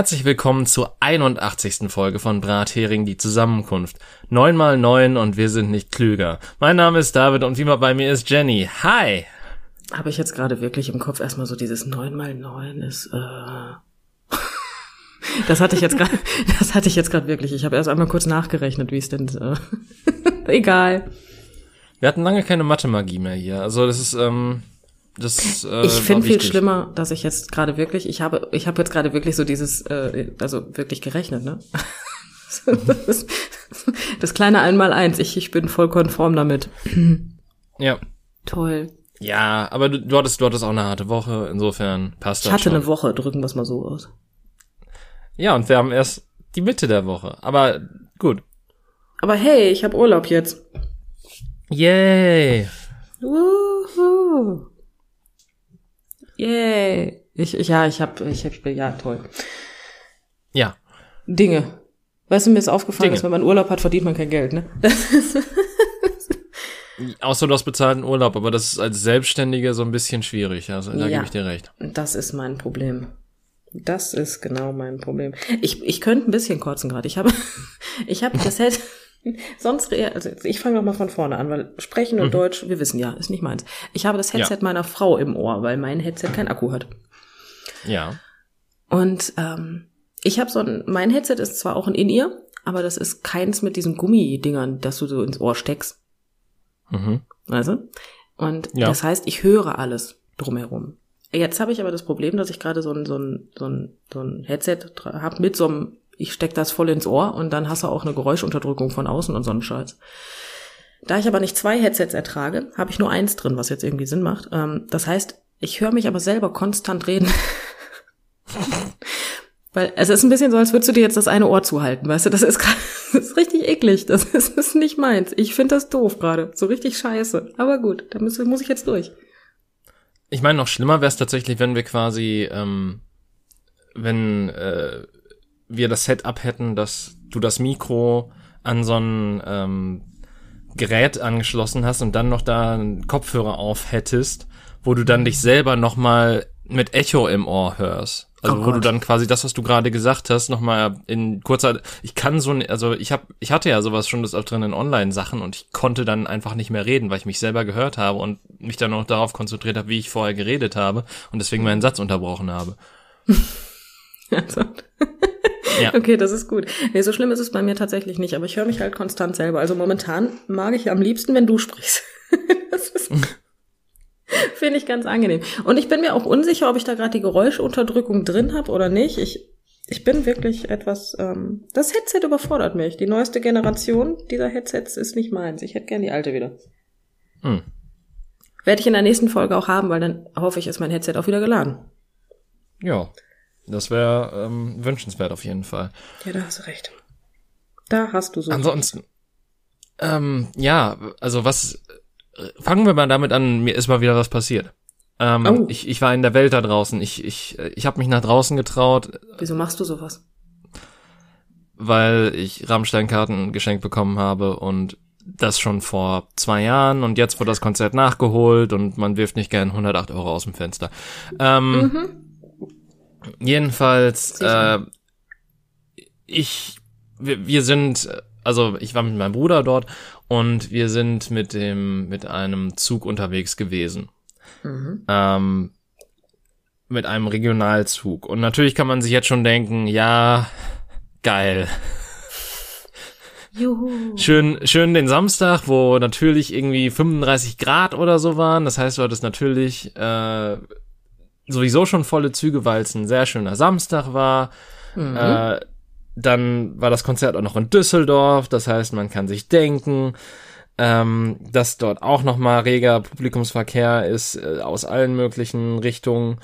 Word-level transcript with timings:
Herzlich 0.00 0.24
willkommen 0.24 0.64
zur 0.64 0.96
81. 1.00 1.90
Folge 1.90 2.20
von 2.20 2.40
Brathering, 2.40 3.04
die 3.04 3.18
Zusammenkunft. 3.18 3.98
Neun 4.30 4.56
mal 4.56 4.78
neun 4.78 5.18
und 5.18 5.36
wir 5.36 5.50
sind 5.50 5.70
nicht 5.70 5.92
klüger. 5.92 6.38
Mein 6.58 6.76
Name 6.76 7.00
ist 7.00 7.14
David 7.14 7.44
und 7.44 7.58
wie 7.58 7.62
immer 7.62 7.76
bei 7.76 7.92
mir 7.92 8.10
ist 8.10 8.30
Jenny. 8.30 8.66
Hi! 8.82 9.26
Habe 9.92 10.08
ich 10.08 10.16
jetzt 10.16 10.34
gerade 10.34 10.62
wirklich 10.62 10.88
im 10.88 10.98
Kopf 10.98 11.20
erstmal 11.20 11.44
so 11.44 11.54
dieses 11.54 11.84
neun 11.84 12.14
mal 12.14 12.34
neun 12.34 12.80
ist, 12.80 13.10
äh... 13.12 14.34
Das 15.48 15.60
hatte 15.60 15.76
ich 15.76 15.82
jetzt 15.82 15.98
gerade, 15.98 16.18
das 16.58 16.74
hatte 16.74 16.88
ich 16.88 16.96
jetzt 16.96 17.10
gerade 17.10 17.26
wirklich. 17.26 17.52
Ich 17.52 17.66
habe 17.66 17.76
erst 17.76 17.90
einmal 17.90 18.06
kurz 18.06 18.24
nachgerechnet, 18.24 18.92
wie 18.92 18.98
es 18.98 19.10
denn, 19.10 19.28
äh... 19.28 19.54
egal. 20.50 21.10
Wir 21.98 22.08
hatten 22.08 22.22
lange 22.22 22.42
keine 22.42 22.64
Mathe-Magie 22.64 23.18
mehr 23.18 23.34
hier. 23.34 23.60
Also 23.60 23.86
das 23.86 24.00
ist, 24.00 24.14
ähm, 24.14 24.62
das, 25.20 25.64
äh, 25.64 25.86
ich 25.86 25.92
finde 25.92 26.26
viel 26.26 26.40
schlimmer, 26.40 26.90
dass 26.94 27.10
ich 27.10 27.22
jetzt 27.22 27.52
gerade 27.52 27.76
wirklich, 27.76 28.08
ich 28.08 28.20
habe, 28.20 28.48
ich 28.52 28.66
habe 28.66 28.80
jetzt 28.80 28.90
gerade 28.90 29.12
wirklich 29.12 29.36
so 29.36 29.44
dieses, 29.44 29.82
äh, 29.82 30.32
also 30.40 30.76
wirklich 30.76 31.00
gerechnet, 31.00 31.44
ne? 31.44 31.60
das, 33.06 33.26
das 34.20 34.34
kleine 34.34 34.60
Einmaleins, 34.60 35.18
ich, 35.18 35.36
ich 35.36 35.50
bin 35.50 35.68
voll 35.68 35.88
konform 35.88 36.34
damit. 36.34 36.68
Ja. 37.78 37.98
Toll. 38.46 38.90
Ja, 39.20 39.68
aber 39.70 39.88
du, 39.90 40.00
du 40.00 40.16
hattest, 40.16 40.40
du 40.40 40.46
hattest 40.46 40.64
auch 40.64 40.70
eine 40.70 40.84
harte 40.84 41.08
Woche, 41.08 41.48
insofern 41.52 42.16
passt 42.20 42.44
das. 42.44 42.48
Ich 42.48 42.52
hatte 42.52 42.64
schon. 42.64 42.74
eine 42.74 42.86
Woche, 42.86 43.12
drücken 43.12 43.40
wir 43.40 43.46
es 43.46 43.54
mal 43.54 43.66
so 43.66 43.84
aus. 43.84 44.08
Ja, 45.36 45.54
und 45.54 45.68
wir 45.68 45.76
haben 45.76 45.92
erst 45.92 46.26
die 46.56 46.62
Mitte 46.62 46.88
der 46.88 47.06
Woche, 47.06 47.36
aber 47.42 47.80
gut. 48.18 48.42
Aber 49.20 49.34
hey, 49.34 49.68
ich 49.68 49.84
habe 49.84 49.96
Urlaub 49.96 50.26
jetzt. 50.26 50.62
Yay! 51.68 52.66
Woohoo. 53.20 54.69
Yay. 56.40 57.22
Ich, 57.34 57.54
ich, 57.54 57.68
ja, 57.68 57.86
ich 57.86 58.00
hab, 58.00 58.20
ich 58.22 58.46
hab, 58.46 58.66
ja, 58.66 58.92
toll. 58.92 59.20
Ja. 60.52 60.76
Dinge. 61.26 61.80
Weißt 62.28 62.46
du, 62.46 62.50
mir 62.50 62.58
ist 62.58 62.68
aufgefallen, 62.68 63.08
Dinge. 63.08 63.16
dass 63.16 63.24
wenn 63.24 63.30
man 63.30 63.42
Urlaub 63.42 63.68
hat, 63.68 63.82
verdient 63.82 64.04
man 64.04 64.14
kein 64.14 64.30
Geld, 64.30 64.54
ne? 64.54 64.64
Außer 67.20 67.46
du 67.46 67.52
hast 67.52 67.64
bezahlten 67.64 68.04
Urlaub, 68.04 68.36
aber 68.36 68.50
das 68.50 68.72
ist 68.72 68.78
als 68.78 69.02
Selbstständiger 69.02 69.74
so 69.74 69.82
ein 69.82 69.90
bisschen 69.90 70.22
schwierig. 70.22 70.70
Also 70.70 70.92
da 70.92 71.08
ja, 71.08 71.08
gebe 71.08 71.24
ich 71.24 71.30
dir 71.30 71.44
recht. 71.44 71.72
Das 71.78 72.14
ist 72.14 72.32
mein 72.32 72.56
Problem. 72.56 73.08
Das 73.72 74.14
ist 74.14 74.40
genau 74.40 74.72
mein 74.72 74.98
Problem. 74.98 75.34
Ich, 75.60 75.82
ich 75.82 76.00
könnte 76.00 76.28
ein 76.28 76.30
bisschen 76.30 76.58
kotzen 76.58 76.88
gerade. 76.88 77.06
Ich 77.06 77.18
habe, 77.18 77.30
ich 78.06 78.24
habe 78.24 78.38
das 78.38 78.58
hätte 78.58 78.78
sonst, 79.58 79.92
also 79.92 80.30
ich 80.44 80.60
fange 80.60 80.76
noch 80.76 80.82
mal 80.82 80.92
von 80.92 81.10
vorne 81.10 81.36
an, 81.36 81.50
weil 81.50 81.74
Sprechen 81.78 82.20
und 82.20 82.28
mhm. 82.28 82.32
Deutsch, 82.32 82.68
wir 82.68 82.80
wissen 82.80 82.98
ja, 82.98 83.12
ist 83.12 83.30
nicht 83.30 83.42
meins. 83.42 83.64
Ich 83.92 84.06
habe 84.06 84.18
das 84.18 84.32
Headset 84.32 84.56
ja. 84.56 84.62
meiner 84.62 84.84
Frau 84.84 85.18
im 85.18 85.36
Ohr, 85.36 85.62
weil 85.62 85.76
mein 85.76 86.00
Headset 86.00 86.28
kein 86.32 86.48
Akku 86.48 86.72
hat. 86.72 86.86
Ja. 87.84 88.18
Und 88.88 89.32
ähm, 89.36 89.86
ich 90.22 90.40
habe 90.40 90.50
so 90.50 90.60
ein, 90.60 90.84
mein 90.86 91.10
Headset 91.10 91.34
ist 91.34 91.58
zwar 91.58 91.76
auch 91.76 91.86
ein 91.86 91.94
In-Ear, 91.94 92.32
aber 92.64 92.82
das 92.82 92.96
ist 92.96 93.22
keins 93.22 93.62
mit 93.62 93.76
diesen 93.76 93.96
Gummidingern, 93.96 94.80
dass 94.80 94.98
du 94.98 95.06
so 95.06 95.22
ins 95.22 95.40
Ohr 95.40 95.54
steckst. 95.54 95.98
Mhm. 96.90 97.22
Also, 97.48 97.78
und 98.36 98.70
ja. 98.74 98.86
das 98.86 99.02
heißt, 99.02 99.26
ich 99.26 99.42
höre 99.42 99.78
alles 99.78 100.20
drumherum. 100.36 100.96
Jetzt 101.32 101.60
habe 101.60 101.72
ich 101.72 101.80
aber 101.80 101.92
das 101.92 102.04
Problem, 102.04 102.36
dass 102.36 102.50
ich 102.50 102.58
gerade 102.58 102.82
so 102.82 102.92
ein, 102.92 103.06
so 103.06 103.16
ein, 103.16 103.48
so 103.56 103.68
ein, 103.68 103.96
so 104.12 104.20
ein 104.20 104.44
Headset 104.44 104.78
habe 105.04 105.40
mit 105.40 105.56
so 105.56 105.68
einem, 105.68 105.96
ich 106.20 106.32
steck 106.34 106.54
das 106.54 106.70
voll 106.70 106.90
ins 106.90 107.06
Ohr 107.06 107.34
und 107.34 107.50
dann 107.50 107.68
hast 107.68 107.82
du 107.82 107.88
auch 107.88 108.04
eine 108.04 108.12
Geräuschunterdrückung 108.14 108.90
von 108.90 109.06
außen 109.06 109.34
und 109.34 109.42
so 109.42 109.50
einen 109.50 109.62
Scheiß. 109.62 109.98
Da 111.02 111.18
ich 111.18 111.26
aber 111.26 111.40
nicht 111.40 111.56
zwei 111.56 111.80
Headsets 111.80 112.12
ertrage, 112.12 112.70
habe 112.76 112.90
ich 112.90 112.98
nur 112.98 113.10
eins 113.10 113.36
drin, 113.36 113.56
was 113.56 113.70
jetzt 113.70 113.84
irgendwie 113.84 114.04
Sinn 114.06 114.22
macht. 114.22 114.50
Ähm, 114.52 114.86
das 114.90 115.06
heißt, 115.06 115.40
ich 115.60 115.80
höre 115.80 115.92
mich 115.92 116.06
aber 116.06 116.20
selber 116.20 116.52
konstant 116.52 117.06
reden. 117.06 117.32
Weil 119.72 119.92
es 119.96 120.08
ist 120.08 120.24
ein 120.24 120.28
bisschen 120.28 120.50
so, 120.50 120.58
als 120.58 120.72
würdest 120.72 120.88
du 120.88 120.92
dir 120.92 121.00
jetzt 121.00 121.16
das 121.16 121.28
eine 121.28 121.46
Ohr 121.46 121.62
zuhalten, 121.62 122.06
weißt 122.06 122.26
du? 122.26 122.30
Das 122.30 122.42
ist, 122.42 122.58
das 123.12 123.14
ist 123.14 123.36
richtig 123.38 123.66
eklig. 123.66 124.04
Das 124.04 124.24
ist, 124.34 124.58
das 124.58 124.66
ist 124.66 124.74
nicht 124.74 124.98
meins. 124.98 125.32
Ich 125.36 125.54
finde 125.54 125.74
das 125.76 125.88
doof 125.88 126.18
gerade. 126.18 126.50
So 126.54 126.66
richtig 126.66 126.98
scheiße. 126.98 127.54
Aber 127.56 127.78
gut, 127.78 128.04
da 128.10 128.18
muss, 128.18 128.38
muss 128.38 128.60
ich 128.60 128.68
jetzt 128.68 128.86
durch. 128.86 129.10
Ich 130.28 130.42
meine, 130.42 130.58
noch 130.58 130.68
schlimmer 130.68 131.00
wäre 131.00 131.08
es 131.08 131.16
tatsächlich, 131.16 131.58
wenn 131.58 131.74
wir 131.74 131.82
quasi, 131.82 132.46
ähm, 132.52 133.00
wenn 133.94 134.50
äh, 134.50 135.04
wir 135.70 135.88
das 135.88 136.04
Setup 136.04 136.42
hätten, 136.44 136.76
dass 136.76 137.16
du 137.30 137.40
das 137.40 137.58
Mikro 137.58 138.32
an 138.62 138.84
so 138.84 138.98
ein 138.98 139.42
ähm, 139.46 140.02
Gerät 140.76 141.20
angeschlossen 141.20 141.84
hast 141.84 142.02
und 142.02 142.12
dann 142.12 142.28
noch 142.28 142.42
da 142.42 142.74
einen 142.74 143.06
Kopfhörer 143.06 143.58
auf 143.58 143.92
hättest, 143.92 144.46
wo 144.82 144.94
du 144.94 145.04
dann 145.04 145.24
dich 145.24 145.40
selber 145.40 145.76
noch 145.76 145.96
mal 145.96 146.46
mit 146.64 146.94
Echo 146.94 147.26
im 147.28 147.48
Ohr 147.48 147.78
hörst. 147.78 148.28
Also 148.42 148.56
oh 148.56 148.66
wo 148.66 148.72
du 148.72 148.80
dann 148.80 149.00
quasi 149.00 149.26
das, 149.26 149.44
was 149.44 149.52
du 149.52 149.62
gerade 149.62 149.90
gesagt 149.90 150.30
hast, 150.30 150.48
nochmal 150.48 150.96
in 151.06 151.42
kurzer, 151.42 151.80
ich 152.02 152.14
kann 152.14 152.40
so, 152.40 152.52
also 152.68 152.94
ich 152.94 153.12
habe, 153.12 153.24
ich 153.38 153.52
hatte 153.52 153.68
ja 153.68 153.82
sowas 153.82 154.08
schon 154.08 154.22
des 154.22 154.34
Öfteren 154.34 154.62
in 154.62 154.72
Online-Sachen 154.72 155.42
und 155.42 155.56
ich 155.56 155.72
konnte 155.72 156.06
dann 156.06 156.26
einfach 156.26 156.54
nicht 156.54 156.70
mehr 156.70 156.86
reden, 156.86 157.10
weil 157.10 157.18
ich 157.18 157.26
mich 157.26 157.38
selber 157.38 157.66
gehört 157.66 157.98
habe 157.98 158.18
und 158.18 158.38
mich 158.58 158.78
dann 158.78 158.94
auch 158.94 159.04
darauf 159.04 159.34
konzentriert 159.34 159.76
habe, 159.76 159.88
wie 159.88 159.98
ich 159.98 160.08
vorher 160.08 160.34
geredet 160.34 160.74
habe 160.74 161.04
und 161.32 161.40
deswegen 161.40 161.64
meinen 161.64 161.82
Satz 161.82 161.98
unterbrochen 161.98 162.50
habe. 162.50 162.76
also. 164.30 164.62
Ja. 165.82 165.92
Okay, 165.94 166.16
das 166.16 166.32
ist 166.32 166.48
gut. 166.48 166.66
Nee, 166.92 167.02
so 167.02 167.12
schlimm 167.12 167.30
ist 167.30 167.40
es 167.40 167.50
bei 167.50 167.62
mir 167.62 167.74
tatsächlich 167.74 168.18
nicht, 168.18 168.34
aber 168.34 168.46
ich 168.46 168.56
höre 168.56 168.64
mich 168.64 168.80
halt 168.80 168.94
konstant 168.94 169.36
selber. 169.36 169.60
Also 169.60 169.74
momentan 169.74 170.32
mag 170.46 170.74
ich 170.74 170.90
am 170.90 171.00
liebsten, 171.00 171.34
wenn 171.34 171.46
du 171.46 171.58
sprichst. 171.58 172.02
das 172.70 172.88
ist 172.88 173.10
Finde 174.54 174.78
ich 174.78 174.86
ganz 174.86 175.06
angenehm. 175.06 175.40
Und 175.64 175.76
ich 175.76 175.88
bin 175.88 176.00
mir 176.00 176.14
auch 176.14 176.24
unsicher, 176.24 176.70
ob 176.70 176.76
ich 176.76 176.84
da 176.84 176.94
gerade 176.94 177.10
die 177.10 177.20
Geräuschunterdrückung 177.20 178.24
drin 178.24 178.54
habe 178.54 178.70
oder 178.70 178.88
nicht. 178.88 179.18
Ich, 179.18 179.48
ich 179.88 180.04
bin 180.04 180.26
wirklich 180.26 180.70
etwas. 180.70 181.16
Ähm, 181.18 181.66
das 181.72 181.94
Headset 181.94 182.24
überfordert 182.24 182.74
mich. 182.74 182.96
Die 182.96 183.06
neueste 183.06 183.40
Generation 183.40 184.18
dieser 184.30 184.48
Headsets 184.48 184.96
ist 184.96 185.16
nicht 185.16 185.32
meins. 185.32 185.62
Ich 185.62 185.74
hätte 185.74 185.86
gern 185.86 186.02
die 186.02 186.12
alte 186.12 186.32
wieder. 186.32 186.56
Hm. 187.42 187.62
Werde 188.64 188.80
ich 188.80 188.86
in 188.86 188.92
der 188.92 189.02
nächsten 189.02 189.28
Folge 189.28 189.56
auch 189.56 189.68
haben, 189.68 189.88
weil 189.88 190.00
dann 190.00 190.26
hoffe 190.36 190.58
ich, 190.58 190.66
ist 190.66 190.80
mein 190.80 190.90
Headset 190.90 191.14
auch 191.16 191.26
wieder 191.26 191.40
geladen. 191.40 191.78
Ja, 192.82 193.10
das 193.70 193.90
wäre 193.90 194.46
ähm, 194.46 194.84
wünschenswert 194.84 195.32
auf 195.32 195.44
jeden 195.44 195.64
Fall. 195.64 195.90
Ja, 196.24 196.32
da 196.32 196.42
hast 196.42 196.60
du 196.60 196.66
recht. 196.66 196.92
Da 197.88 198.08
hast 198.12 198.36
du 198.36 198.42
so. 198.42 198.50
Ansonsten, 198.52 199.02
ähm, 199.98 200.48
ja, 200.56 200.96
also 201.20 201.44
was 201.44 201.82
fangen 202.60 202.86
wir 202.86 202.94
mal 202.94 203.08
damit 203.08 203.32
an, 203.32 203.60
mir 203.60 203.74
ist 203.74 203.88
mal 203.88 204.00
wieder 204.00 204.16
was 204.16 204.28
passiert. 204.28 204.72
Ähm, 205.18 205.46
oh. 205.46 205.66
ich, 205.68 205.86
ich 205.86 206.00
war 206.00 206.14
in 206.14 206.22
der 206.22 206.34
Welt 206.34 206.52
da 206.52 206.62
draußen. 206.62 207.00
Ich, 207.02 207.24
ich, 207.24 207.58
ich 207.58 207.86
habe 207.86 207.98
mich 207.98 208.08
nach 208.08 208.22
draußen 208.22 208.56
getraut. 208.56 209.20
Wieso 209.38 209.54
machst 209.54 209.78
du 209.78 209.84
sowas? 209.84 210.24
Weil 211.74 212.32
ich 212.34 212.68
Rammstein-Karten 212.68 213.52
geschenkt 213.52 213.82
bekommen 213.82 214.18
habe 214.18 214.58
und 214.58 214.96
das 215.24 215.60
schon 215.60 215.82
vor 215.82 216.28
zwei 216.36 216.62
Jahren 216.62 217.04
und 217.04 217.18
jetzt 217.18 217.38
wurde 217.38 217.50
das 217.50 217.60
Konzert 217.60 217.92
nachgeholt 217.92 218.72
und 218.72 218.96
man 218.96 219.16
wirft 219.16 219.36
nicht 219.36 219.50
gern 219.50 219.68
108 219.68 220.10
Euro 220.10 220.32
aus 220.34 220.44
dem 220.44 220.54
Fenster. 220.54 220.90
Ähm, 221.38 221.72
mhm. 221.72 222.08
Jedenfalls, 223.38 224.40
äh, 224.40 224.78
ich, 226.26 226.76
wir, 227.18 227.46
wir 227.46 227.62
sind, 227.62 228.08
also 228.44 228.76
ich 228.80 228.94
war 228.94 229.02
mit 229.02 229.16
meinem 229.16 229.32
Bruder 229.32 229.62
dort 229.62 229.86
und 230.28 230.70
wir 230.70 230.88
sind 230.88 231.30
mit 231.30 231.52
dem 231.52 232.08
mit 232.08 232.26
einem 232.26 232.76
Zug 232.76 233.04
unterwegs 233.04 233.56
gewesen. 233.56 234.10
Mhm. 234.62 235.04
Ähm, 235.08 235.70
mit 236.88 237.06
einem 237.06 237.28
Regionalzug. 237.28 238.26
Und 238.26 238.40
natürlich 238.40 238.74
kann 238.74 238.86
man 238.86 239.00
sich 239.00 239.12
jetzt 239.12 239.28
schon 239.28 239.44
denken, 239.44 239.86
ja, 239.86 240.50
geil. 241.22 241.68
Juhu. 243.52 244.16
Schön, 244.16 244.58
schön 244.64 244.94
den 244.94 245.08
Samstag, 245.08 245.62
wo 245.66 245.98
natürlich 245.98 246.52
irgendwie 246.54 246.90
35 246.90 247.58
Grad 247.58 247.94
oder 247.94 248.18
so 248.18 248.36
waren. 248.36 248.64
Das 248.64 248.78
heißt, 248.78 248.98
du 248.98 249.02
hattest 249.02 249.22
natürlich 249.22 249.94
äh, 249.96 250.56
sowieso 251.50 251.86
schon 251.86 252.04
volle 252.04 252.32
Züge, 252.32 252.64
weil 252.64 252.82
es 252.82 252.94
ein 252.94 253.06
sehr 253.06 253.26
schöner 253.26 253.56
Samstag 253.56 254.12
war. 254.12 254.50
Mhm. 254.94 255.16
Äh, 255.16 255.60
dann 256.16 256.80
war 256.80 256.90
das 256.90 257.04
Konzert 257.04 257.36
auch 257.36 257.42
noch 257.42 257.56
in 257.56 257.70
Düsseldorf, 257.70 258.48
das 258.48 258.66
heißt, 258.66 258.92
man 258.92 259.10
kann 259.10 259.28
sich 259.28 259.48
denken, 259.48 260.14
ähm, 260.78 261.36
dass 261.40 261.76
dort 261.76 262.02
auch 262.02 262.22
noch 262.22 262.36
mal 262.36 262.60
reger 262.60 263.00
Publikumsverkehr 263.00 264.06
ist 264.06 264.36
äh, 264.36 264.60
aus 264.60 264.84
allen 264.84 265.14
möglichen 265.14 265.78
Richtungen. 265.78 266.38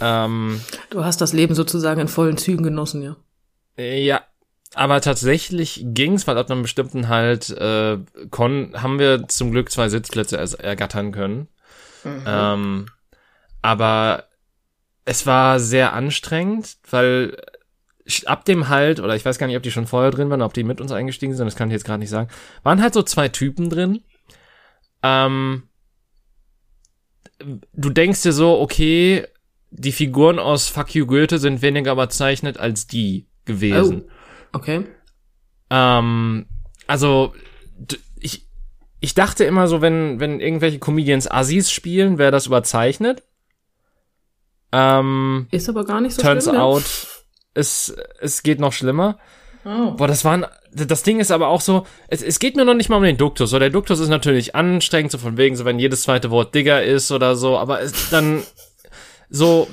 Ähm, 0.00 0.60
du 0.90 1.04
hast 1.04 1.20
das 1.20 1.32
Leben 1.32 1.54
sozusagen 1.54 2.00
in 2.00 2.08
vollen 2.08 2.36
Zügen 2.36 2.62
genossen, 2.62 3.02
ja? 3.02 3.16
Äh, 3.76 4.02
ja, 4.04 4.22
aber 4.74 5.00
tatsächlich 5.00 5.82
ging's, 5.86 6.26
weil 6.26 6.38
ab 6.38 6.50
einem 6.50 6.62
bestimmten 6.62 7.08
halt 7.08 7.50
äh, 7.50 7.98
kon 8.30 8.72
haben 8.74 8.98
wir 8.98 9.26
zum 9.28 9.50
Glück 9.50 9.70
zwei 9.70 9.88
Sitzplätze 9.88 10.36
ergattern 10.62 11.12
können. 11.12 11.48
Mhm. 12.04 12.24
Ähm, 12.26 12.86
aber 13.62 14.24
es 15.10 15.26
war 15.26 15.58
sehr 15.58 15.92
anstrengend, 15.92 16.76
weil 16.88 17.36
ab 18.26 18.44
dem 18.44 18.68
Halt, 18.68 19.00
oder 19.00 19.16
ich 19.16 19.24
weiß 19.24 19.38
gar 19.38 19.48
nicht, 19.48 19.56
ob 19.56 19.62
die 19.64 19.72
schon 19.72 19.88
vorher 19.88 20.12
drin 20.12 20.30
waren, 20.30 20.40
ob 20.40 20.54
die 20.54 20.62
mit 20.62 20.80
uns 20.80 20.92
eingestiegen 20.92 21.34
sind, 21.34 21.46
das 21.46 21.56
kann 21.56 21.68
ich 21.68 21.72
jetzt 21.72 21.84
gerade 21.84 21.98
nicht 21.98 22.10
sagen, 22.10 22.30
waren 22.62 22.80
halt 22.80 22.94
so 22.94 23.02
zwei 23.02 23.26
Typen 23.26 23.70
drin. 23.70 24.04
Ähm, 25.02 25.64
du 27.72 27.90
denkst 27.90 28.22
dir 28.22 28.32
so, 28.32 28.60
okay, 28.60 29.26
die 29.72 29.90
Figuren 29.90 30.38
aus 30.38 30.68
Fuck 30.68 30.94
You 30.94 31.06
Goethe 31.06 31.40
sind 31.40 31.60
weniger 31.60 31.90
überzeichnet 31.90 32.58
als 32.58 32.86
die 32.86 33.26
gewesen. 33.46 34.04
Oh, 34.52 34.58
okay. 34.58 34.84
Ähm, 35.70 36.46
also 36.86 37.34
ich, 38.20 38.46
ich 39.00 39.14
dachte 39.14 39.42
immer 39.42 39.66
so, 39.66 39.82
wenn, 39.82 40.20
wenn 40.20 40.38
irgendwelche 40.38 40.78
Comedians 40.78 41.28
Assis 41.28 41.72
spielen, 41.72 42.16
wäre 42.16 42.30
das 42.30 42.46
überzeichnet. 42.46 43.24
Ähm, 44.72 45.48
ist 45.50 45.68
aber 45.68 45.84
gar 45.84 46.00
nicht 46.00 46.14
so 46.14 46.22
turns 46.22 46.44
schlimm. 46.44 46.56
Turns 46.56 46.84
out, 46.86 47.08
es, 47.54 47.94
es 48.20 48.42
geht 48.42 48.60
noch 48.60 48.72
schlimmer. 48.72 49.18
Oh. 49.64 49.92
Boah, 49.92 50.06
das 50.06 50.24
waren, 50.24 50.46
das 50.72 51.02
Ding 51.02 51.20
ist 51.20 51.30
aber 51.30 51.48
auch 51.48 51.60
so, 51.60 51.86
es, 52.08 52.22
es 52.22 52.38
geht 52.38 52.56
mir 52.56 52.64
noch 52.64 52.74
nicht 52.74 52.88
mal 52.88 52.96
um 52.96 53.02
den 53.02 53.16
Duktus. 53.16 53.50
So, 53.50 53.58
der 53.58 53.70
Duktus 53.70 54.00
ist 54.00 54.08
natürlich 54.08 54.54
anstrengend, 54.54 55.12
so 55.12 55.18
von 55.18 55.36
wegen, 55.36 55.56
so 55.56 55.64
wenn 55.64 55.78
jedes 55.78 56.02
zweite 56.02 56.30
Wort 56.30 56.54
Digger 56.54 56.82
ist 56.82 57.10
oder 57.12 57.36
so, 57.36 57.58
aber 57.58 57.80
es 57.82 58.10
dann 58.10 58.42
so, 59.28 59.68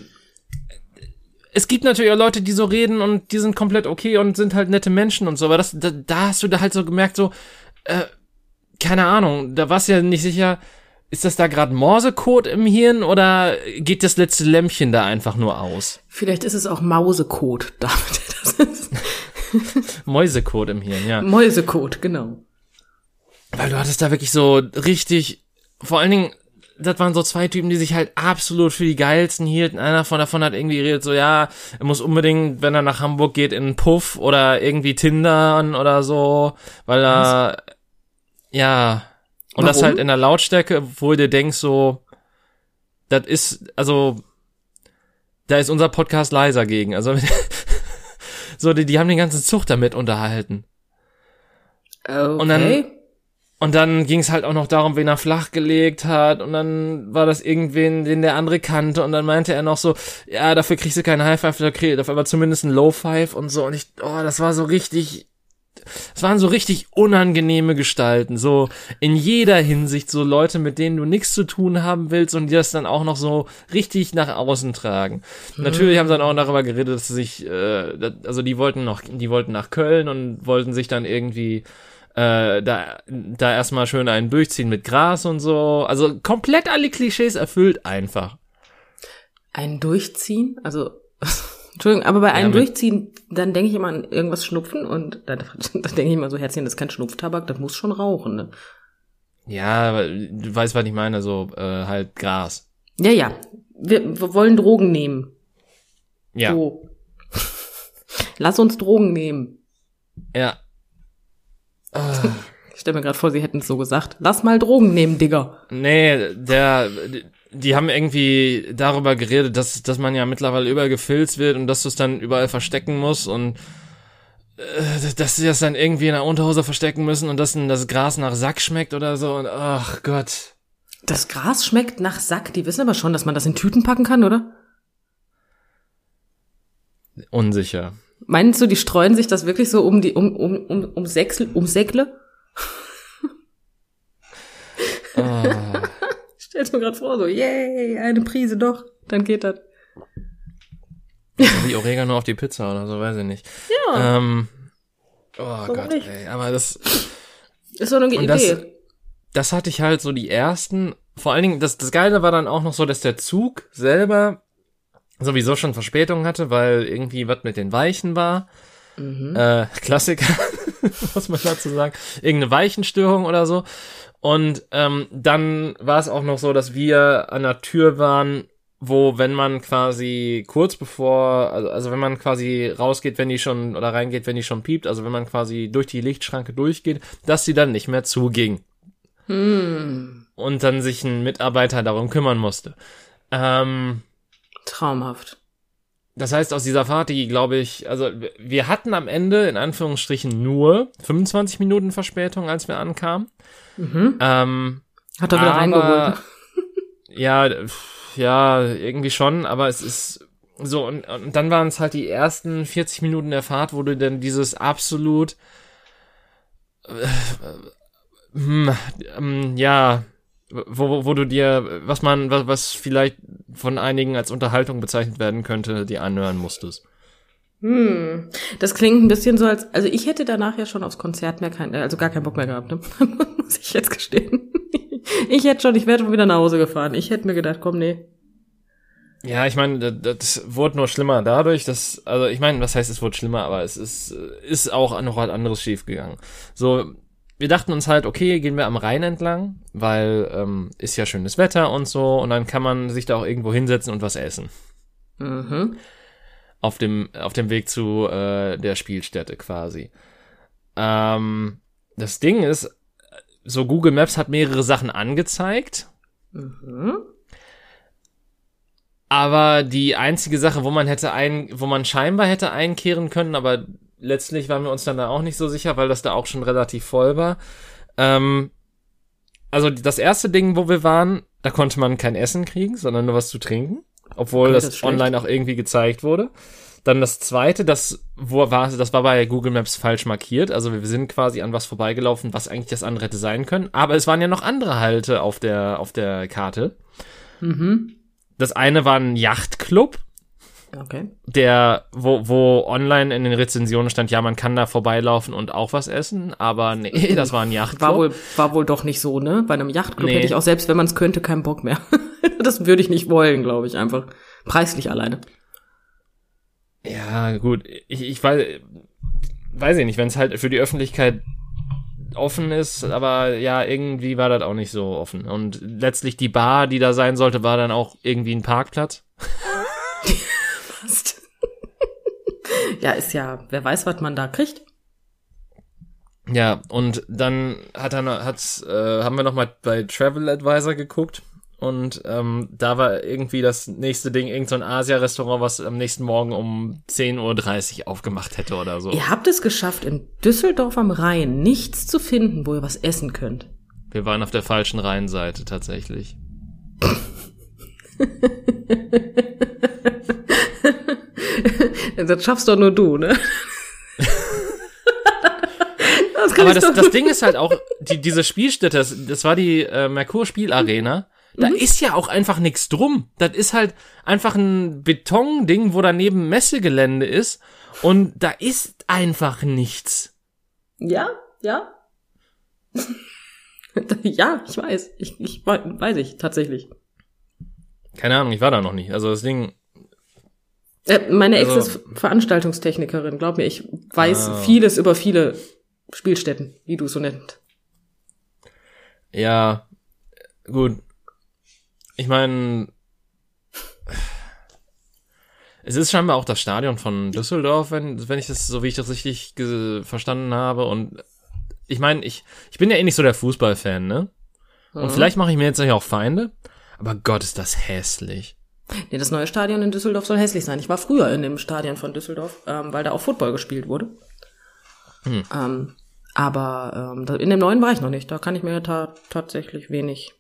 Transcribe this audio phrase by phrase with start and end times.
[1.54, 4.54] es gibt natürlich auch Leute, die so reden und die sind komplett okay und sind
[4.54, 7.16] halt nette Menschen und so, aber das, da, da hast du da halt so gemerkt,
[7.16, 7.32] so,
[7.86, 8.04] äh,
[8.80, 10.60] keine Ahnung, da warst du ja nicht sicher,
[11.10, 15.62] ist das da gerade Morsecode im Hirn oder geht das letzte Lämpchen da einfach nur
[15.62, 16.02] aus?
[16.08, 18.22] Vielleicht ist es auch Mausecode, David.
[18.44, 18.92] Das ist
[20.06, 21.22] Mäusecode im Hirn, ja.
[21.22, 22.38] Mäusecode, genau.
[23.52, 25.46] Weil du hattest da wirklich so richtig,
[25.82, 26.32] vor allen Dingen,
[26.80, 29.80] das waren so zwei Typen, die sich halt absolut für die geilsten hielten.
[29.80, 31.50] Einer von davon hat irgendwie geredet, so ja,
[31.80, 36.04] er muss unbedingt, wenn er nach Hamburg geht, in einen Puff oder irgendwie Tindern oder
[36.04, 36.54] so,
[36.86, 37.76] weil er, Was?
[38.52, 39.04] ja,
[39.58, 39.74] und Warum?
[39.74, 42.04] das halt in der Lautstärke, wo du dir denkst, so,
[43.10, 44.18] das ist, also,
[45.48, 46.94] da ist unser Podcast leiser gegen.
[46.94, 47.16] Also,
[48.60, 50.64] so, die, die haben den ganzen Zug damit unterhalten.
[52.08, 52.28] Okay.
[52.28, 52.86] Und dann,
[53.58, 56.40] und dann ging es halt auch noch darum, wen er flachgelegt hat.
[56.40, 59.04] Und dann war das irgendwen, den der andere kannte.
[59.04, 59.96] Und dann meinte er noch so,
[60.28, 63.66] ja, dafür kriegst du keinen High Five, dafür aber zumindest ein Low Five und so.
[63.66, 65.26] Und ich, oh, das war so richtig,
[66.16, 68.38] es waren so richtig unangenehme Gestalten.
[68.38, 68.70] So
[69.00, 72.56] in jeder Hinsicht so Leute, mit denen du nichts zu tun haben willst und die
[72.56, 75.22] das dann auch noch so richtig nach außen tragen.
[75.56, 75.64] Mhm.
[75.64, 79.02] Natürlich haben sie dann auch darüber geredet, dass sie sich, äh, also die wollten noch,
[79.02, 81.64] die wollten nach Köln und wollten sich dann irgendwie
[82.18, 85.86] äh, da, da erstmal schön einen durchziehen mit Gras und so.
[85.88, 88.38] Also komplett alle Klischees erfüllt einfach.
[89.54, 90.60] Ein Durchziehen?
[90.64, 90.92] Also,
[91.78, 95.44] Entschuldigung, aber bei einem ja, Durchziehen, dann denke ich immer an irgendwas Schnupfen und dann,
[95.74, 98.50] dann denke ich immer so, Herzchen, das ist kein Schnupftabak, das muss schon rauchen, ne?
[99.46, 102.68] Ja, du weißt, was ich meine, so äh, halt Gras.
[103.00, 103.32] Ja, ja.
[103.80, 105.34] Wir, wir wollen Drogen nehmen.
[106.34, 106.52] Ja.
[106.52, 106.90] So.
[108.40, 109.60] Lass uns Drogen nehmen.
[110.36, 110.58] Ja.
[112.74, 114.18] Ich stelle mir gerade vor, sie hätten es so gesagt.
[114.20, 115.64] Lass mal Drogen nehmen, Digga.
[115.72, 116.92] Nee, der,
[117.58, 121.84] die haben irgendwie darüber geredet, dass, dass man ja mittlerweile überall gefilzt wird und dass
[121.84, 123.58] du es dann überall verstecken musst und
[124.58, 127.88] äh, dass sie das dann irgendwie in der Unterhose verstecken müssen und dass dann das
[127.88, 130.56] Gras nach Sack schmeckt oder so und ach Gott.
[131.04, 132.54] Das Gras schmeckt nach Sack.
[132.54, 134.54] Die wissen aber schon, dass man das in Tüten packen kann, oder?
[137.32, 137.94] Unsicher.
[138.26, 141.50] Meinst du, die streuen sich das wirklich so um die, um, um, um, um Sechsel,
[141.54, 142.20] um Säckle?
[145.16, 145.47] Oh.
[146.58, 149.60] Stell's mir gerade vor, so, yay, eine Prise doch, dann geht das.
[151.38, 153.48] Wie Oregano auf die Pizza oder so, weiß ich nicht.
[153.70, 154.18] Ja.
[154.18, 154.48] Ähm,
[155.38, 156.08] oh Warum Gott, nicht?
[156.08, 156.80] ey, aber das
[157.78, 158.26] ist so eine Idee.
[158.26, 158.66] Das,
[159.34, 162.48] das hatte ich halt so die ersten, vor allen Dingen, das, das Geile war dann
[162.48, 164.42] auch noch so, dass der Zug selber
[165.20, 168.50] sowieso schon Verspätung hatte, weil irgendwie was mit den Weichen war.
[168.96, 169.36] Mhm.
[169.36, 170.26] Äh, Klassiker,
[171.14, 171.94] muss man dazu sagen.
[172.24, 173.64] Irgendeine Weichenstörung oder so.
[174.20, 178.46] Und ähm, dann war es auch noch so, dass wir an der Tür waren,
[178.80, 183.76] wo, wenn man quasi kurz bevor, also, also wenn man quasi rausgeht, wenn die schon,
[183.76, 187.46] oder reingeht, wenn die schon piept, also wenn man quasi durch die Lichtschranke durchgeht, dass
[187.46, 188.64] sie dann nicht mehr zuging.
[189.28, 190.28] Hm.
[190.36, 192.76] Und dann sich ein Mitarbeiter darum kümmern musste.
[193.32, 194.04] Ähm,
[194.66, 195.37] Traumhaft.
[196.18, 198.10] Das heißt, aus dieser Fahrt, die glaube ich, also
[198.40, 203.30] wir hatten am Ende in Anführungsstrichen nur 25 Minuten Verspätung, als wir ankamen.
[203.78, 204.18] Mhm.
[204.20, 204.82] Ähm,
[205.20, 206.18] Hat er wieder aber, reingeholt.
[207.10, 207.50] Ja,
[208.16, 210.28] ja, irgendwie schon, aber es ist
[210.60, 213.96] so, und, und dann waren es halt die ersten 40 Minuten der Fahrt, wo du
[213.96, 215.36] dann dieses absolut,
[216.88, 216.94] äh,
[218.36, 218.72] äh,
[219.20, 220.04] äh, ja,
[220.50, 223.18] wo, wo du dir, was man, was, was vielleicht
[223.54, 226.86] von einigen als Unterhaltung bezeichnet werden könnte, die anhören musstest.
[227.62, 231.42] Hm, das klingt ein bisschen so als, also ich hätte danach ja schon aufs Konzert
[231.42, 232.80] mehr kein, also gar keinen Bock mehr gehabt, ne?
[233.38, 234.52] muss ich jetzt gestehen.
[235.30, 236.94] ich hätte schon, ich wäre schon wieder nach Hause gefahren.
[236.94, 238.06] Ich hätte mir gedacht, komm, nee.
[239.24, 242.92] Ja, ich meine, das, das wurde nur schlimmer dadurch, dass, also ich meine, was heißt,
[242.92, 246.18] es wurde schlimmer, aber es ist, ist auch noch was anderes schiefgegangen.
[246.54, 246.94] So,
[247.40, 251.38] wir dachten uns halt, okay, gehen wir am Rhein entlang, weil ähm, ist ja schönes
[251.38, 254.50] Wetter und so, und dann kann man sich da auch irgendwo hinsetzen und was essen.
[255.20, 255.78] Mhm.
[256.62, 259.92] Auf dem, auf dem Weg zu äh, der Spielstätte quasi.
[260.76, 261.60] Ähm,
[261.96, 262.76] das Ding ist,
[263.44, 265.90] so Google Maps hat mehrere Sachen angezeigt.
[266.32, 266.98] Mhm.
[269.10, 273.66] Aber die einzige Sache, wo man hätte ein, wo man scheinbar hätte einkehren können, aber
[274.00, 276.44] letztlich waren wir uns dann da auch nicht so sicher, weil das da auch schon
[276.44, 277.38] relativ voll war.
[277.98, 278.52] Ähm,
[279.52, 283.16] also das erste Ding, wo wir waren, da konnte man kein Essen kriegen, sondern nur
[283.16, 283.84] was zu trinken,
[284.16, 286.30] obwohl das, das online auch irgendwie gezeigt wurde.
[286.84, 290.52] Dann das zweite, das wo war, das war bei Google Maps falsch markiert.
[290.52, 293.70] Also wir sind quasi an was vorbeigelaufen, was eigentlich das andere hätte sein können.
[293.74, 296.78] Aber es waren ja noch andere Halte auf der auf der Karte.
[297.42, 297.96] Mhm.
[298.38, 300.00] Das eine war ein Yachtclub.
[300.82, 301.10] Okay.
[301.26, 305.74] Der, wo, wo online in den Rezensionen stand, ja, man kann da vorbeilaufen und auch
[305.74, 307.82] was essen, aber nee, das war ein Yachtclub.
[307.82, 309.44] War wohl, war wohl doch nicht so, ne?
[309.48, 310.16] Bei einem Yachtclub nee.
[310.16, 311.80] hätte ich auch, selbst wenn man es könnte, keinen Bock mehr.
[312.44, 314.08] das würde ich nicht wollen, glaube ich, einfach.
[314.46, 315.22] Preislich alleine.
[316.86, 317.64] Ja, gut.
[317.88, 318.62] Ich, ich weiß,
[319.54, 321.22] weiß ich nicht, wenn es halt für die Öffentlichkeit
[322.16, 325.26] offen ist, aber ja, irgendwie war das auch nicht so offen.
[325.26, 329.04] Und letztlich die Bar, die da sein sollte, war dann auch irgendwie ein Parkplatz.
[330.88, 331.22] Fast.
[332.82, 334.62] ja, ist ja, wer weiß, was man da kriegt.
[336.30, 341.22] Ja, und dann hat er hat's, äh, haben wir noch mal bei Travel Advisor geguckt
[341.60, 346.34] und ähm, da war irgendwie das nächste Ding, irgendein so Asia-Restaurant, was am nächsten Morgen
[346.34, 348.92] um 10.30 Uhr aufgemacht hätte oder so.
[348.92, 353.14] Ihr habt es geschafft, in Düsseldorf am Rhein nichts zu finden, wo ihr was essen
[353.14, 353.50] könnt.
[353.90, 356.18] Wir waren auf der falschen Rheinseite tatsächlich.
[361.98, 363.18] das schaffst doch nur du, ne?
[366.16, 369.64] das Aber das, das Ding ist halt auch, die, diese Spielstätte, das, das war die
[369.64, 371.10] äh, Merkur Spielarena.
[371.36, 371.56] Da mhm.
[371.56, 373.12] ist ja auch einfach nichts drum.
[373.20, 377.42] Das ist halt einfach ein Betonding, wo daneben Messegelände ist
[377.84, 380.16] und da ist einfach nichts.
[380.80, 381.10] Ja,
[381.42, 381.72] ja.
[384.04, 384.92] ja, ich weiß.
[384.98, 386.70] Ich, ich weiß ich tatsächlich.
[387.96, 388.92] Keine Ahnung, ich war da noch nicht.
[388.92, 389.54] Also das Ding.
[390.88, 393.18] Äh, meine Ex also, ist Veranstaltungstechnikerin.
[393.18, 394.38] Glaub mir, ich weiß ah.
[394.38, 395.36] vieles über viele
[395.94, 397.40] Spielstätten, wie du so nennst.
[399.12, 399.68] Ja,
[400.46, 400.78] gut
[401.98, 402.68] ich meine,
[405.64, 408.76] es ist scheinbar auch das Stadion von Düsseldorf, wenn, wenn ich das, so wie ich
[408.76, 409.34] das richtig
[409.84, 410.66] verstanden habe.
[410.66, 411.04] Und
[411.66, 414.10] ich meine, ich, ich bin ja eh nicht so der Fußballfan, ne?
[414.74, 414.90] Und mhm.
[414.92, 416.32] vielleicht mache ich mir jetzt auch Feinde,
[416.78, 418.38] aber Gott, ist das hässlich.
[418.92, 420.60] Nee, das neue Stadion in Düsseldorf soll hässlich sein.
[420.60, 423.88] Ich war früher in dem Stadion von Düsseldorf, ähm, weil da auch Football gespielt wurde.
[425.04, 425.24] Hm.
[425.34, 425.76] Ähm,
[426.14, 428.12] aber ähm, in dem neuen war ich noch nicht.
[428.12, 430.14] Da kann ich mir ta tatsächlich wenig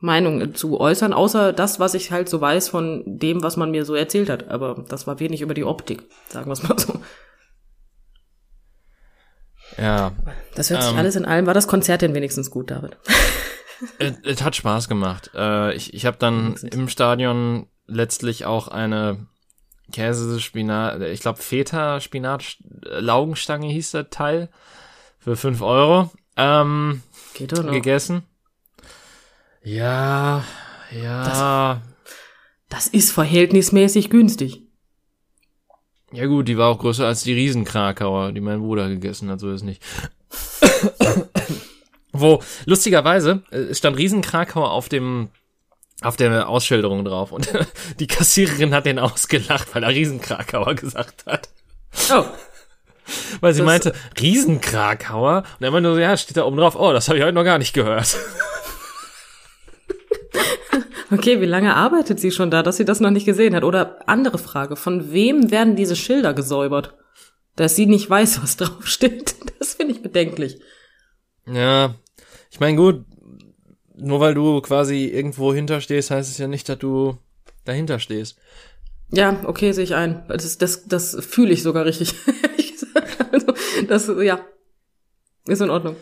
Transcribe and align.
Meinung 0.00 0.54
zu 0.54 0.80
äußern, 0.80 1.12
außer 1.12 1.52
das, 1.52 1.78
was 1.78 1.92
ich 1.94 2.10
halt 2.10 2.28
so 2.28 2.40
weiß 2.40 2.70
von 2.70 3.02
dem, 3.06 3.42
was 3.42 3.58
man 3.58 3.70
mir 3.70 3.84
so 3.84 3.94
erzählt 3.94 4.30
hat. 4.30 4.48
Aber 4.48 4.84
das 4.88 5.06
war 5.06 5.20
wenig 5.20 5.42
über 5.42 5.54
die 5.54 5.64
Optik, 5.64 6.04
sagen 6.28 6.46
wir 6.46 6.54
es 6.54 6.62
mal 6.62 6.78
so. 6.78 7.00
Ja. 9.76 10.12
Das 10.54 10.70
hört 10.70 10.82
sich 10.82 10.92
ähm, 10.92 10.98
alles 10.98 11.16
in 11.16 11.24
allem. 11.24 11.46
War 11.46 11.54
das 11.54 11.68
Konzert 11.68 12.02
denn 12.02 12.14
wenigstens 12.14 12.50
gut, 12.50 12.70
David? 12.70 12.96
Es, 13.98 14.42
hat 14.42 14.56
Spaß 14.56 14.88
gemacht. 14.88 15.30
Äh, 15.34 15.74
ich 15.74 15.94
ich 15.94 16.06
habe 16.06 16.16
dann 16.18 16.54
im 16.56 16.88
Stadion 16.88 17.66
letztlich 17.86 18.44
auch 18.44 18.68
eine 18.68 19.26
Käse, 19.92 20.40
Spinat, 20.40 21.00
ich 21.02 21.20
glaube 21.20 21.40
Feta, 21.40 22.00
Spinat, 22.00 22.58
Laugenstange 22.82 23.66
hieß 23.68 23.90
der 23.92 24.10
Teil 24.10 24.48
für 25.18 25.36
fünf 25.36 25.62
Euro 25.62 26.10
ähm, 26.36 27.02
Geht 27.34 27.52
doch 27.52 27.62
noch. 27.62 27.72
gegessen. 27.72 28.22
Ja, 29.62 30.44
ja. 30.90 31.80
Das, 32.68 32.84
das 32.84 32.86
ist 32.86 33.10
verhältnismäßig 33.12 34.10
günstig. 34.10 34.62
Ja 36.12 36.26
gut, 36.26 36.48
die 36.48 36.58
war 36.58 36.68
auch 36.68 36.78
größer 36.78 37.06
als 37.06 37.22
die 37.22 37.34
Riesenkrakauer, 37.34 38.32
die 38.32 38.40
mein 38.40 38.60
Bruder 38.60 38.88
gegessen 38.88 39.30
hat, 39.30 39.40
so 39.40 39.52
ist 39.52 39.62
nicht. 39.62 39.82
Wo, 42.12 42.42
lustigerweise, 42.66 43.42
äh, 43.50 43.74
stand 43.74 43.96
Riesenkrakauer 43.96 44.70
auf 44.70 44.88
dem, 44.88 45.28
auf 46.02 46.16
der 46.16 46.48
Ausschilderung 46.48 47.04
drauf 47.04 47.32
und 47.32 47.48
die 48.00 48.06
Kassiererin 48.06 48.74
hat 48.74 48.86
den 48.86 48.98
ausgelacht, 48.98 49.74
weil 49.74 49.82
er 49.82 49.90
Riesenkrakauer 49.90 50.74
gesagt 50.74 51.26
hat. 51.26 51.48
Oh. 52.12 52.24
Weil 53.40 53.54
sie 53.54 53.60
das 53.60 53.66
meinte, 53.66 53.92
Riesenkrakauer? 54.20 55.44
Und 55.58 55.64
er 55.64 55.70
meinte 55.70 55.88
nur 55.88 55.96
so, 55.96 56.00
ja, 56.00 56.16
steht 56.16 56.36
da 56.36 56.44
oben 56.44 56.56
drauf, 56.56 56.76
oh, 56.76 56.92
das 56.92 57.08
habe 57.08 57.18
ich 57.18 57.24
heute 57.24 57.34
noch 57.34 57.44
gar 57.44 57.58
nicht 57.58 57.72
gehört. 57.72 58.16
Okay, 61.12 61.40
wie 61.40 61.46
lange 61.46 61.74
arbeitet 61.74 62.20
sie 62.20 62.30
schon 62.30 62.52
da, 62.52 62.62
dass 62.62 62.76
sie 62.76 62.84
das 62.84 63.00
noch 63.00 63.10
nicht 63.10 63.26
gesehen 63.26 63.56
hat? 63.56 63.64
Oder 63.64 63.98
andere 64.08 64.38
Frage, 64.38 64.76
von 64.76 65.12
wem 65.12 65.50
werden 65.50 65.74
diese 65.74 65.96
Schilder 65.96 66.34
gesäubert? 66.34 66.94
Dass 67.56 67.74
sie 67.74 67.86
nicht 67.86 68.08
weiß, 68.08 68.42
was 68.42 68.56
draufsteht. 68.56 69.34
Das 69.58 69.74
finde 69.74 69.92
ich 69.92 70.00
bedenklich. 70.00 70.58
Ja, 71.52 71.94
ich 72.50 72.60
meine, 72.60 72.76
gut, 72.76 73.04
nur 73.96 74.20
weil 74.20 74.34
du 74.34 74.60
quasi 74.60 75.06
irgendwo 75.06 75.52
hinterstehst, 75.52 76.10
heißt 76.10 76.30
es 76.30 76.38
ja 76.38 76.46
nicht, 76.46 76.68
dass 76.68 76.78
du 76.78 77.18
dahinter 77.64 77.98
stehst. 77.98 78.38
Ja, 79.12 79.40
okay, 79.44 79.72
sehe 79.72 79.84
ich 79.84 79.94
ein. 79.94 80.24
Das, 80.28 80.58
das, 80.58 80.86
das 80.86 81.16
fühle 81.20 81.52
ich 81.52 81.62
sogar 81.62 81.84
richtig. 81.84 82.14
also, 83.32 83.52
das, 83.88 84.10
ja, 84.22 84.40
ist 85.46 85.60
in 85.60 85.70
Ordnung. 85.70 85.96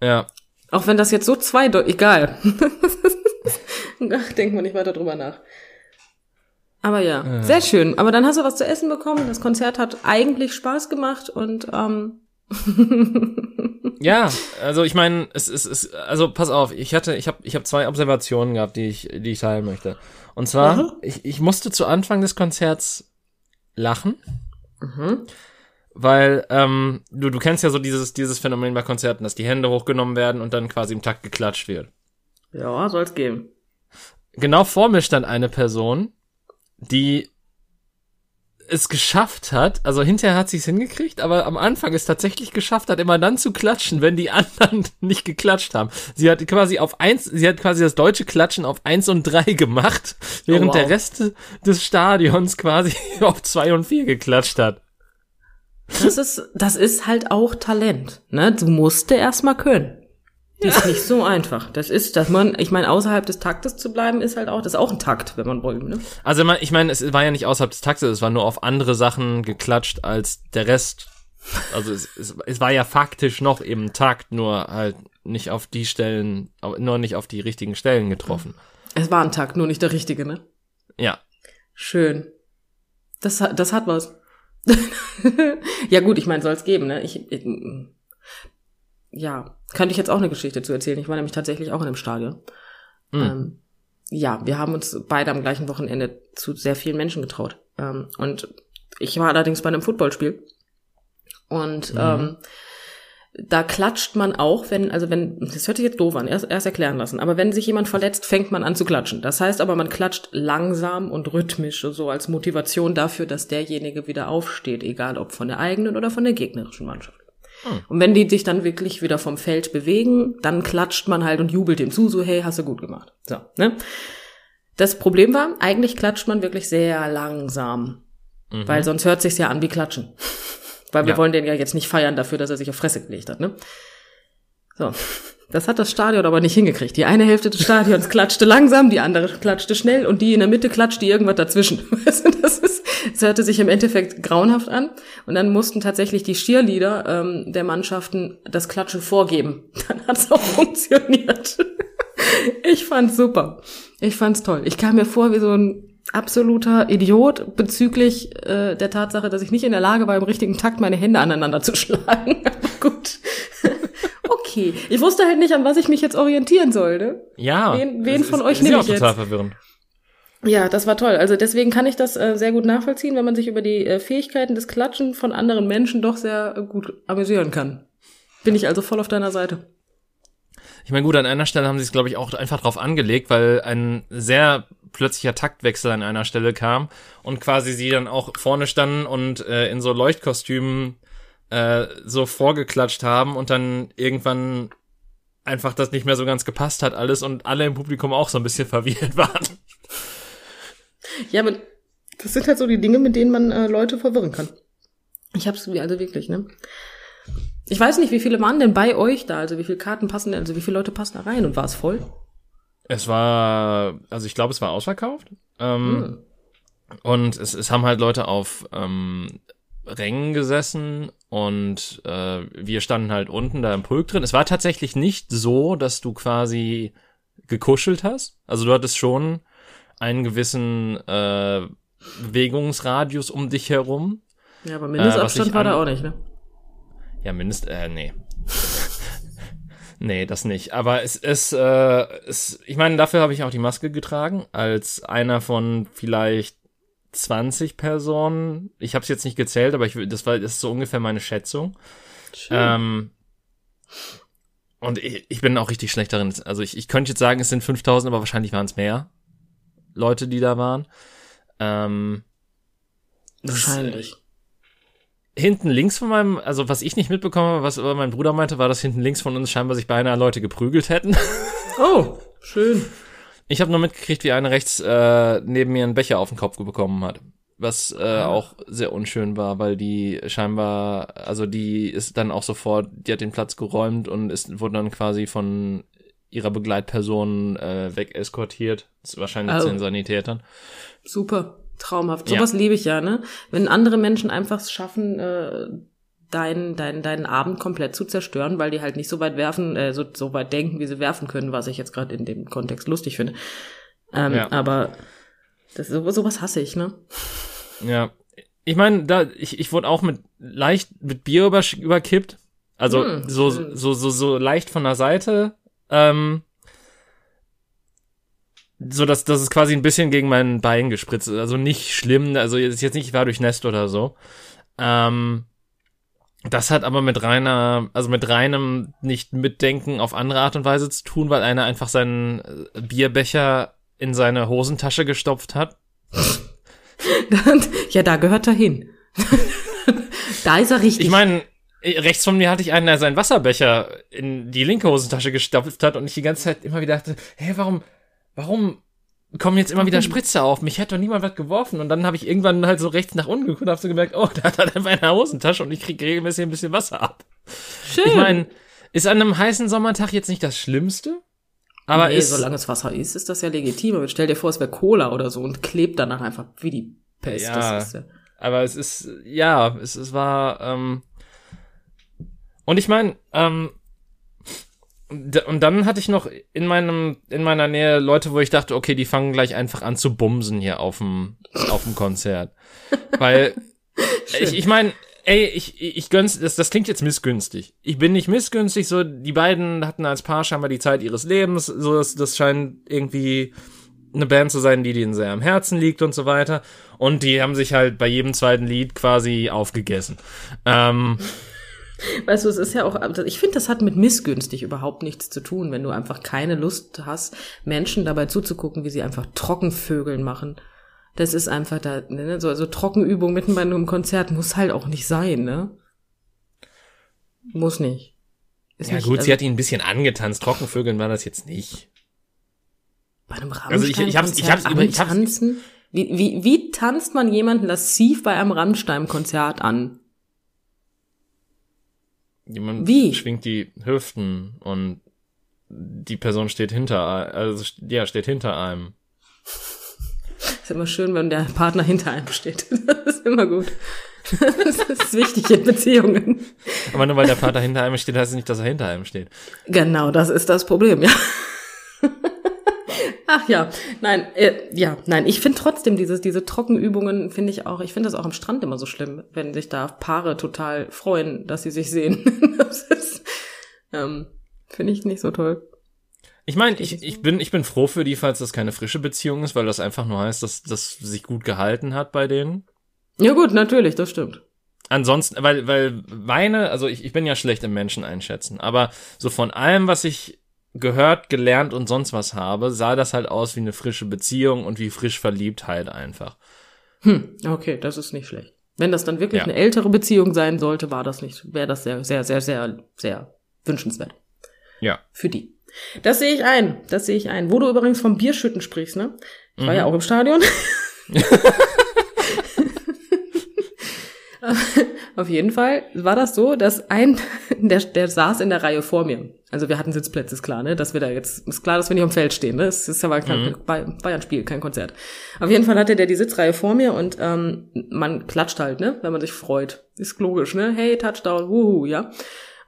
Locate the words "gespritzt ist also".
320.90-321.56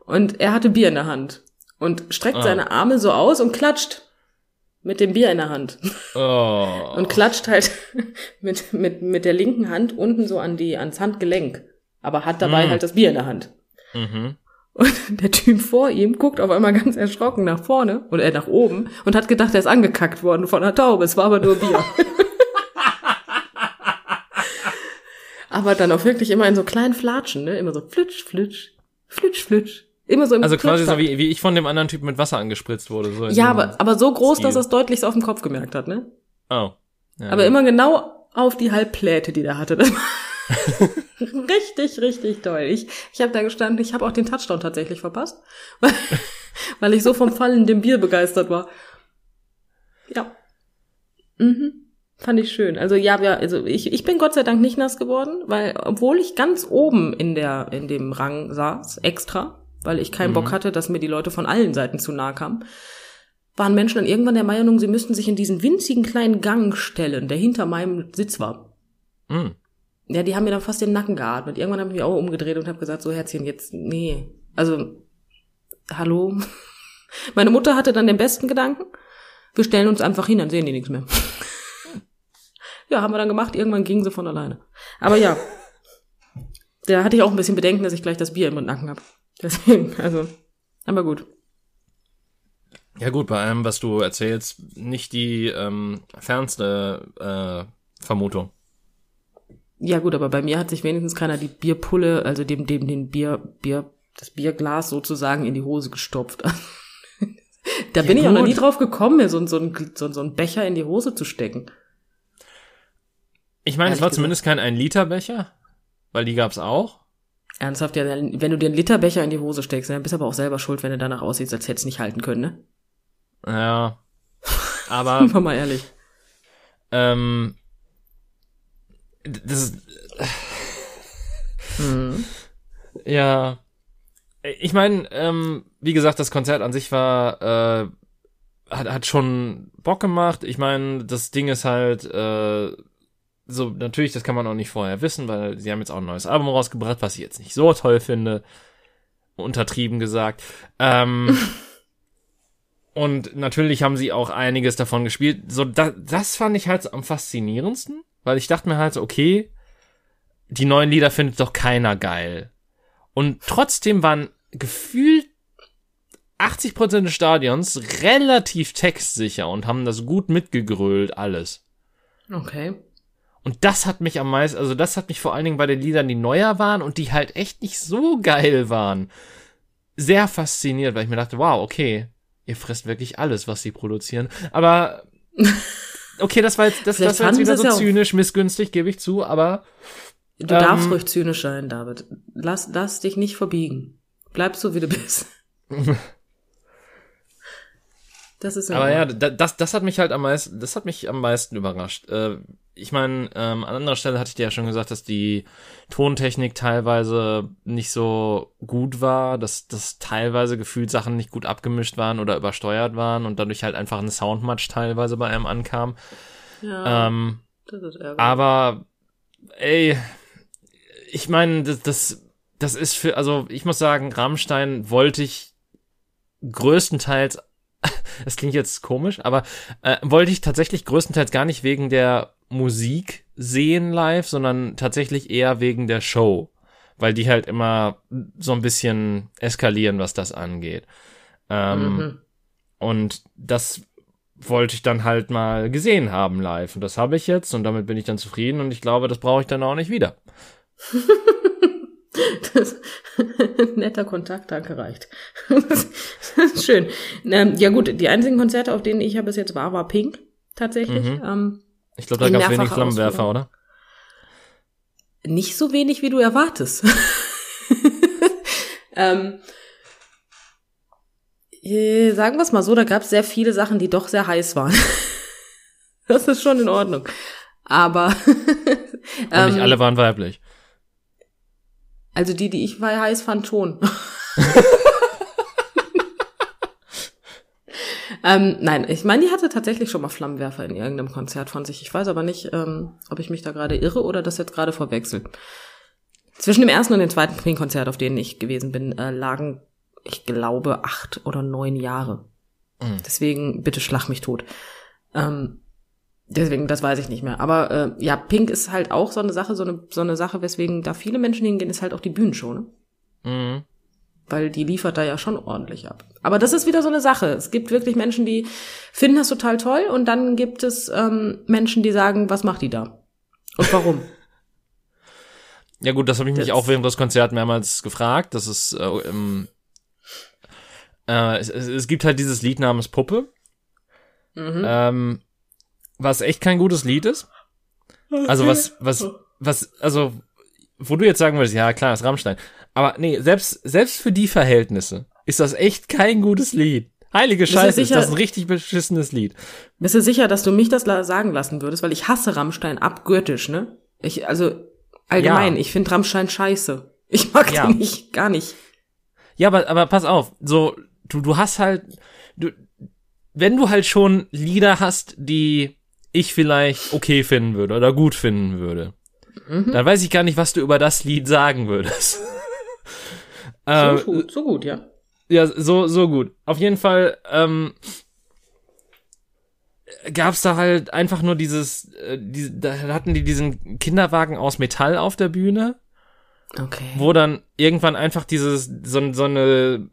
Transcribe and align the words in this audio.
Und 0.04 0.40
er 0.40 0.52
hatte 0.52 0.68
Bier 0.68 0.88
in 0.88 0.94
der 0.94 1.06
Hand 1.06 1.42
und 1.78 2.04
streckt 2.10 2.38
ah. 2.38 2.42
seine 2.42 2.70
Arme 2.70 2.98
so 2.98 3.12
aus 3.12 3.40
und 3.40 3.52
klatscht 3.52 4.02
mit 4.82 5.00
dem 5.00 5.14
Bier 5.14 5.30
in 5.30 5.38
der 5.38 5.48
Hand. 5.48 5.78
Oh. 6.14 6.92
Und 6.96 7.08
klatscht 7.08 7.48
halt 7.48 7.70
mit, 8.42 8.72
mit, 8.74 9.00
mit 9.00 9.24
der 9.24 9.32
linken 9.32 9.70
Hand 9.70 9.96
unten 9.96 10.28
so 10.28 10.38
an 10.38 10.58
die, 10.58 10.76
ans 10.76 11.00
Handgelenk. 11.00 11.64
Aber 12.04 12.24
hat 12.24 12.40
dabei 12.40 12.66
mm. 12.66 12.70
halt 12.70 12.82
das 12.82 12.92
Bier 12.92 13.08
in 13.08 13.14
der 13.14 13.26
Hand. 13.26 13.50
Mhm. 13.94 14.36
Und 14.74 14.92
der 15.22 15.30
Typ 15.30 15.60
vor 15.60 15.88
ihm 15.88 16.18
guckt 16.18 16.40
auf 16.40 16.50
einmal 16.50 16.72
ganz 16.72 16.96
erschrocken 16.96 17.44
nach 17.44 17.62
vorne 17.64 18.04
oder 18.10 18.24
äh, 18.24 18.32
nach 18.32 18.46
oben 18.46 18.90
und 19.04 19.16
hat 19.16 19.28
gedacht, 19.28 19.54
er 19.54 19.60
ist 19.60 19.66
angekackt 19.66 20.22
worden 20.22 20.46
von 20.46 20.62
einer 20.62 20.74
Taube. 20.74 21.04
Es 21.04 21.16
war 21.16 21.24
aber 21.24 21.40
nur 21.40 21.54
Bier. 21.56 21.78
aber 25.48 25.74
dann 25.74 25.92
auch 25.92 26.04
wirklich 26.04 26.30
immer 26.30 26.46
in 26.46 26.56
so 26.56 26.64
kleinen 26.64 26.94
Flatschen, 26.94 27.44
ne? 27.44 27.56
Immer 27.56 27.72
so 27.72 27.80
flitsch, 27.80 28.24
flitsch, 28.24 28.72
flitsch, 29.08 29.44
flitsch. 29.44 29.84
Immer 30.06 30.26
so 30.26 30.34
im 30.34 30.42
Also 30.42 30.58
quasi 30.58 30.84
so 30.84 30.98
wie, 30.98 31.16
wie 31.16 31.30
ich 31.30 31.40
von 31.40 31.54
dem 31.54 31.66
anderen 31.66 31.88
Typen 31.88 32.04
mit 32.04 32.18
Wasser 32.18 32.36
angespritzt 32.36 32.90
wurde. 32.90 33.10
So 33.12 33.28
ja, 33.28 33.48
aber, 33.48 33.80
aber 33.80 33.96
so 33.96 34.12
groß, 34.12 34.38
Stil. 34.38 34.48
dass 34.48 34.56
er 34.56 34.60
es 34.60 34.68
deutlich 34.68 35.02
auf 35.04 35.14
dem 35.14 35.22
Kopf 35.22 35.40
gemerkt 35.40 35.74
hat, 35.74 35.88
ne? 35.88 36.10
Oh. 36.50 36.72
Ja, 37.18 37.30
aber 37.30 37.42
ja. 37.42 37.48
immer 37.48 37.62
genau 37.62 38.28
auf 38.34 38.56
die 38.56 38.72
Halbpläte, 38.72 39.32
die 39.32 39.42
der 39.42 39.56
hatte. 39.56 39.78
richtig, 41.20 42.00
richtig 42.00 42.42
toll. 42.42 42.62
Ich, 42.62 42.86
ich 43.12 43.20
habe 43.20 43.32
da 43.32 43.42
gestanden, 43.42 43.82
ich 43.82 43.94
habe 43.94 44.04
auch 44.04 44.12
den 44.12 44.26
Touchdown 44.26 44.60
tatsächlich 44.60 45.00
verpasst, 45.00 45.42
weil, 45.80 45.92
weil 46.80 46.94
ich 46.94 47.02
so 47.02 47.14
vom 47.14 47.32
Fallen 47.32 47.66
dem 47.66 47.80
Bier 47.80 47.98
begeistert 47.98 48.50
war. 48.50 48.68
Ja. 50.08 50.32
Mhm. 51.38 51.72
Fand 52.16 52.38
ich 52.38 52.52
schön. 52.52 52.78
Also 52.78 52.94
ja, 52.94 53.20
ja, 53.20 53.34
also 53.34 53.64
ich, 53.64 53.92
ich 53.92 54.04
bin 54.04 54.18
Gott 54.18 54.34
sei 54.34 54.44
Dank 54.44 54.60
nicht 54.60 54.78
nass 54.78 54.98
geworden, 54.98 55.42
weil 55.46 55.74
obwohl 55.82 56.18
ich 56.18 56.36
ganz 56.36 56.66
oben 56.68 57.12
in 57.12 57.34
der 57.34 57.68
in 57.72 57.88
dem 57.88 58.12
Rang 58.12 58.52
saß, 58.52 58.98
extra, 58.98 59.66
weil 59.82 59.98
ich 59.98 60.12
keinen 60.12 60.30
mhm. 60.30 60.34
Bock 60.34 60.52
hatte, 60.52 60.70
dass 60.70 60.88
mir 60.88 61.00
die 61.00 61.08
Leute 61.08 61.30
von 61.30 61.46
allen 61.46 61.74
Seiten 61.74 61.98
zu 61.98 62.12
nahe 62.12 62.34
kamen, 62.34 62.64
waren 63.56 63.74
Menschen 63.74 63.96
dann 63.96 64.06
irgendwann 64.06 64.34
der 64.34 64.44
Meinung, 64.44 64.78
sie 64.78 64.86
müssten 64.86 65.14
sich 65.14 65.28
in 65.28 65.36
diesen 65.36 65.62
winzigen 65.62 66.02
kleinen 66.04 66.40
Gang 66.40 66.76
stellen, 66.76 67.28
der 67.28 67.36
hinter 67.36 67.66
meinem 67.66 68.12
Sitz 68.14 68.38
war. 68.38 68.76
Mhm 69.28 69.56
ja, 70.06 70.22
die 70.22 70.36
haben 70.36 70.44
mir 70.44 70.50
dann 70.50 70.60
fast 70.60 70.80
den 70.80 70.92
Nacken 70.92 71.16
geatmet. 71.16 71.56
Irgendwann 71.56 71.80
habe 71.80 71.90
ich 71.90 71.94
mich 71.94 72.02
auch 72.02 72.16
umgedreht 72.16 72.58
und 72.58 72.68
habe 72.68 72.78
gesagt, 72.78 73.02
so 73.02 73.10
Herzchen, 73.10 73.44
jetzt, 73.44 73.72
nee. 73.72 74.28
Also, 74.54 75.02
hallo? 75.92 76.38
Meine 77.34 77.50
Mutter 77.50 77.76
hatte 77.76 77.92
dann 77.92 78.06
den 78.06 78.16
besten 78.16 78.48
Gedanken. 78.48 78.84
Wir 79.54 79.64
stellen 79.64 79.88
uns 79.88 80.00
einfach 80.00 80.26
hin, 80.26 80.38
dann 80.38 80.50
sehen 80.50 80.66
die 80.66 80.72
nichts 80.72 80.90
mehr. 80.90 81.04
ja, 82.88 83.00
haben 83.00 83.12
wir 83.12 83.18
dann 83.18 83.28
gemacht. 83.28 83.54
Irgendwann 83.56 83.84
ging 83.84 84.04
sie 84.04 84.10
von 84.10 84.26
alleine. 84.26 84.60
Aber 85.00 85.16
ja, 85.16 85.36
da 86.86 87.04
hatte 87.04 87.16
ich 87.16 87.22
auch 87.22 87.30
ein 87.30 87.36
bisschen 87.36 87.54
Bedenken, 87.54 87.84
dass 87.84 87.92
ich 87.92 88.02
gleich 88.02 88.16
das 88.16 88.34
Bier 88.34 88.48
im 88.48 88.62
Nacken 88.64 88.90
habe. 88.90 89.00
Deswegen, 89.42 89.94
also, 90.00 90.28
aber 90.84 91.02
gut. 91.02 91.26
Ja 93.00 93.10
gut, 93.10 93.26
bei 93.26 93.42
allem, 93.42 93.64
was 93.64 93.80
du 93.80 94.00
erzählst, 94.00 94.76
nicht 94.76 95.12
die 95.12 95.48
ähm, 95.48 96.02
fernste 96.18 97.12
äh, 97.18 98.04
Vermutung. 98.04 98.52
Ja 99.78 99.98
gut, 99.98 100.14
aber 100.14 100.28
bei 100.28 100.42
mir 100.42 100.58
hat 100.58 100.70
sich 100.70 100.84
wenigstens 100.84 101.14
keiner 101.14 101.36
die 101.36 101.48
Bierpulle, 101.48 102.24
also 102.24 102.44
dem, 102.44 102.66
dem, 102.66 102.86
den 102.86 103.10
Bier, 103.10 103.38
Bier, 103.60 103.90
das 104.16 104.30
Bierglas 104.30 104.88
sozusagen 104.88 105.44
in 105.44 105.54
die 105.54 105.62
Hose 105.62 105.90
gestopft. 105.90 106.42
da 107.92 108.00
ja, 108.00 108.06
bin 108.06 108.16
ich 108.16 108.26
auch 108.26 108.32
noch 108.32 108.46
nie 108.46 108.54
drauf 108.54 108.78
gekommen, 108.78 109.16
mir 109.16 109.28
so, 109.28 109.44
so, 109.46 109.58
ein, 109.58 109.92
so, 109.94 110.12
so 110.12 110.20
ein 110.20 110.34
Becher 110.34 110.66
in 110.66 110.74
die 110.74 110.84
Hose 110.84 111.14
zu 111.14 111.24
stecken. 111.24 111.66
Ich 113.64 113.78
meine, 113.78 113.94
es 113.94 114.00
war 114.00 114.12
zumindest 114.12 114.44
kein 114.44 114.58
ein 114.58 114.76
Liter 114.76 115.06
Becher, 115.06 115.52
weil 116.12 116.24
die 116.24 116.34
gab's 116.34 116.58
auch. 116.58 117.00
Ernsthaft, 117.58 117.96
ja, 117.96 118.04
wenn 118.04 118.50
du 118.50 118.58
dir 118.58 118.66
einen 118.66 118.74
Literbecher 118.74 119.22
in 119.22 119.30
die 119.30 119.38
Hose 119.38 119.62
steckst, 119.62 119.88
dann 119.88 120.02
bist 120.02 120.12
du 120.12 120.16
aber 120.16 120.26
auch 120.26 120.34
selber 120.34 120.58
schuld, 120.58 120.82
wenn 120.82 120.90
du 120.90 120.98
danach 120.98 121.22
aussiehst, 121.22 121.52
als 121.54 121.68
hättest 121.68 121.84
du 121.84 121.88
nicht 121.88 122.00
halten 122.00 122.20
können, 122.20 122.40
ne? 122.40 122.58
Ja. 123.46 123.98
Aber. 124.88 125.32
War 125.32 125.40
mal 125.40 125.54
ehrlich. 125.54 125.84
Ähm. 126.90 127.56
Das 129.24 129.62
ist. 129.62 129.76
Mhm. 131.78 132.24
Ja. 133.04 133.58
Ich 134.60 134.72
meine, 134.74 135.10
ähm, 135.10 135.64
wie 135.80 135.94
gesagt, 135.94 136.18
das 136.18 136.30
Konzert 136.30 136.60
an 136.60 136.72
sich 136.72 136.92
war, 136.92 137.40
äh, 137.40 137.88
hat, 138.70 138.90
hat 138.90 139.06
schon 139.06 139.70
Bock 139.82 140.00
gemacht. 140.00 140.44
Ich 140.44 140.58
meine, 140.58 141.04
das 141.04 141.30
Ding 141.30 141.48
ist 141.48 141.64
halt, 141.64 142.04
äh, 142.04 142.72
so, 143.46 143.70
natürlich, 143.70 144.12
das 144.12 144.24
kann 144.24 144.34
man 144.34 144.46
auch 144.46 144.54
nicht 144.54 144.70
vorher 144.70 145.02
wissen, 145.02 145.28
weil 145.28 145.58
sie 145.58 145.70
haben 145.70 145.80
jetzt 145.80 145.90
auch 145.90 145.98
ein 145.98 146.06
neues 146.06 146.26
Album 146.26 146.48
rausgebracht, 146.48 147.02
was 147.02 147.14
ich 147.14 147.20
jetzt 147.20 147.38
nicht 147.38 147.54
so 147.54 147.72
toll 147.72 148.00
finde. 148.00 148.42
Untertrieben 149.36 149.98
gesagt. 149.98 150.42
Ähm, 150.78 151.36
und 152.94 153.36
natürlich 153.36 153.82
haben 153.82 153.96
sie 153.96 154.12
auch 154.12 154.30
einiges 154.30 154.76
davon 154.76 155.04
gespielt. 155.04 155.50
So, 155.50 155.64
da, 155.64 155.90
das 155.90 156.36
fand 156.36 156.56
ich 156.56 156.68
halt 156.68 156.92
am 156.92 157.02
faszinierendsten, 157.02 158.02
weil 158.24 158.38
ich 158.38 158.46
dachte 158.46 158.68
mir 158.68 158.76
halt, 158.76 158.96
okay, 158.96 159.50
die 160.48 160.64
neuen 160.64 160.90
Lieder 160.90 161.10
findet 161.10 161.38
doch 161.40 161.52
keiner 161.52 161.96
geil. 161.96 162.50
Und 163.12 163.42
trotzdem 163.46 164.02
waren 164.02 164.30
gefühlt 164.50 165.26
80% 166.38 167.02
des 167.02 167.14
Stadions 167.14 168.02
relativ 168.02 168.72
textsicher 168.72 169.48
und 169.48 169.66
haben 169.66 169.84
das 169.84 170.04
gut 170.04 170.28
mitgegrölt, 170.28 171.16
alles. 171.16 171.64
Okay. 172.32 172.74
Und 173.42 173.62
das 173.64 173.86
hat 173.86 174.00
mich 174.00 174.18
am 174.18 174.30
meisten, 174.30 174.58
also 174.58 174.74
das 174.74 174.96
hat 174.96 175.08
mich 175.08 175.20
vor 175.20 175.34
allen 175.34 175.44
Dingen 175.44 175.58
bei 175.58 175.66
den 175.66 175.80
Liedern, 175.80 176.08
die 176.08 176.14
neuer 176.14 176.58
waren 176.58 176.82
und 176.82 176.98
die 176.98 177.12
halt 177.12 177.36
echt 177.36 177.62
nicht 177.62 177.78
so 177.78 178.18
geil 178.20 178.70
waren, 178.70 179.10
sehr 179.96 180.26
fasziniert, 180.28 180.94
weil 180.94 181.04
ich 181.04 181.10
mir 181.10 181.16
dachte, 181.16 181.38
wow, 181.38 181.62
okay, 181.62 182.08
ihr 182.46 182.56
frisst 182.56 182.86
wirklich 182.86 183.18
alles, 183.18 183.46
was 183.46 183.62
sie 183.62 183.70
produzieren. 183.70 184.28
Aber 184.50 185.04
okay, 186.18 186.42
das 186.42 186.58
war 186.58 186.66
jetzt, 186.66 186.86
das, 186.86 186.98
das 186.98 187.20
war 187.20 187.28
jetzt 187.28 187.38
wieder 187.38 187.56
so 187.56 187.68
zynisch, 187.70 188.12
missgünstig, 188.12 188.72
gebe 188.72 188.88
ich 188.88 188.98
zu, 188.98 189.24
aber 189.24 189.64
Du 190.38 190.54
ähm, 190.54 190.60
darfst 190.60 190.90
ruhig 190.90 191.06
zynisch 191.06 191.42
sein, 191.42 191.68
David. 191.68 192.04
Lass, 192.34 192.68
lass 192.72 193.00
dich 193.00 193.16
nicht 193.16 193.36
verbiegen. 193.36 194.00
Bleib 194.32 194.56
so, 194.56 194.74
wie 194.74 194.80
du 194.80 194.88
bist. 194.88 195.26
Das 198.40 198.58
ist 198.58 198.70
Aber 198.70 198.90
ja, 198.90 199.06
das, 199.06 199.56
das 199.56 199.72
hat 199.72 199.82
mich 199.82 199.98
halt 199.98 200.12
am 200.12 200.20
meisten, 200.20 200.60
das 200.60 200.76
hat 200.76 200.84
mich 200.84 201.08
am 201.08 201.18
meisten 201.18 201.56
überrascht. 201.56 202.10
Äh, 202.10 202.36
ich 202.74 202.92
meine, 202.92 203.30
ähm, 203.34 203.64
an 203.64 203.76
anderer 203.76 203.96
Stelle 203.96 204.18
hatte 204.18 204.28
ich 204.28 204.34
dir 204.34 204.44
ja 204.44 204.50
schon 204.50 204.66
gesagt, 204.66 204.90
dass 204.90 205.04
die 205.04 205.44
Tontechnik 205.90 206.54
teilweise 206.54 207.48
nicht 207.64 207.90
so 207.90 208.52
gut 208.66 209.00
war, 209.00 209.38
dass, 209.38 209.68
dass 209.68 209.98
teilweise 209.98 210.58
gefühlt 210.58 210.90
Sachen 210.90 211.16
nicht 211.16 211.30
gut 211.30 211.46
abgemischt 211.46 211.96
waren 211.96 212.18
oder 212.18 212.36
übersteuert 212.36 212.96
waren 212.96 213.26
und 213.26 213.38
dadurch 213.38 213.62
halt 213.62 213.76
einfach 213.76 213.98
ein 213.98 214.10
Soundmatch 214.10 214.68
teilweise 214.68 215.16
bei 215.16 215.28
einem 215.28 215.46
ankam. 215.46 215.96
Ja, 216.62 217.06
ähm, 217.06 217.40
das 217.66 217.82
ist 217.82 217.96
ärgerlich. 217.96 218.20
Aber, 218.20 218.86
ey, 219.58 219.96
ich 221.10 221.28
meine, 221.28 221.62
das, 221.62 221.80
das, 221.80 222.26
das 222.58 222.74
ist 222.74 222.94
für, 222.94 223.16
also 223.16 223.46
ich 223.50 223.64
muss 223.64 223.78
sagen, 223.78 224.12
Rammstein 224.12 224.90
wollte 224.90 225.22
ich 225.22 225.54
größtenteils 226.50 227.38
das 228.24 228.36
klingt 228.36 228.54
jetzt 228.54 228.80
komisch, 228.82 229.20
aber 229.22 229.42
äh, 229.82 229.98
wollte 230.02 230.32
ich 230.32 230.40
tatsächlich 230.40 230.84
größtenteils 230.84 231.30
gar 231.30 231.44
nicht 231.44 231.62
wegen 231.64 231.90
der 231.90 232.33
Musik 232.48 233.24
sehen 233.36 233.92
live, 233.92 234.26
sondern 234.26 234.76
tatsächlich 234.76 235.30
eher 235.30 235.60
wegen 235.60 235.86
der 235.86 236.00
Show, 236.00 236.50
weil 236.96 237.14
die 237.14 237.28
halt 237.28 237.46
immer 237.46 237.98
so 238.38 238.52
ein 238.52 238.62
bisschen 238.62 239.30
eskalieren, 239.40 239.98
was 239.98 240.14
das 240.14 240.32
angeht. 240.32 240.86
Ähm, 241.50 241.96
mhm. 241.96 242.18
Und 242.78 243.22
das 243.36 243.82
wollte 244.36 244.74
ich 244.74 244.82
dann 244.82 245.04
halt 245.04 245.30
mal 245.30 245.70
gesehen 245.70 246.10
haben 246.10 246.40
live 246.40 246.74
und 246.74 246.80
das 246.80 246.98
habe 246.98 247.16
ich 247.16 247.26
jetzt 247.26 247.54
und 247.54 247.64
damit 247.64 247.86
bin 247.86 247.96
ich 247.96 248.04
dann 248.04 248.18
zufrieden 248.18 248.60
und 248.60 248.72
ich 248.72 248.80
glaube, 248.80 249.08
das 249.08 249.18
brauche 249.18 249.42
ich 249.42 249.46
dann 249.46 249.62
auch 249.62 249.74
nicht 249.74 249.90
wieder. 249.90 250.16
Das, 252.54 252.80
netter 253.76 254.04
Kontakt, 254.04 254.50
danke, 254.50 254.76
reicht. 254.76 255.08
das 255.48 255.88
ist 256.36 256.64
schön. 256.64 256.86
Ähm, 257.24 257.54
ja 257.56 257.70
gut, 257.70 258.00
die 258.00 258.08
einzigen 258.08 258.38
Konzerte, 258.38 258.72
auf 258.72 258.82
denen 258.82 259.00
ich 259.00 259.14
ja 259.14 259.22
bis 259.22 259.36
jetzt 259.36 259.54
war, 259.54 259.72
war 259.72 259.88
Pink, 259.88 260.20
tatsächlich. 260.54 261.04
Mhm. 261.04 261.22
Ähm, 261.24 261.62
ich 261.96 262.06
glaube, 262.06 262.24
da 262.24 262.30
gab 262.30 262.42
es 262.42 262.50
wenig 262.50 262.70
Flammenwerfer, 262.70 263.28
oder? 263.28 263.50
Nicht 265.24 265.56
so 265.56 265.72
wenig, 265.72 266.02
wie 266.02 266.10
du 266.10 266.18
erwartest. 266.18 266.84
ähm, 268.96 269.38
äh, 271.62 272.12
sagen 272.12 272.36
wir 272.36 272.42
es 272.42 272.52
mal 272.52 272.62
so, 272.62 272.74
da 272.74 272.84
gab 272.84 273.02
es 273.02 273.10
sehr 273.10 273.24
viele 273.24 273.52
Sachen, 273.52 273.78
die 273.78 273.88
doch 273.88 274.08
sehr 274.08 274.26
heiß 274.26 274.54
waren. 274.54 274.74
das 276.08 276.28
ist 276.28 276.42
schon 276.42 276.60
in 276.60 276.68
Ordnung. 276.68 277.08
Aber 277.64 278.14
ähm, 279.30 279.54
nicht 279.54 279.62
alle 279.62 279.78
waren 279.78 279.96
weiblich. 279.96 280.40
Also 282.12 282.34
die, 282.34 282.50
die 282.50 282.64
ich 282.64 282.80
heiß 282.80 283.22
fand, 283.22 283.46
schon. 283.46 283.80
Ähm, 288.24 288.56
nein, 288.60 288.86
ich 288.88 289.04
meine, 289.04 289.24
die 289.24 289.30
hatte 289.30 289.48
tatsächlich 289.48 289.90
schon 289.90 290.02
mal 290.02 290.08
Flammenwerfer 290.08 290.64
in 290.64 290.74
irgendeinem 290.74 291.12
Konzert 291.12 291.50
von 291.50 291.64
sich. 291.64 291.82
Ich 291.82 291.94
weiß 291.94 292.08
aber 292.08 292.22
nicht, 292.22 292.50
ähm, 292.52 292.94
ob 293.10 293.20
ich 293.20 293.30
mich 293.30 293.42
da 293.42 293.52
gerade 293.52 293.76
irre 293.76 294.02
oder 294.02 294.22
das 294.22 294.38
jetzt 294.38 294.52
gerade 294.52 294.72
verwechsel. 294.72 295.22
Zwischen 296.36 296.60
dem 296.60 296.68
ersten 296.68 296.94
und 296.94 297.00
dem 297.00 297.10
zweiten 297.10 297.36
Queen-Konzert, 297.36 297.88
auf 297.88 297.96
denen 297.96 298.16
ich 298.16 298.40
gewesen 298.40 298.72
bin, 298.72 298.98
äh, 298.98 299.10
lagen, 299.12 299.60
ich 300.02 300.24
glaube, 300.24 300.84
acht 300.84 301.20
oder 301.24 301.42
neun 301.42 301.76
Jahre. 301.76 302.24
Mhm. 302.82 302.96
Deswegen, 303.06 303.62
bitte 303.62 303.80
schlag 303.80 304.08
mich 304.08 304.20
tot. 304.20 304.44
Ähm, 305.14 305.60
Deswegen, 306.26 306.66
das 306.66 306.82
weiß 306.82 306.98
ich 306.98 307.08
nicht 307.08 307.22
mehr. 307.22 307.40
Aber 307.40 307.70
äh, 307.70 307.92
ja, 307.98 308.16
Pink 308.16 308.50
ist 308.50 308.72
halt 308.72 308.90
auch 308.90 309.12
so 309.12 309.20
eine 309.20 309.32
Sache, 309.32 309.54
so 309.54 309.62
eine, 309.62 309.84
so 309.90 310.00
eine 310.00 310.16
Sache, 310.16 310.40
weswegen 310.40 310.82
da 310.82 310.94
viele 310.94 311.18
Menschen 311.18 311.44
hingehen, 311.44 311.70
ist 311.70 311.82
halt 311.82 311.92
auch 311.92 312.00
die 312.00 312.10
Bühnenshow, 312.10 312.54
ne? 312.54 312.66
Mhm. 313.24 313.64
Weil 314.28 314.50
die 314.50 314.64
liefert 314.64 314.96
da 314.96 315.04
ja 315.04 315.18
schon 315.18 315.36
ordentlich 315.36 315.88
ab. 315.88 316.04
Aber 316.22 316.38
das 316.38 316.52
ist 316.52 316.66
wieder 316.66 316.82
so 316.82 316.88
eine 316.88 317.00
Sache. 317.00 317.26
Es 317.26 317.50
gibt 317.50 317.70
wirklich 317.70 317.94
Menschen, 317.94 318.24
die 318.24 318.46
finden 318.92 319.18
das 319.18 319.28
total 319.28 319.58
toll 319.58 319.82
und 319.92 320.06
dann 320.06 320.36
gibt 320.36 320.62
es 320.62 320.88
ähm, 320.88 321.40
Menschen, 321.46 321.82
die 321.82 321.92
sagen, 321.92 322.30
was 322.30 322.42
macht 322.42 322.62
die 322.62 322.70
da? 322.70 322.98
Und 323.58 323.72
warum? 323.72 324.02
ja 325.80 325.92
gut, 325.92 326.08
das 326.08 326.20
habe 326.20 326.30
ich 326.30 326.36
mich 326.36 326.46
das 326.46 326.56
auch 326.56 326.68
während 326.68 326.86
des 326.86 326.96
Konzerts 326.96 327.34
mehrmals 327.34 327.82
gefragt. 327.82 328.34
Das 328.34 328.46
ist 328.46 328.72
äh, 328.72 328.84
ähm, 328.84 329.48
äh, 331.06 331.38
es, 331.38 331.50
es 331.50 331.86
gibt 331.86 332.04
halt 332.04 332.18
dieses 332.18 332.40
Lied 332.40 332.58
namens 332.58 332.88
Puppe. 332.88 333.28
Mhm. 334.34 334.62
Ähm, 334.64 335.20
was 335.98 336.20
echt 336.20 336.40
kein 336.40 336.58
gutes 336.58 336.84
Lied 336.84 337.04
ist. 337.04 337.28
Also 338.26 338.46
was, 338.46 338.74
was, 338.80 339.08
was, 339.38 339.72
also, 339.80 340.12
wo 340.78 340.96
du 340.96 341.04
jetzt 341.04 341.18
sagen 341.18 341.36
würdest, 341.36 341.54
ja 341.54 341.72
klar, 341.72 341.92
ist 341.92 342.04
Rammstein. 342.04 342.36
Aber 342.74 342.96
nee, 342.98 343.20
selbst, 343.20 343.60
selbst 343.62 344.00
für 344.00 344.12
die 344.12 344.28
Verhältnisse 344.28 345.06
ist 345.26 345.40
das 345.40 345.54
echt 345.54 345.88
kein 345.88 346.20
gutes 346.20 346.52
Lied. 346.52 346.90
Heilige 347.12 347.46
Scheiße, 347.46 347.74
sicher, 347.74 347.82
ist 347.82 348.04
das 348.04 348.08
ein 348.08 348.16
richtig 348.16 348.48
beschissenes 348.48 349.12
Lied. 349.12 349.34
Bist 349.78 349.94
du 349.94 350.02
sicher, 350.02 350.26
dass 350.26 350.42
du 350.42 350.50
mich 350.50 350.68
das 350.68 350.82
sagen 350.82 351.32
lassen 351.32 351.62
würdest? 351.62 351.84
Weil 351.84 351.92
ich 351.92 352.08
hasse 352.08 352.34
Rammstein 352.34 352.78
abgöttisch, 352.78 353.48
ne? 353.48 353.78
Ich, 354.02 354.28
also, 354.28 354.56
allgemein, 355.08 355.54
ja. 355.54 355.60
ich 355.60 355.70
finde 355.70 355.92
Rammstein 355.92 356.28
scheiße. 356.28 356.92
Ich 357.08 357.32
mag 357.32 357.52
ja. 357.52 357.68
den 357.68 357.78
nicht, 357.78 358.12
gar 358.12 358.28
nicht. 358.28 358.56
Ja, 359.36 359.46
aber, 359.48 359.68
aber 359.68 359.86
pass 359.86 360.04
auf, 360.04 360.32
so, 360.40 360.74
du, 361.04 361.20
du 361.20 361.36
hast 361.36 361.60
halt, 361.60 361.84
du, 362.36 362.50
wenn 363.32 363.56
du 363.56 363.70
halt 363.70 363.86
schon 363.86 364.26
Lieder 364.32 364.80
hast, 364.80 365.14
die 365.16 365.76
ich 366.10 366.34
vielleicht 366.34 366.92
okay 366.92 367.22
finden 367.22 367.54
würde 367.54 367.74
oder 367.74 367.92
gut 367.92 368.16
finden 368.16 368.58
würde, 368.58 368.94
mhm. 369.48 369.70
dann 369.70 369.86
weiß 369.86 370.02
ich 370.02 370.10
gar 370.10 370.24
nicht, 370.24 370.36
was 370.36 370.52
du 370.52 370.60
über 370.60 370.80
das 370.80 371.04
Lied 371.04 371.28
sagen 371.28 371.68
würdest. 371.68 372.20
So 373.66 373.72
ähm, 373.72 374.04
gut, 374.04 374.30
so 374.30 374.44
gut, 374.44 374.64
ja. 374.64 374.86
Ja, 375.28 375.46
so, 375.46 375.86
so 375.86 376.08
gut. 376.08 376.32
Auf 376.44 376.58
jeden 376.58 376.76
Fall, 376.76 377.16
ähm, 377.30 377.74
gab's 380.12 380.42
da 380.42 380.56
halt 380.56 380.92
einfach 380.92 381.22
nur 381.22 381.34
dieses, 381.34 381.92
äh, 381.94 382.18
die, 382.20 382.60
da 382.60 382.78
hatten 382.78 383.14
die 383.14 383.24
diesen 383.24 383.78
Kinderwagen 383.78 384.36
aus 384.36 384.58
Metall 384.58 384.96
auf 384.96 385.16
der 385.16 385.28
Bühne. 385.28 385.76
Okay. 386.58 386.84
Wo 386.96 387.12
dann 387.12 387.42
irgendwann 387.56 387.96
einfach 387.96 388.24
dieses, 388.24 388.70
so, 388.84 389.12
so 389.12 389.24
eine 389.24 389.88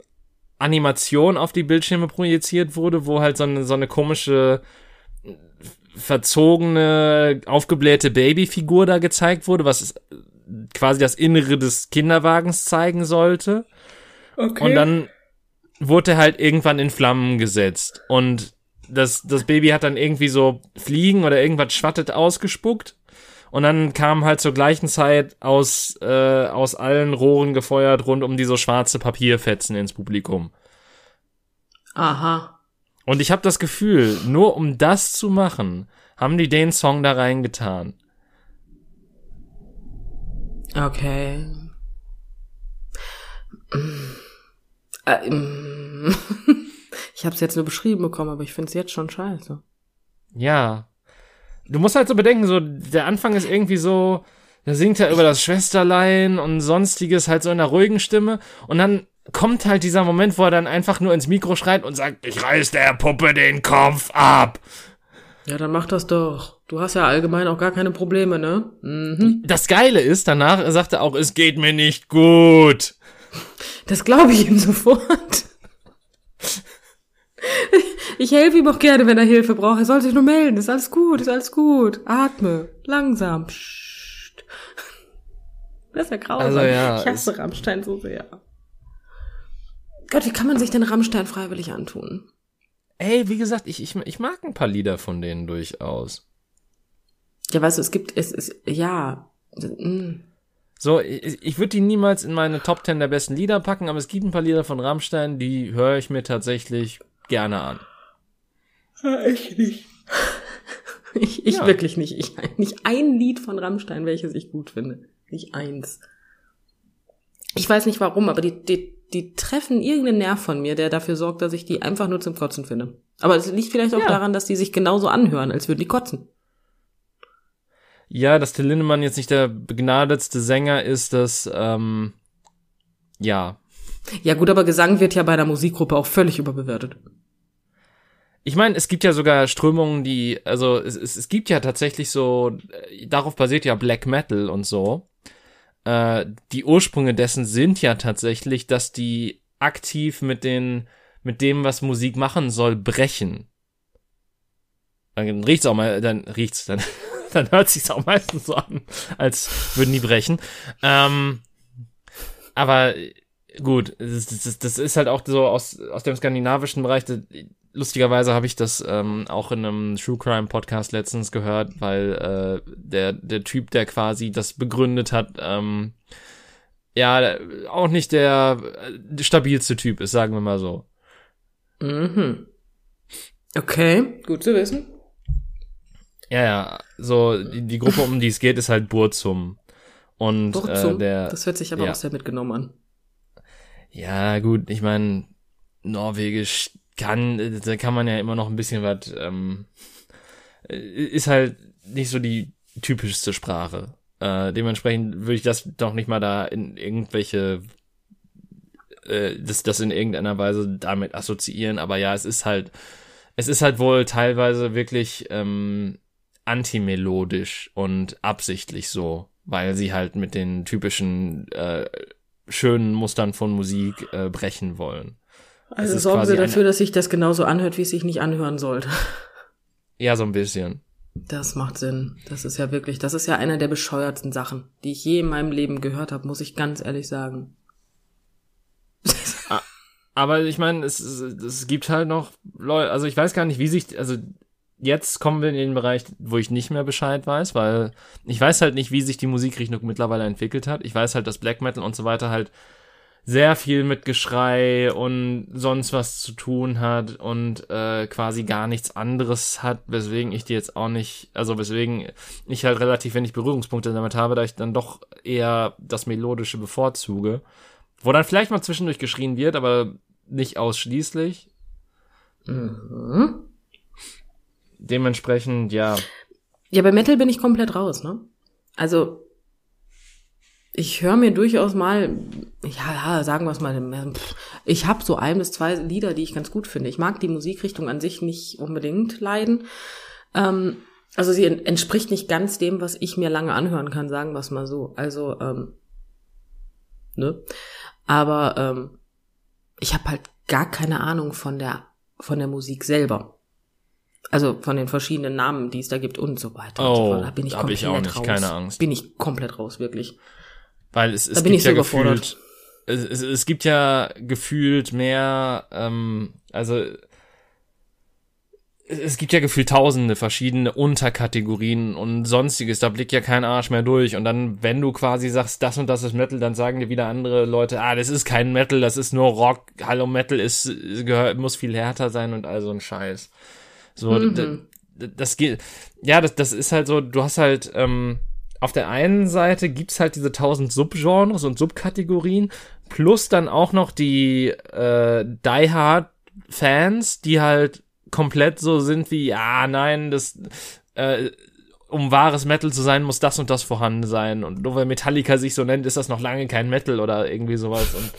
Animation 0.60 1.38
auf 1.38 1.53
die 1.53 1.63
Bildschirme 1.63 2.07
projiziert 2.07 2.75
wurde, 2.75 3.05
wo 3.05 3.19
halt 3.19 3.38
so 3.38 3.45
eine, 3.45 3.63
so 3.63 3.73
eine 3.73 3.88
komische 3.88 4.62
verzogene, 5.95 7.41
aufgeblähte 7.45 8.12
Babyfigur 8.12 8.86
da 8.86 8.99
gezeigt 8.99 9.47
wurde, 9.47 9.65
was 9.65 9.93
quasi 10.73 10.99
das 10.99 11.15
Innere 11.15 11.57
des 11.57 11.89
Kinderwagens 11.89 12.65
zeigen 12.65 13.05
sollte. 13.05 13.65
Okay. 14.37 14.63
Und 14.63 14.75
dann 14.75 15.09
wurde 15.79 16.11
er 16.11 16.17
halt 16.17 16.39
irgendwann 16.39 16.79
in 16.79 16.89
Flammen 16.89 17.37
gesetzt. 17.37 18.01
Und 18.07 18.53
das, 18.87 19.21
das 19.23 19.45
Baby 19.45 19.69
hat 19.69 19.83
dann 19.83 19.97
irgendwie 19.97 20.27
so 20.27 20.61
Fliegen 20.77 21.23
oder 21.23 21.41
irgendwas 21.41 21.73
schwattet 21.73 22.11
ausgespuckt. 22.11 22.95
und 23.51 23.63
dann 23.63 23.93
kam 23.93 24.23
halt 24.23 24.39
zur 24.39 24.53
gleichen 24.53 24.87
Zeit 24.87 25.35
aus, 25.41 25.97
äh, 26.01 26.45
aus 26.47 26.75
allen 26.75 27.13
Rohren 27.13 27.53
gefeuert 27.53 28.05
rund 28.05 28.23
um 28.23 28.37
die 28.37 28.45
so 28.45 28.57
schwarze 28.57 28.99
Papierfetzen 28.99 29.75
ins 29.75 29.93
Publikum. 29.93 30.51
Aha. 31.93 32.59
Und 33.05 33.21
ich 33.21 33.31
habe 33.31 33.41
das 33.41 33.59
Gefühl, 33.59 34.17
nur 34.25 34.55
um 34.55 34.77
das 34.77 35.11
zu 35.13 35.29
machen, 35.29 35.89
haben 36.15 36.37
die 36.37 36.47
den 36.47 36.71
Song 36.71 37.03
da 37.03 37.13
reingetan. 37.13 37.93
Okay. 40.75 41.45
Äh, 45.05 45.29
ich 47.15 47.25
habe 47.25 47.36
es 47.36 47.41
jetzt 47.41 47.55
nur 47.55 47.65
beschrieben 47.65 48.01
bekommen, 48.01 48.29
aber 48.29 48.43
ich 48.43 48.53
finde 48.53 48.69
es 48.69 48.73
jetzt 48.73 48.91
schon 48.91 49.10
scheiße. 49.10 49.62
Ja. 50.34 50.88
Du 51.67 51.79
musst 51.79 51.95
halt 51.95 52.07
so 52.07 52.15
bedenken, 52.15 52.47
so 52.47 52.60
der 52.60 53.05
Anfang 53.05 53.34
ist 53.36 53.49
irgendwie 53.49 53.77
so, 53.77 54.25
da 54.65 54.73
singt 54.73 54.99
er 54.99 55.12
über 55.12 55.23
das 55.23 55.41
Schwesterlein 55.41 56.39
und 56.39 56.62
sonstiges 56.62 57.27
halt 57.27 57.43
so 57.43 57.49
in 57.49 57.60
einer 57.60 57.69
ruhigen 57.69 57.99
Stimme 57.99 58.39
und 58.67 58.77
dann 58.77 59.07
kommt 59.31 59.65
halt 59.65 59.84
dieser 59.84 60.03
Moment, 60.03 60.38
wo 60.38 60.45
er 60.45 60.51
dann 60.51 60.67
einfach 60.67 60.99
nur 60.99 61.13
ins 61.13 61.27
Mikro 61.27 61.55
schreit 61.55 61.84
und 61.84 61.95
sagt, 61.95 62.25
ich 62.25 62.43
reiß 62.43 62.71
der 62.71 62.93
Puppe 62.95 63.34
den 63.34 63.62
Kopf 63.62 64.10
ab. 64.13 64.60
Ja, 65.45 65.57
dann 65.57 65.71
mach 65.71 65.86
das 65.86 66.07
doch. 66.07 66.61
Du 66.71 66.79
hast 66.79 66.93
ja 66.93 67.05
allgemein 67.05 67.47
auch 67.47 67.57
gar 67.57 67.71
keine 67.71 67.91
Probleme, 67.91 68.39
ne? 68.39 68.71
Mhm. 68.81 69.43
Das 69.45 69.67
Geile 69.67 69.99
ist, 69.99 70.29
danach 70.29 70.71
sagt 70.71 70.93
er 70.93 71.01
auch, 71.01 71.15
es 71.15 71.34
geht 71.34 71.57
mir 71.57 71.73
nicht 71.73 72.07
gut. 72.07 72.95
Das 73.88 74.05
glaube 74.05 74.31
ich 74.31 74.47
ihm 74.47 74.57
sofort. 74.57 75.47
Ich 78.17 78.31
helfe 78.31 78.60
ihm 78.60 78.69
auch 78.69 78.79
gerne, 78.79 79.05
wenn 79.05 79.17
er 79.17 79.25
Hilfe 79.25 79.53
braucht. 79.53 79.79
Er 79.79 79.86
soll 79.86 80.01
sich 80.01 80.13
nur 80.13 80.23
melden. 80.23 80.55
Ist 80.55 80.69
alles 80.69 80.89
gut, 80.91 81.19
ist 81.19 81.27
alles 81.27 81.51
gut. 81.51 81.99
Atme. 82.05 82.69
Langsam. 82.86 83.47
Psst. 83.47 84.45
Das 85.93 86.05
ist 86.05 86.12
ja 86.12 86.17
grausam. 86.17 86.45
Also, 86.45 86.60
ja, 86.62 87.01
ich 87.01 87.05
hasse 87.05 87.38
Rammstein 87.38 87.84
so 87.84 87.97
sehr. 87.97 88.27
Gott, 90.10 90.25
wie 90.25 90.31
kann 90.31 90.47
man 90.47 90.57
sich 90.57 90.69
denn 90.69 90.84
Rammstein 90.84 91.27
freiwillig 91.27 91.73
antun? 91.73 92.29
Ey, 92.97 93.27
wie 93.27 93.38
gesagt, 93.38 93.67
ich, 93.67 93.84
ich, 93.84 93.93
ich 93.97 94.19
mag 94.19 94.41
ein 94.45 94.53
paar 94.53 94.69
Lieder 94.69 94.97
von 94.97 95.21
denen 95.21 95.47
durchaus. 95.47 96.30
Ja, 97.51 97.61
weißt 97.61 97.77
du, 97.77 97.81
es 97.81 97.91
gibt, 97.91 98.17
es 98.17 98.31
ist, 98.31 98.55
ja. 98.65 99.29
Mm. 99.55 100.21
So, 100.79 100.99
ich, 100.99 101.37
ich 101.41 101.59
würde 101.59 101.69
die 101.69 101.81
niemals 101.81 102.23
in 102.23 102.33
meine 102.33 102.61
Top 102.61 102.83
Ten 102.83 102.99
der 102.99 103.07
besten 103.07 103.35
Lieder 103.35 103.59
packen, 103.59 103.89
aber 103.89 103.99
es 103.99 104.07
gibt 104.07 104.25
ein 104.25 104.31
paar 104.31 104.41
Lieder 104.41 104.63
von 104.63 104.79
Rammstein, 104.79 105.37
die 105.37 105.73
höre 105.73 105.97
ich 105.97 106.09
mir 106.09 106.23
tatsächlich 106.23 106.99
gerne 107.27 107.61
an. 107.61 107.79
Ja, 109.03 109.25
ich 109.25 109.57
nicht. 109.57 109.85
Ich, 111.13 111.45
ich 111.45 111.57
ja. 111.57 111.67
wirklich 111.67 111.97
nicht. 111.97 112.17
Ich, 112.17 112.37
nicht 112.57 112.85
ein 112.85 113.19
Lied 113.19 113.41
von 113.41 113.59
Rammstein, 113.59 114.05
welches 114.05 114.33
ich 114.33 114.49
gut 114.49 114.69
finde. 114.69 115.09
Nicht 115.29 115.53
eins. 115.53 115.99
Ich 117.55 117.69
weiß 117.69 117.85
nicht 117.85 117.99
warum, 117.99 118.29
aber 118.29 118.39
die, 118.39 118.63
die, 118.63 118.95
die 119.13 119.33
treffen 119.33 119.81
irgendeinen 119.81 120.19
Nerv 120.19 120.39
von 120.39 120.61
mir, 120.61 120.75
der 120.75 120.89
dafür 120.89 121.17
sorgt, 121.17 121.41
dass 121.41 121.51
ich 121.51 121.65
die 121.65 121.81
einfach 121.81 122.07
nur 122.07 122.21
zum 122.21 122.35
Kotzen 122.35 122.65
finde. 122.65 122.97
Aber 123.19 123.35
es 123.35 123.51
liegt 123.51 123.71
vielleicht 123.71 123.93
auch 123.93 123.99
ja. 123.99 124.07
daran, 124.07 124.31
dass 124.31 124.45
die 124.45 124.55
sich 124.55 124.71
genauso 124.71 125.09
anhören, 125.09 125.51
als 125.51 125.67
würden 125.67 125.79
die 125.79 125.87
kotzen. 125.87 126.29
Ja, 128.13 128.39
dass 128.39 128.54
Till 128.54 128.67
Lindemann 128.67 129.04
jetzt 129.04 129.17
nicht 129.17 129.32
der 129.32 129.47
begnadetste 129.47 130.41
Sänger 130.41 130.84
ist, 130.84 131.13
das, 131.13 131.50
ähm, 131.54 132.13
ja. 133.19 133.58
Ja 134.24 134.34
gut, 134.34 134.50
aber 134.50 134.63
Gesang 134.63 135.00
wird 135.00 135.15
ja 135.15 135.24
bei 135.24 135.36
der 135.36 135.45
Musikgruppe 135.45 135.95
auch 135.95 136.06
völlig 136.06 136.39
überbewertet. 136.39 136.97
Ich 138.43 138.56
meine, 138.56 138.76
es 138.76 138.88
gibt 138.88 139.04
ja 139.04 139.13
sogar 139.13 139.47
Strömungen, 139.47 140.04
die, 140.04 140.39
also 140.45 140.80
es, 140.80 140.95
es, 140.95 141.15
es 141.15 141.30
gibt 141.30 141.50
ja 141.50 141.60
tatsächlich 141.60 142.10
so, 142.10 142.58
äh, 142.89 143.08
darauf 143.08 143.36
basiert 143.36 143.65
ja 143.65 143.76
Black 143.76 144.08
Metal 144.08 144.50
und 144.50 144.65
so 144.65 145.08
äh, 145.84 146.26
die 146.52 146.65
Ursprünge 146.65 147.13
dessen 147.13 147.45
sind 147.45 147.82
ja 147.82 147.95
tatsächlich, 147.95 148.67
dass 148.67 148.91
die 148.91 149.41
aktiv 149.60 150.21
mit 150.21 150.43
den, 150.43 150.88
mit 151.24 151.41
dem, 151.41 151.63
was 151.63 151.82
Musik 151.82 152.15
machen 152.15 152.50
soll, 152.50 152.76
brechen. 152.76 153.47
Dann 155.15 155.43
riecht's 155.43 155.65
auch 155.65 155.74
mal, 155.74 156.02
dann 156.02 156.21
riecht's, 156.21 156.65
dann, 156.65 156.82
dann 157.33 157.51
hört 157.51 157.69
sich's 157.69 157.91
auch 157.91 158.05
meistens 158.05 158.45
so 158.45 158.55
an, 158.55 158.81
als 159.17 159.75
würden 159.75 159.93
die 159.93 159.99
brechen. 159.99 160.39
Ähm, 160.81 161.41
aber 162.55 162.93
gut, 163.61 163.95
das, 163.99 164.25
das, 164.27 164.59
das 164.59 164.77
ist 164.77 164.97
halt 164.97 165.07
auch 165.07 165.21
so 165.25 165.45
aus, 165.45 165.79
aus 165.79 166.03
dem 166.03 166.15
skandinavischen 166.15 166.83
Bereich, 166.83 167.03
lustigerweise 167.73 168.33
habe 168.33 168.45
ich 168.45 168.55
das 168.55 168.83
ähm, 168.87 169.25
auch 169.27 169.51
in 169.51 169.65
einem 169.65 169.95
True 169.95 170.17
Crime 170.17 170.47
Podcast 170.47 170.91
letztens 170.91 171.31
gehört, 171.31 171.79
weil 171.79 172.61
äh, 172.65 172.71
der 172.75 173.13
der 173.13 173.43
Typ, 173.43 173.71
der 173.71 173.85
quasi 173.85 174.31
das 174.31 174.53
begründet 174.53 175.11
hat, 175.11 175.37
ähm, 175.39 175.93
ja 176.95 177.37
auch 177.69 177.87
nicht 177.87 178.11
der, 178.11 178.57
der 178.97 179.23
stabilste 179.23 179.75
Typ 179.75 180.01
ist, 180.01 180.11
sagen 180.11 180.33
wir 180.33 180.41
mal 180.41 180.59
so. 180.59 180.85
Mhm. 181.81 182.47
Okay, 183.57 184.21
gut 184.25 184.43
zu 184.43 184.53
wissen. 184.53 184.90
Ja, 186.31 186.43
ja, 186.43 186.79
so 186.97 187.43
die, 187.43 187.61
die 187.63 187.77
Gruppe, 187.77 188.01
um 188.03 188.21
die 188.21 188.27
es 188.27 188.39
geht, 188.39 188.57
ist 188.57 188.69
halt 188.69 188.87
Burzum. 188.87 189.59
Und 190.17 190.53
Burzum? 190.53 190.95
Äh, 190.95 190.99
der, 190.99 191.27
das 191.27 191.45
hört 191.45 191.57
sich 191.57 191.73
aber 191.73 191.83
ja. 191.83 191.91
auch 191.91 191.95
sehr 191.95 192.11
mitgenommen 192.11 192.51
an. 192.53 192.73
Ja, 193.91 194.39
gut, 194.39 194.69
ich 194.69 194.81
meine, 194.81 195.25
Norwegisch 195.83 196.71
kann, 196.95 197.59
da 197.65 197.75
kann 197.75 197.93
man 197.93 198.07
ja 198.07 198.17
immer 198.17 198.37
noch 198.37 198.47
ein 198.47 198.55
bisschen 198.55 198.81
was, 198.81 199.13
ähm, 199.17 199.65
ist 200.69 201.27
halt 201.27 201.57
nicht 201.85 202.09
so 202.09 202.19
die 202.19 202.53
typischste 202.81 203.33
Sprache. 203.33 203.93
Äh, 204.21 204.53
dementsprechend 204.53 205.21
würde 205.21 205.33
ich 205.33 205.41
das 205.41 205.67
doch 205.75 205.93
nicht 205.93 206.07
mal 206.07 206.21
da 206.21 206.45
in 206.45 206.77
irgendwelche, 206.77 207.61
äh, 209.05 209.35
das, 209.37 209.63
das 209.63 209.81
in 209.81 209.91
irgendeiner 209.91 210.37
Weise 210.37 210.77
damit 210.79 211.13
assoziieren, 211.13 211.77
aber 211.77 211.97
ja, 211.97 212.13
es 212.13 212.23
ist 212.23 212.45
halt, 212.45 212.71
es 213.35 213.49
ist 213.49 213.61
halt 213.61 213.79
wohl 213.79 214.05
teilweise 214.05 214.75
wirklich 214.75 215.25
ähm, 215.29 215.97
antimelodisch 216.45 217.71
und 217.73 218.23
absichtlich 218.23 218.89
so, 218.89 219.30
weil 219.45 219.75
sie 219.75 219.93
halt 219.93 220.15
mit 220.15 220.34
den 220.34 220.65
typischen 220.65 221.51
äh, 221.51 221.89
schönen 222.47 222.93
Mustern 222.93 223.34
von 223.34 223.51
Musik 223.51 224.08
äh, 224.12 224.30
brechen 224.30 224.77
wollen. 224.77 225.17
Also 225.69 225.97
sorgen 225.97 226.25
Sie 226.25 226.36
dafür, 226.36 226.63
dass 226.63 226.77
sich 226.77 226.91
das 226.91 227.10
genauso 227.10 227.45
anhört, 227.45 227.77
wie 227.77 227.84
es 227.84 227.89
sich 227.89 228.04
nicht 228.04 228.21
anhören 228.21 228.58
sollte. 228.58 228.89
Ja, 229.97 230.15
so 230.15 230.23
ein 230.23 230.32
bisschen. 230.32 230.82
Das 231.13 231.54
macht 231.54 231.77
Sinn. 231.77 232.17
Das 232.27 232.43
ist 232.43 232.58
ja 232.58 232.71
wirklich, 232.71 232.97
das 232.97 233.13
ist 233.13 233.27
ja 233.27 233.36
einer 233.36 233.60
der 233.60 233.67
bescheuertsten 233.67 234.32
Sachen, 234.32 234.63
die 234.84 234.93
ich 234.93 235.06
je 235.06 235.19
in 235.19 235.27
meinem 235.27 235.51
Leben 235.51 235.80
gehört 235.80 236.12
habe, 236.12 236.27
muss 236.27 236.41
ich 236.41 236.56
ganz 236.56 236.84
ehrlich 236.84 237.08
sagen. 237.08 237.56
Aber 240.15 240.41
ich 240.41 240.58
meine, 240.58 240.84
es, 240.84 240.99
es 240.99 241.67
gibt 241.67 241.89
halt 241.89 242.08
noch 242.08 242.32
Leute, 242.58 242.89
also 242.89 243.06
ich 243.06 243.15
weiß 243.15 243.34
gar 243.34 243.45
nicht, 243.45 243.60
wie 243.60 243.67
sich, 243.67 243.99
also 243.99 244.17
jetzt 244.81 245.19
kommen 245.19 245.41
wir 245.41 245.49
in 245.49 245.55
den 245.55 245.73
Bereich, 245.73 246.03
wo 246.19 246.37
ich 246.37 246.51
nicht 246.51 246.71
mehr 246.71 246.83
Bescheid 246.83 247.25
weiß, 247.25 247.55
weil 247.55 247.91
ich 248.25 248.41
weiß 248.41 248.61
halt 248.61 248.75
nicht, 248.75 248.91
wie 248.91 249.01
sich 249.01 249.17
die 249.17 249.27
Musikrichtung 249.27 249.79
mittlerweile 249.83 250.25
entwickelt 250.25 250.67
hat. 250.67 250.83
Ich 250.83 250.93
weiß 250.93 251.15
halt, 251.15 251.27
dass 251.27 251.37
Black 251.37 251.61
Metal 251.61 251.83
und 251.83 251.95
so 251.95 252.03
weiter 252.03 252.29
halt 252.29 252.51
sehr 253.23 253.55
viel 253.55 253.83
mit 253.83 254.03
Geschrei 254.03 254.91
und 254.91 255.47
sonst 255.53 255.93
was 255.93 256.21
zu 256.21 256.31
tun 256.31 256.79
hat 256.79 257.17
und 257.17 257.69
äh, 257.69 258.07
quasi 258.07 258.43
gar 258.43 258.65
nichts 258.67 258.95
anderes 258.95 259.61
hat, 259.61 259.83
weswegen 259.85 260.31
ich 260.31 260.43
die 260.43 260.53
jetzt 260.53 260.75
auch 260.75 260.89
nicht, 260.89 261.29
also 261.35 261.57
weswegen 261.59 262.07
ich 262.47 262.65
halt 262.65 262.79
relativ 262.79 263.13
wenig 263.13 263.31
Berührungspunkte 263.31 263.93
damit 263.93 264.15
habe, 264.15 264.33
da 264.33 264.43
ich 264.43 264.55
dann 264.55 264.73
doch 264.73 265.01
eher 265.23 265.75
das 265.77 266.07
Melodische 266.07 266.57
bevorzuge. 266.57 267.41
Wo 268.03 268.11
dann 268.11 268.23
vielleicht 268.23 268.49
mal 268.49 268.63
zwischendurch 268.63 268.97
geschrien 268.97 269.38
wird, 269.38 269.55
aber 269.55 269.93
nicht 270.27 270.57
ausschließlich. 270.57 271.47
Mhm. 272.47 273.51
Dementsprechend, 274.82 275.71
ja. 275.71 275.95
Ja, 276.71 276.82
bei 276.82 276.91
Metal 276.91 277.15
bin 277.15 277.29
ich 277.29 277.38
komplett 277.38 277.75
raus, 277.75 278.03
ne? 278.03 278.19
Also, 278.75 279.27
ich 280.73 281.01
höre 281.01 281.17
mir 281.17 281.32
durchaus 281.32 281.75
mal, 281.75 282.17
ja, 282.63 283.23
sagen 283.23 283.45
wir 283.45 283.51
es 283.51 283.59
mal, 283.59 284.13
ich 284.65 284.88
habe 284.88 285.03
so 285.03 285.17
ein 285.17 285.38
bis 285.38 285.51
zwei 285.51 285.75
Lieder, 285.75 286.13
die 286.13 286.23
ich 286.23 286.34
ganz 286.34 286.49
gut 286.49 286.65
finde. 286.65 286.89
Ich 286.89 286.97
mag 286.97 287.19
die 287.19 287.27
Musikrichtung 287.27 287.89
an 287.89 288.01
sich 288.01 288.21
nicht 288.21 288.59
unbedingt 288.59 289.19
leiden. 289.19 289.65
Ähm, 290.34 290.77
also 291.15 291.32
sie 291.32 291.45
entspricht 291.45 292.09
nicht 292.09 292.27
ganz 292.27 292.57
dem, 292.57 292.82
was 292.82 292.95
ich 292.99 293.17
mir 293.17 293.29
lange 293.29 293.53
anhören 293.53 293.91
kann, 293.91 294.09
sagen 294.09 294.34
wir 294.34 294.39
es 294.39 294.49
mal 294.49 294.65
so. 294.65 294.93
Also, 294.95 295.39
ähm, 295.41 295.73
ne? 297.15 297.43
Aber 298.07 298.55
ähm, 298.57 298.99
ich 299.79 299.93
habe 299.93 300.05
halt 300.05 300.21
gar 300.47 300.71
keine 300.71 301.01
Ahnung 301.01 301.34
von 301.34 301.59
der 301.59 301.86
von 302.19 302.39
der 302.39 302.47
Musik 302.47 302.84
selber. 302.84 303.38
Also 304.30 304.59
von 304.61 304.78
den 304.78 304.88
verschiedenen 304.88 305.36
Namen, 305.36 305.72
die 305.72 305.80
es 305.80 305.88
da 305.88 305.97
gibt 305.97 306.17
und 306.17 306.39
so 306.39 306.53
weiter. 306.55 306.89
Oh, 306.89 307.15
so 307.15 307.22
da 307.22 307.32
bin 307.32 307.47
ich 307.47 307.53
komplett 307.53 307.80
ich 307.80 307.88
auch 307.88 307.99
nicht, 307.99 308.15
raus. 308.15 308.26
keine 308.26 308.51
Angst. 308.51 308.80
Bin 308.80 308.91
ich 308.91 309.17
komplett 309.17 309.57
raus, 309.59 309.80
wirklich. 309.80 310.19
Weil 310.93 311.13
es, 311.13 311.28
es 311.28 311.36
da 311.36 311.41
bin 311.41 311.53
gibt 311.53 311.57
ich 311.59 311.63
so 311.63 311.69
ja 311.69 311.76
gefühlt, 311.76 312.38
es, 312.86 313.03
es, 313.03 313.22
es 313.22 313.45
gibt 313.45 313.63
ja 313.63 314.09
gefühlt 314.17 314.93
mehr, 314.93 315.67
ähm, 315.72 316.34
also 316.51 316.84
es 318.91 319.17
gibt 319.17 319.32
ja 319.32 319.39
gefühlt 319.39 319.69
tausende 319.69 320.15
verschiedene 320.15 320.74
Unterkategorien 320.74 321.95
und 321.95 322.26
sonstiges, 322.26 322.80
da 322.80 322.89
blickt 322.89 323.13
ja 323.13 323.22
kein 323.22 323.45
Arsch 323.45 323.69
mehr 323.69 323.84
durch. 323.84 324.15
Und 324.15 324.26
dann, 324.26 324.61
wenn 324.61 324.82
du 324.82 324.91
quasi 324.91 325.30
sagst, 325.30 325.63
das 325.63 325.78
und 325.78 325.88
das 325.88 326.03
ist 326.03 326.13
Metal, 326.13 326.39
dann 326.39 326.55
sagen 326.55 326.80
dir 326.82 326.89
wieder 326.89 327.07
andere 327.07 327.45
Leute, 327.45 327.82
ah, 327.82 327.95
das 327.95 328.09
ist 328.09 328.26
kein 328.26 328.51
Metal, 328.51 328.82
das 328.82 328.97
ist 328.97 329.13
nur 329.13 329.30
Rock, 329.30 329.67
Hallo 329.82 330.07
Metal 330.07 330.39
ist, 330.39 330.69
gehört, 331.05 331.38
muss 331.38 331.55
viel 331.55 331.76
härter 331.76 332.09
sein 332.09 332.34
und 332.34 332.45
all 332.45 332.61
so 332.61 332.72
ein 332.72 332.82
Scheiß. 332.82 333.30
So, 333.95 334.11
mhm. 334.11 334.67
das 334.95 335.37
geht, 335.37 335.61
ja, 336.01 336.21
das, 336.21 336.35
das 336.35 336.53
ist 336.53 336.71
halt 336.71 336.87
so, 336.87 337.01
du 337.01 337.23
hast 337.23 337.37
halt, 337.37 337.71
ähm, 337.73 338.19
auf 338.59 338.71
der 338.71 338.89
einen 338.89 339.27
Seite 339.27 339.69
gibt's 339.69 339.99
halt 339.99 340.15
diese 340.15 340.31
tausend 340.31 340.71
Subgenres 340.71 341.43
und 341.43 341.57
Subkategorien, 341.57 342.51
plus 342.89 343.29
dann 343.29 343.47
auch 343.47 343.73
noch 343.73 343.91
die 343.91 344.49
äh, 344.49 345.25
Die 345.25 345.71
Hard 345.71 346.09
Fans, 346.49 347.21
die 347.21 347.41
halt 347.41 347.83
komplett 348.11 348.59
so 348.59 348.79
sind 348.79 349.09
wie, 349.09 349.25
ja, 349.25 349.67
nein, 349.67 350.11
das, 350.11 350.37
äh, 350.95 351.31
um 351.87 352.11
wahres 352.11 352.45
Metal 352.45 352.71
zu 352.71 352.81
sein, 352.81 353.03
muss 353.03 353.19
das 353.19 353.39
und 353.39 353.49
das 353.49 353.63
vorhanden 353.63 354.05
sein. 354.05 354.43
Und 354.43 354.61
nur 354.61 354.75
weil 354.75 354.85
Metallica 354.85 355.37
sich 355.37 355.55
so 355.55 355.63
nennt, 355.63 355.85
ist 355.85 355.97
das 355.97 356.07
noch 356.07 356.19
lange 356.19 356.47
kein 356.47 356.69
Metal 356.69 356.99
oder 356.99 357.29
irgendwie 357.29 357.57
sowas. 357.57 357.93
Und 357.93 358.11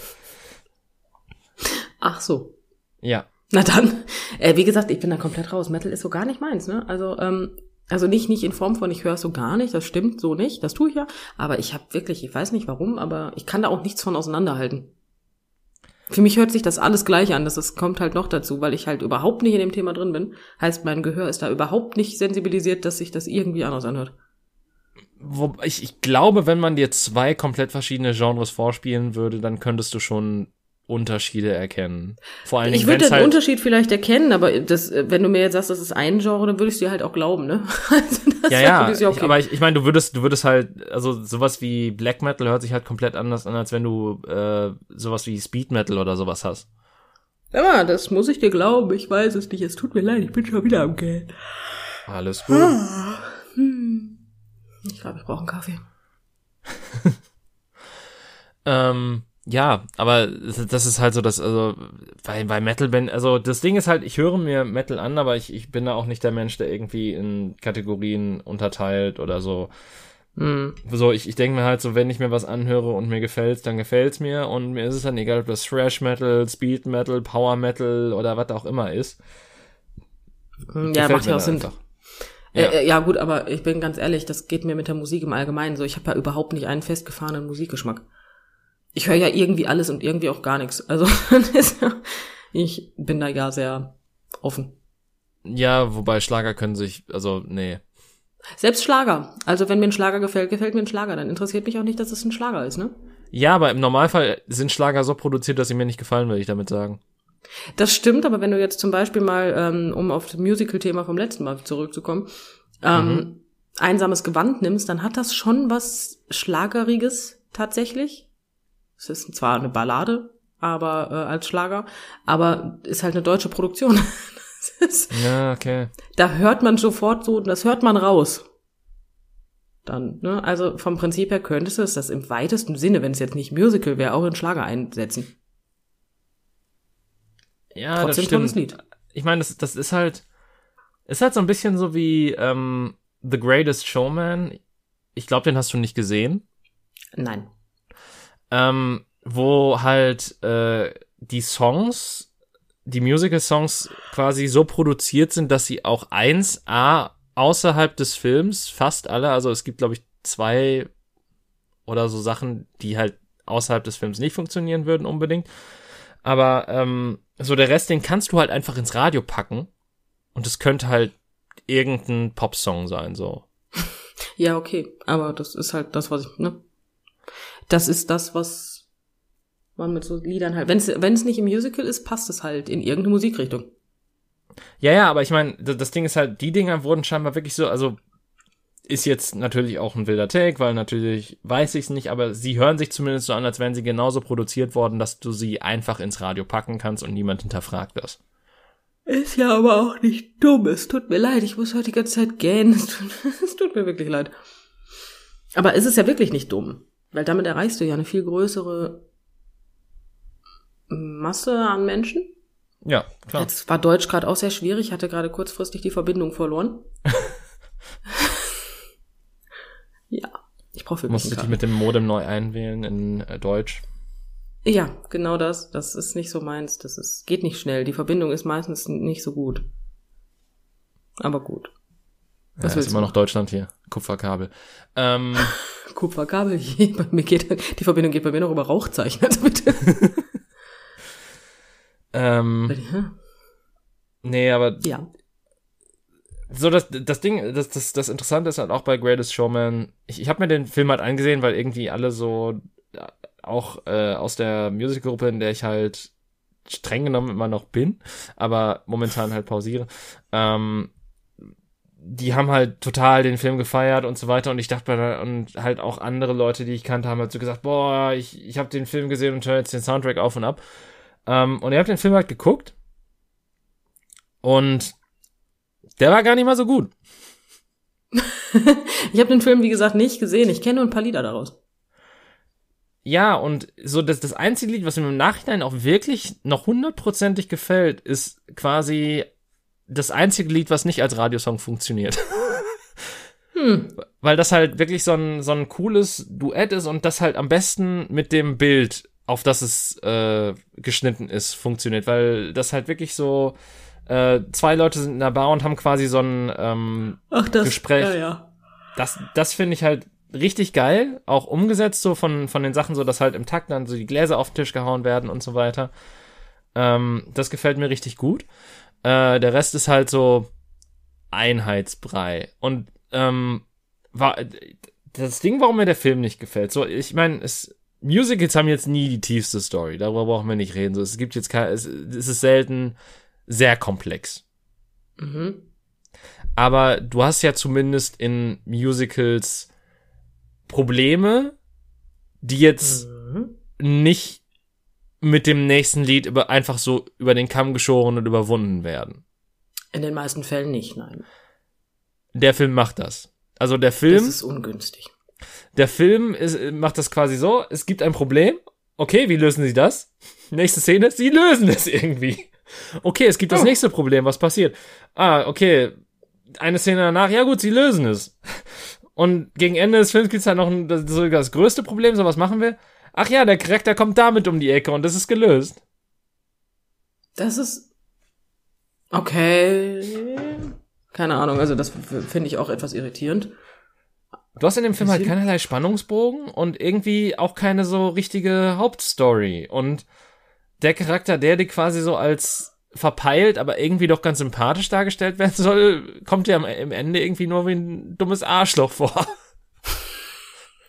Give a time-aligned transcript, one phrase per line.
[2.01, 2.55] Ach so.
[3.01, 3.27] Ja.
[3.53, 4.05] Na dann,
[4.39, 5.69] äh, wie gesagt, ich bin da komplett raus.
[5.69, 6.89] Metal ist so gar nicht meins, ne?
[6.89, 7.51] Also, ähm,
[7.89, 10.35] also nicht, nicht in Form von, ich höre es so gar nicht, das stimmt so
[10.35, 11.07] nicht, das tue ich ja.
[11.37, 14.17] Aber ich habe wirklich, ich weiß nicht warum, aber ich kann da auch nichts von
[14.17, 14.89] auseinanderhalten.
[16.09, 17.45] Für mich hört sich das alles gleich an.
[17.45, 20.13] Das ist, kommt halt noch dazu, weil ich halt überhaupt nicht in dem Thema drin
[20.13, 20.35] bin.
[20.61, 24.13] Heißt, mein Gehör ist da überhaupt nicht sensibilisiert, dass sich das irgendwie anders anhört.
[25.21, 29.95] Wo, ich, ich glaube, wenn man dir zwei komplett verschiedene Genres vorspielen würde, dann könntest
[29.95, 30.49] du schon
[30.87, 32.17] Unterschiede erkennen.
[32.45, 35.41] Vor allen Dingen, ich würde den halt Unterschied vielleicht erkennen, aber das, wenn du mir
[35.41, 37.63] jetzt sagst, das ist ein Genre, dann würde ich dir halt auch glauben, ne?
[37.91, 39.19] Also ja, ja, ja okay.
[39.19, 42.49] ich, aber ich, ich meine, du würdest, du würdest halt, also sowas wie Black Metal
[42.49, 46.17] hört sich halt komplett anders an, als wenn du äh, sowas wie Speed Metal oder
[46.17, 46.69] sowas hast.
[47.53, 48.93] Ja, das muss ich dir glauben.
[48.95, 49.63] Ich weiß es nicht.
[49.63, 51.33] Es tut mir leid, ich bin schon wieder am Geld.
[52.07, 52.57] Alles gut.
[52.57, 53.19] Ah,
[53.55, 54.19] hm.
[54.85, 55.79] Ich glaube, ich brauche einen Kaffee.
[58.65, 61.75] ähm, ja, aber das ist halt so, dass, also,
[62.23, 65.37] bei, bei Metal bin, also das Ding ist halt, ich höre mir Metal an, aber
[65.37, 69.69] ich, ich bin da auch nicht der Mensch, der irgendwie in Kategorien unterteilt oder so.
[70.37, 70.75] Mhm.
[70.91, 73.63] So, ich, ich denke mir halt so, wenn ich mir was anhöre und mir gefällt's,
[73.63, 77.21] dann gefällt's mir und mir ist es dann egal, ob das Thrash Metal, Speed Metal,
[77.21, 79.21] Power Metal oder was auch immer ist.
[80.73, 81.61] Hm, ja, macht ja auch Sinn.
[82.55, 82.63] Ja.
[82.63, 85.33] Äh, ja, gut, aber ich bin ganz ehrlich, das geht mir mit der Musik im
[85.33, 85.83] Allgemeinen so.
[85.83, 88.03] Ich habe ja überhaupt nicht einen festgefahrenen Musikgeschmack
[88.93, 90.89] ich höre ja irgendwie alles und irgendwie auch gar nichts.
[90.89, 91.07] Also
[92.53, 93.95] ich bin da ja sehr
[94.41, 94.73] offen.
[95.45, 97.79] Ja, wobei Schlager können sich, also nee.
[98.57, 99.35] Selbst Schlager.
[99.47, 101.17] Also wenn mir ein Schlager gefällt, gefällt mir ein Schlager.
[101.17, 102.91] Dann interessiert mich auch nicht, dass es ein Schlager ist, ne?
[103.31, 106.47] Ja, aber im Normalfall sind Schlager so produziert, dass sie mir nicht gefallen, will ich
[106.47, 107.01] damit sagen.
[107.77, 111.17] Das stimmt, aber wenn du jetzt zum Beispiel mal, ähm, um auf das Musical-Thema vom
[111.17, 112.29] letzten Mal zurückzukommen,
[112.83, 113.41] ähm, mhm.
[113.79, 118.29] einsames Gewand nimmst, dann hat das schon was Schlageriges tatsächlich.
[119.03, 120.31] Es ist zwar eine Ballade,
[120.61, 121.87] aber äh, als Schlager,
[122.25, 123.99] aber ist halt eine deutsche Produktion.
[124.81, 125.89] ist, ja, okay.
[126.15, 128.45] Da hört man sofort so, das hört man raus.
[129.85, 130.45] Dann, ne?
[130.45, 133.51] Also vom Prinzip her könntest du es das im weitesten Sinne, wenn es jetzt nicht
[133.51, 135.27] Musical wäre, auch in Schlager einsetzen.
[137.75, 138.77] Ja, Trotzdem das stimmt.
[139.13, 140.25] Ich meine, das, das ist halt,
[141.07, 144.61] ist halt so ein bisschen so wie ähm, The Greatest Showman.
[145.15, 146.47] Ich glaube, den hast du nicht gesehen.
[147.17, 147.51] Nein
[148.53, 152.33] ähm, wo halt äh, die Songs,
[152.85, 159.31] die Musical-Songs quasi so produziert sind, dass sie auch 1A außerhalb des Films, fast alle,
[159.31, 160.87] also es gibt, glaube ich, zwei
[161.87, 165.49] oder so Sachen, die halt außerhalb des Films nicht funktionieren würden unbedingt.
[166.23, 169.67] Aber ähm, so der Rest, den kannst du halt einfach ins Radio packen
[170.35, 171.13] und es könnte halt
[171.67, 173.45] irgendein Popsong sein, so.
[174.37, 176.61] Ja, okay, aber das ist halt das, was ich, ne?
[177.73, 178.89] Das ist das, was
[179.77, 182.43] man mit so Liedern halt, wenn es wenn es nicht im Musical ist, passt es
[182.43, 183.65] halt in irgendeine Musikrichtung.
[184.79, 187.69] Ja, ja, aber ich meine, das Ding ist halt, die Dinger wurden scheinbar wirklich so,
[187.69, 187.97] also
[188.87, 192.59] ist jetzt natürlich auch ein wilder Take, weil natürlich weiß ich es nicht, aber sie
[192.59, 196.01] hören sich zumindest so an, als wären sie genauso produziert worden, dass du sie einfach
[196.01, 198.19] ins Radio packen kannst und niemand hinterfragt das.
[199.05, 200.67] Ist ja aber auch nicht dumm.
[200.67, 202.73] Es tut mir leid, ich muss heute die ganze Zeit gähnen.
[202.73, 203.11] Es tut,
[203.43, 204.31] es tut mir wirklich leid.
[205.55, 206.85] Aber es ist ja wirklich nicht dumm.
[207.13, 209.03] Weil damit erreichst du ja eine viel größere
[210.89, 212.29] Masse an Menschen.
[212.85, 213.43] Ja, klar.
[213.43, 216.81] Jetzt war Deutsch gerade auch sehr schwierig, hatte gerade kurzfristig die Verbindung verloren.
[220.09, 220.29] ja,
[220.73, 223.83] ich brauche wirklich Musst du dich mit dem Modem neu einwählen in äh, Deutsch?
[224.65, 225.71] Ja, genau das.
[225.71, 226.79] Das ist nicht so meins.
[226.79, 227.85] Das ist, geht nicht schnell.
[227.85, 229.65] Die Verbindung ist meistens nicht so gut.
[231.19, 231.71] Aber gut.
[232.57, 233.69] Was ja, ist immer noch Deutschland hier.
[233.91, 234.51] Kupferkabel.
[234.97, 235.37] Ähm,
[235.95, 236.59] Kupferkabel,
[236.97, 239.75] bei mir geht, die Verbindung geht bei mir noch über Rauchzeichen, also bitte.
[242.13, 242.71] ähm,
[244.23, 245.07] nee, aber ja.
[246.55, 250.21] So, das, das Ding, das, das, das Interessante ist halt auch bei Greatest Showman, ich,
[250.21, 252.61] ich habe mir den Film halt angesehen, weil irgendwie alle so,
[253.43, 256.13] auch äh, aus der Musicalgruppe, in der ich halt
[256.69, 258.01] streng genommen immer noch bin,
[258.37, 259.87] aber momentan halt pausiere.
[260.31, 260.91] Ähm,
[262.05, 265.79] die haben halt total den Film gefeiert und so weiter und ich dachte und halt
[265.79, 268.87] auch andere Leute, die ich kannte, haben halt so gesagt, boah, ich, ich habe den
[268.87, 270.61] Film gesehen und höre jetzt den Soundtrack auf und ab.
[271.27, 272.75] Ähm, und ihr habt den Film halt geguckt
[274.41, 274.95] und
[276.01, 276.91] der war gar nicht mal so gut.
[278.13, 280.51] ich habe den Film, wie gesagt, nicht gesehen.
[280.51, 281.63] Ich kenne nur ein paar Lieder daraus.
[283.05, 287.49] Ja, und so das, das einzige Lied, was mir im Nachhinein auch wirklich noch hundertprozentig
[287.49, 289.25] gefällt, ist quasi
[289.87, 292.19] das einzige Lied, was nicht als Radiosong funktioniert.
[293.55, 293.89] Hm.
[294.23, 297.49] Weil das halt wirklich so ein, so ein cooles Duett ist und das halt am
[297.49, 302.07] besten mit dem Bild, auf das es äh, geschnitten ist, funktioniert.
[302.07, 303.55] Weil das halt wirklich so,
[304.07, 307.65] äh, zwei Leute sind in der Bar und haben quasi so ein ähm, Ach, das,
[307.65, 308.05] Gespräch.
[308.05, 308.53] Ja, ja.
[308.97, 313.05] Das, das finde ich halt richtig geil, auch umgesetzt so von, von den Sachen, so
[313.05, 315.55] dass halt im Takt dann so die Gläser auf den Tisch gehauen werden und so
[315.55, 315.91] weiter.
[316.75, 318.47] Ähm, das gefällt mir richtig gut.
[319.03, 320.51] Äh, der Rest ist halt so
[321.31, 322.51] Einheitsbrei.
[322.61, 323.63] Und ähm,
[324.13, 324.37] war
[325.13, 326.73] das Ding, warum mir der Film nicht gefällt.
[326.73, 329.97] So, ich meine, es Musicals haben jetzt nie die tiefste Story.
[329.97, 330.95] Darüber brauchen wir nicht reden.
[330.95, 332.97] So, es gibt jetzt kein, es, es ist selten
[333.47, 334.45] sehr komplex.
[335.19, 335.63] Mhm.
[336.57, 339.69] Aber du hast ja zumindest in Musicals
[340.69, 341.57] Probleme,
[342.41, 343.57] die jetzt mhm.
[343.79, 344.42] nicht
[345.23, 349.25] mit dem nächsten Lied über, einfach so über den Kamm geschoren und überwunden werden.
[349.93, 351.25] In den meisten Fällen nicht, nein.
[352.35, 353.33] Der Film macht das.
[353.59, 354.17] Also der Film.
[354.17, 355.07] Das ist ungünstig.
[355.77, 358.59] Der Film ist, macht das quasi so, es gibt ein Problem.
[358.97, 360.13] Okay, wie lösen sie das?
[360.51, 362.51] Nächste Szene, sie lösen es irgendwie.
[363.03, 363.65] Okay, es gibt das oh.
[363.65, 364.77] nächste Problem, was passiert?
[365.15, 365.93] Ah, okay,
[366.59, 368.39] eine Szene danach, ja gut, sie lösen es.
[369.15, 372.25] Und gegen Ende des Films gibt es halt noch ein, das, das größte Problem, so
[372.25, 372.79] was machen wir?
[373.13, 375.83] Ach ja, der Charakter kommt damit um die Ecke und das ist gelöst.
[377.37, 377.95] Das ist
[379.11, 380.37] okay.
[381.13, 383.51] Keine Ahnung, also das finde ich auch etwas irritierend.
[384.59, 389.69] Du hast in dem Film halt keinerlei Spannungsbogen und irgendwie auch keine so richtige Hauptstory.
[389.71, 390.05] Und
[390.83, 395.55] der Charakter, der dir quasi so als verpeilt, aber irgendwie doch ganz sympathisch dargestellt werden
[395.55, 399.27] soll, kommt dir am, Ende irgendwie nur wie ein dummes Arschloch vor.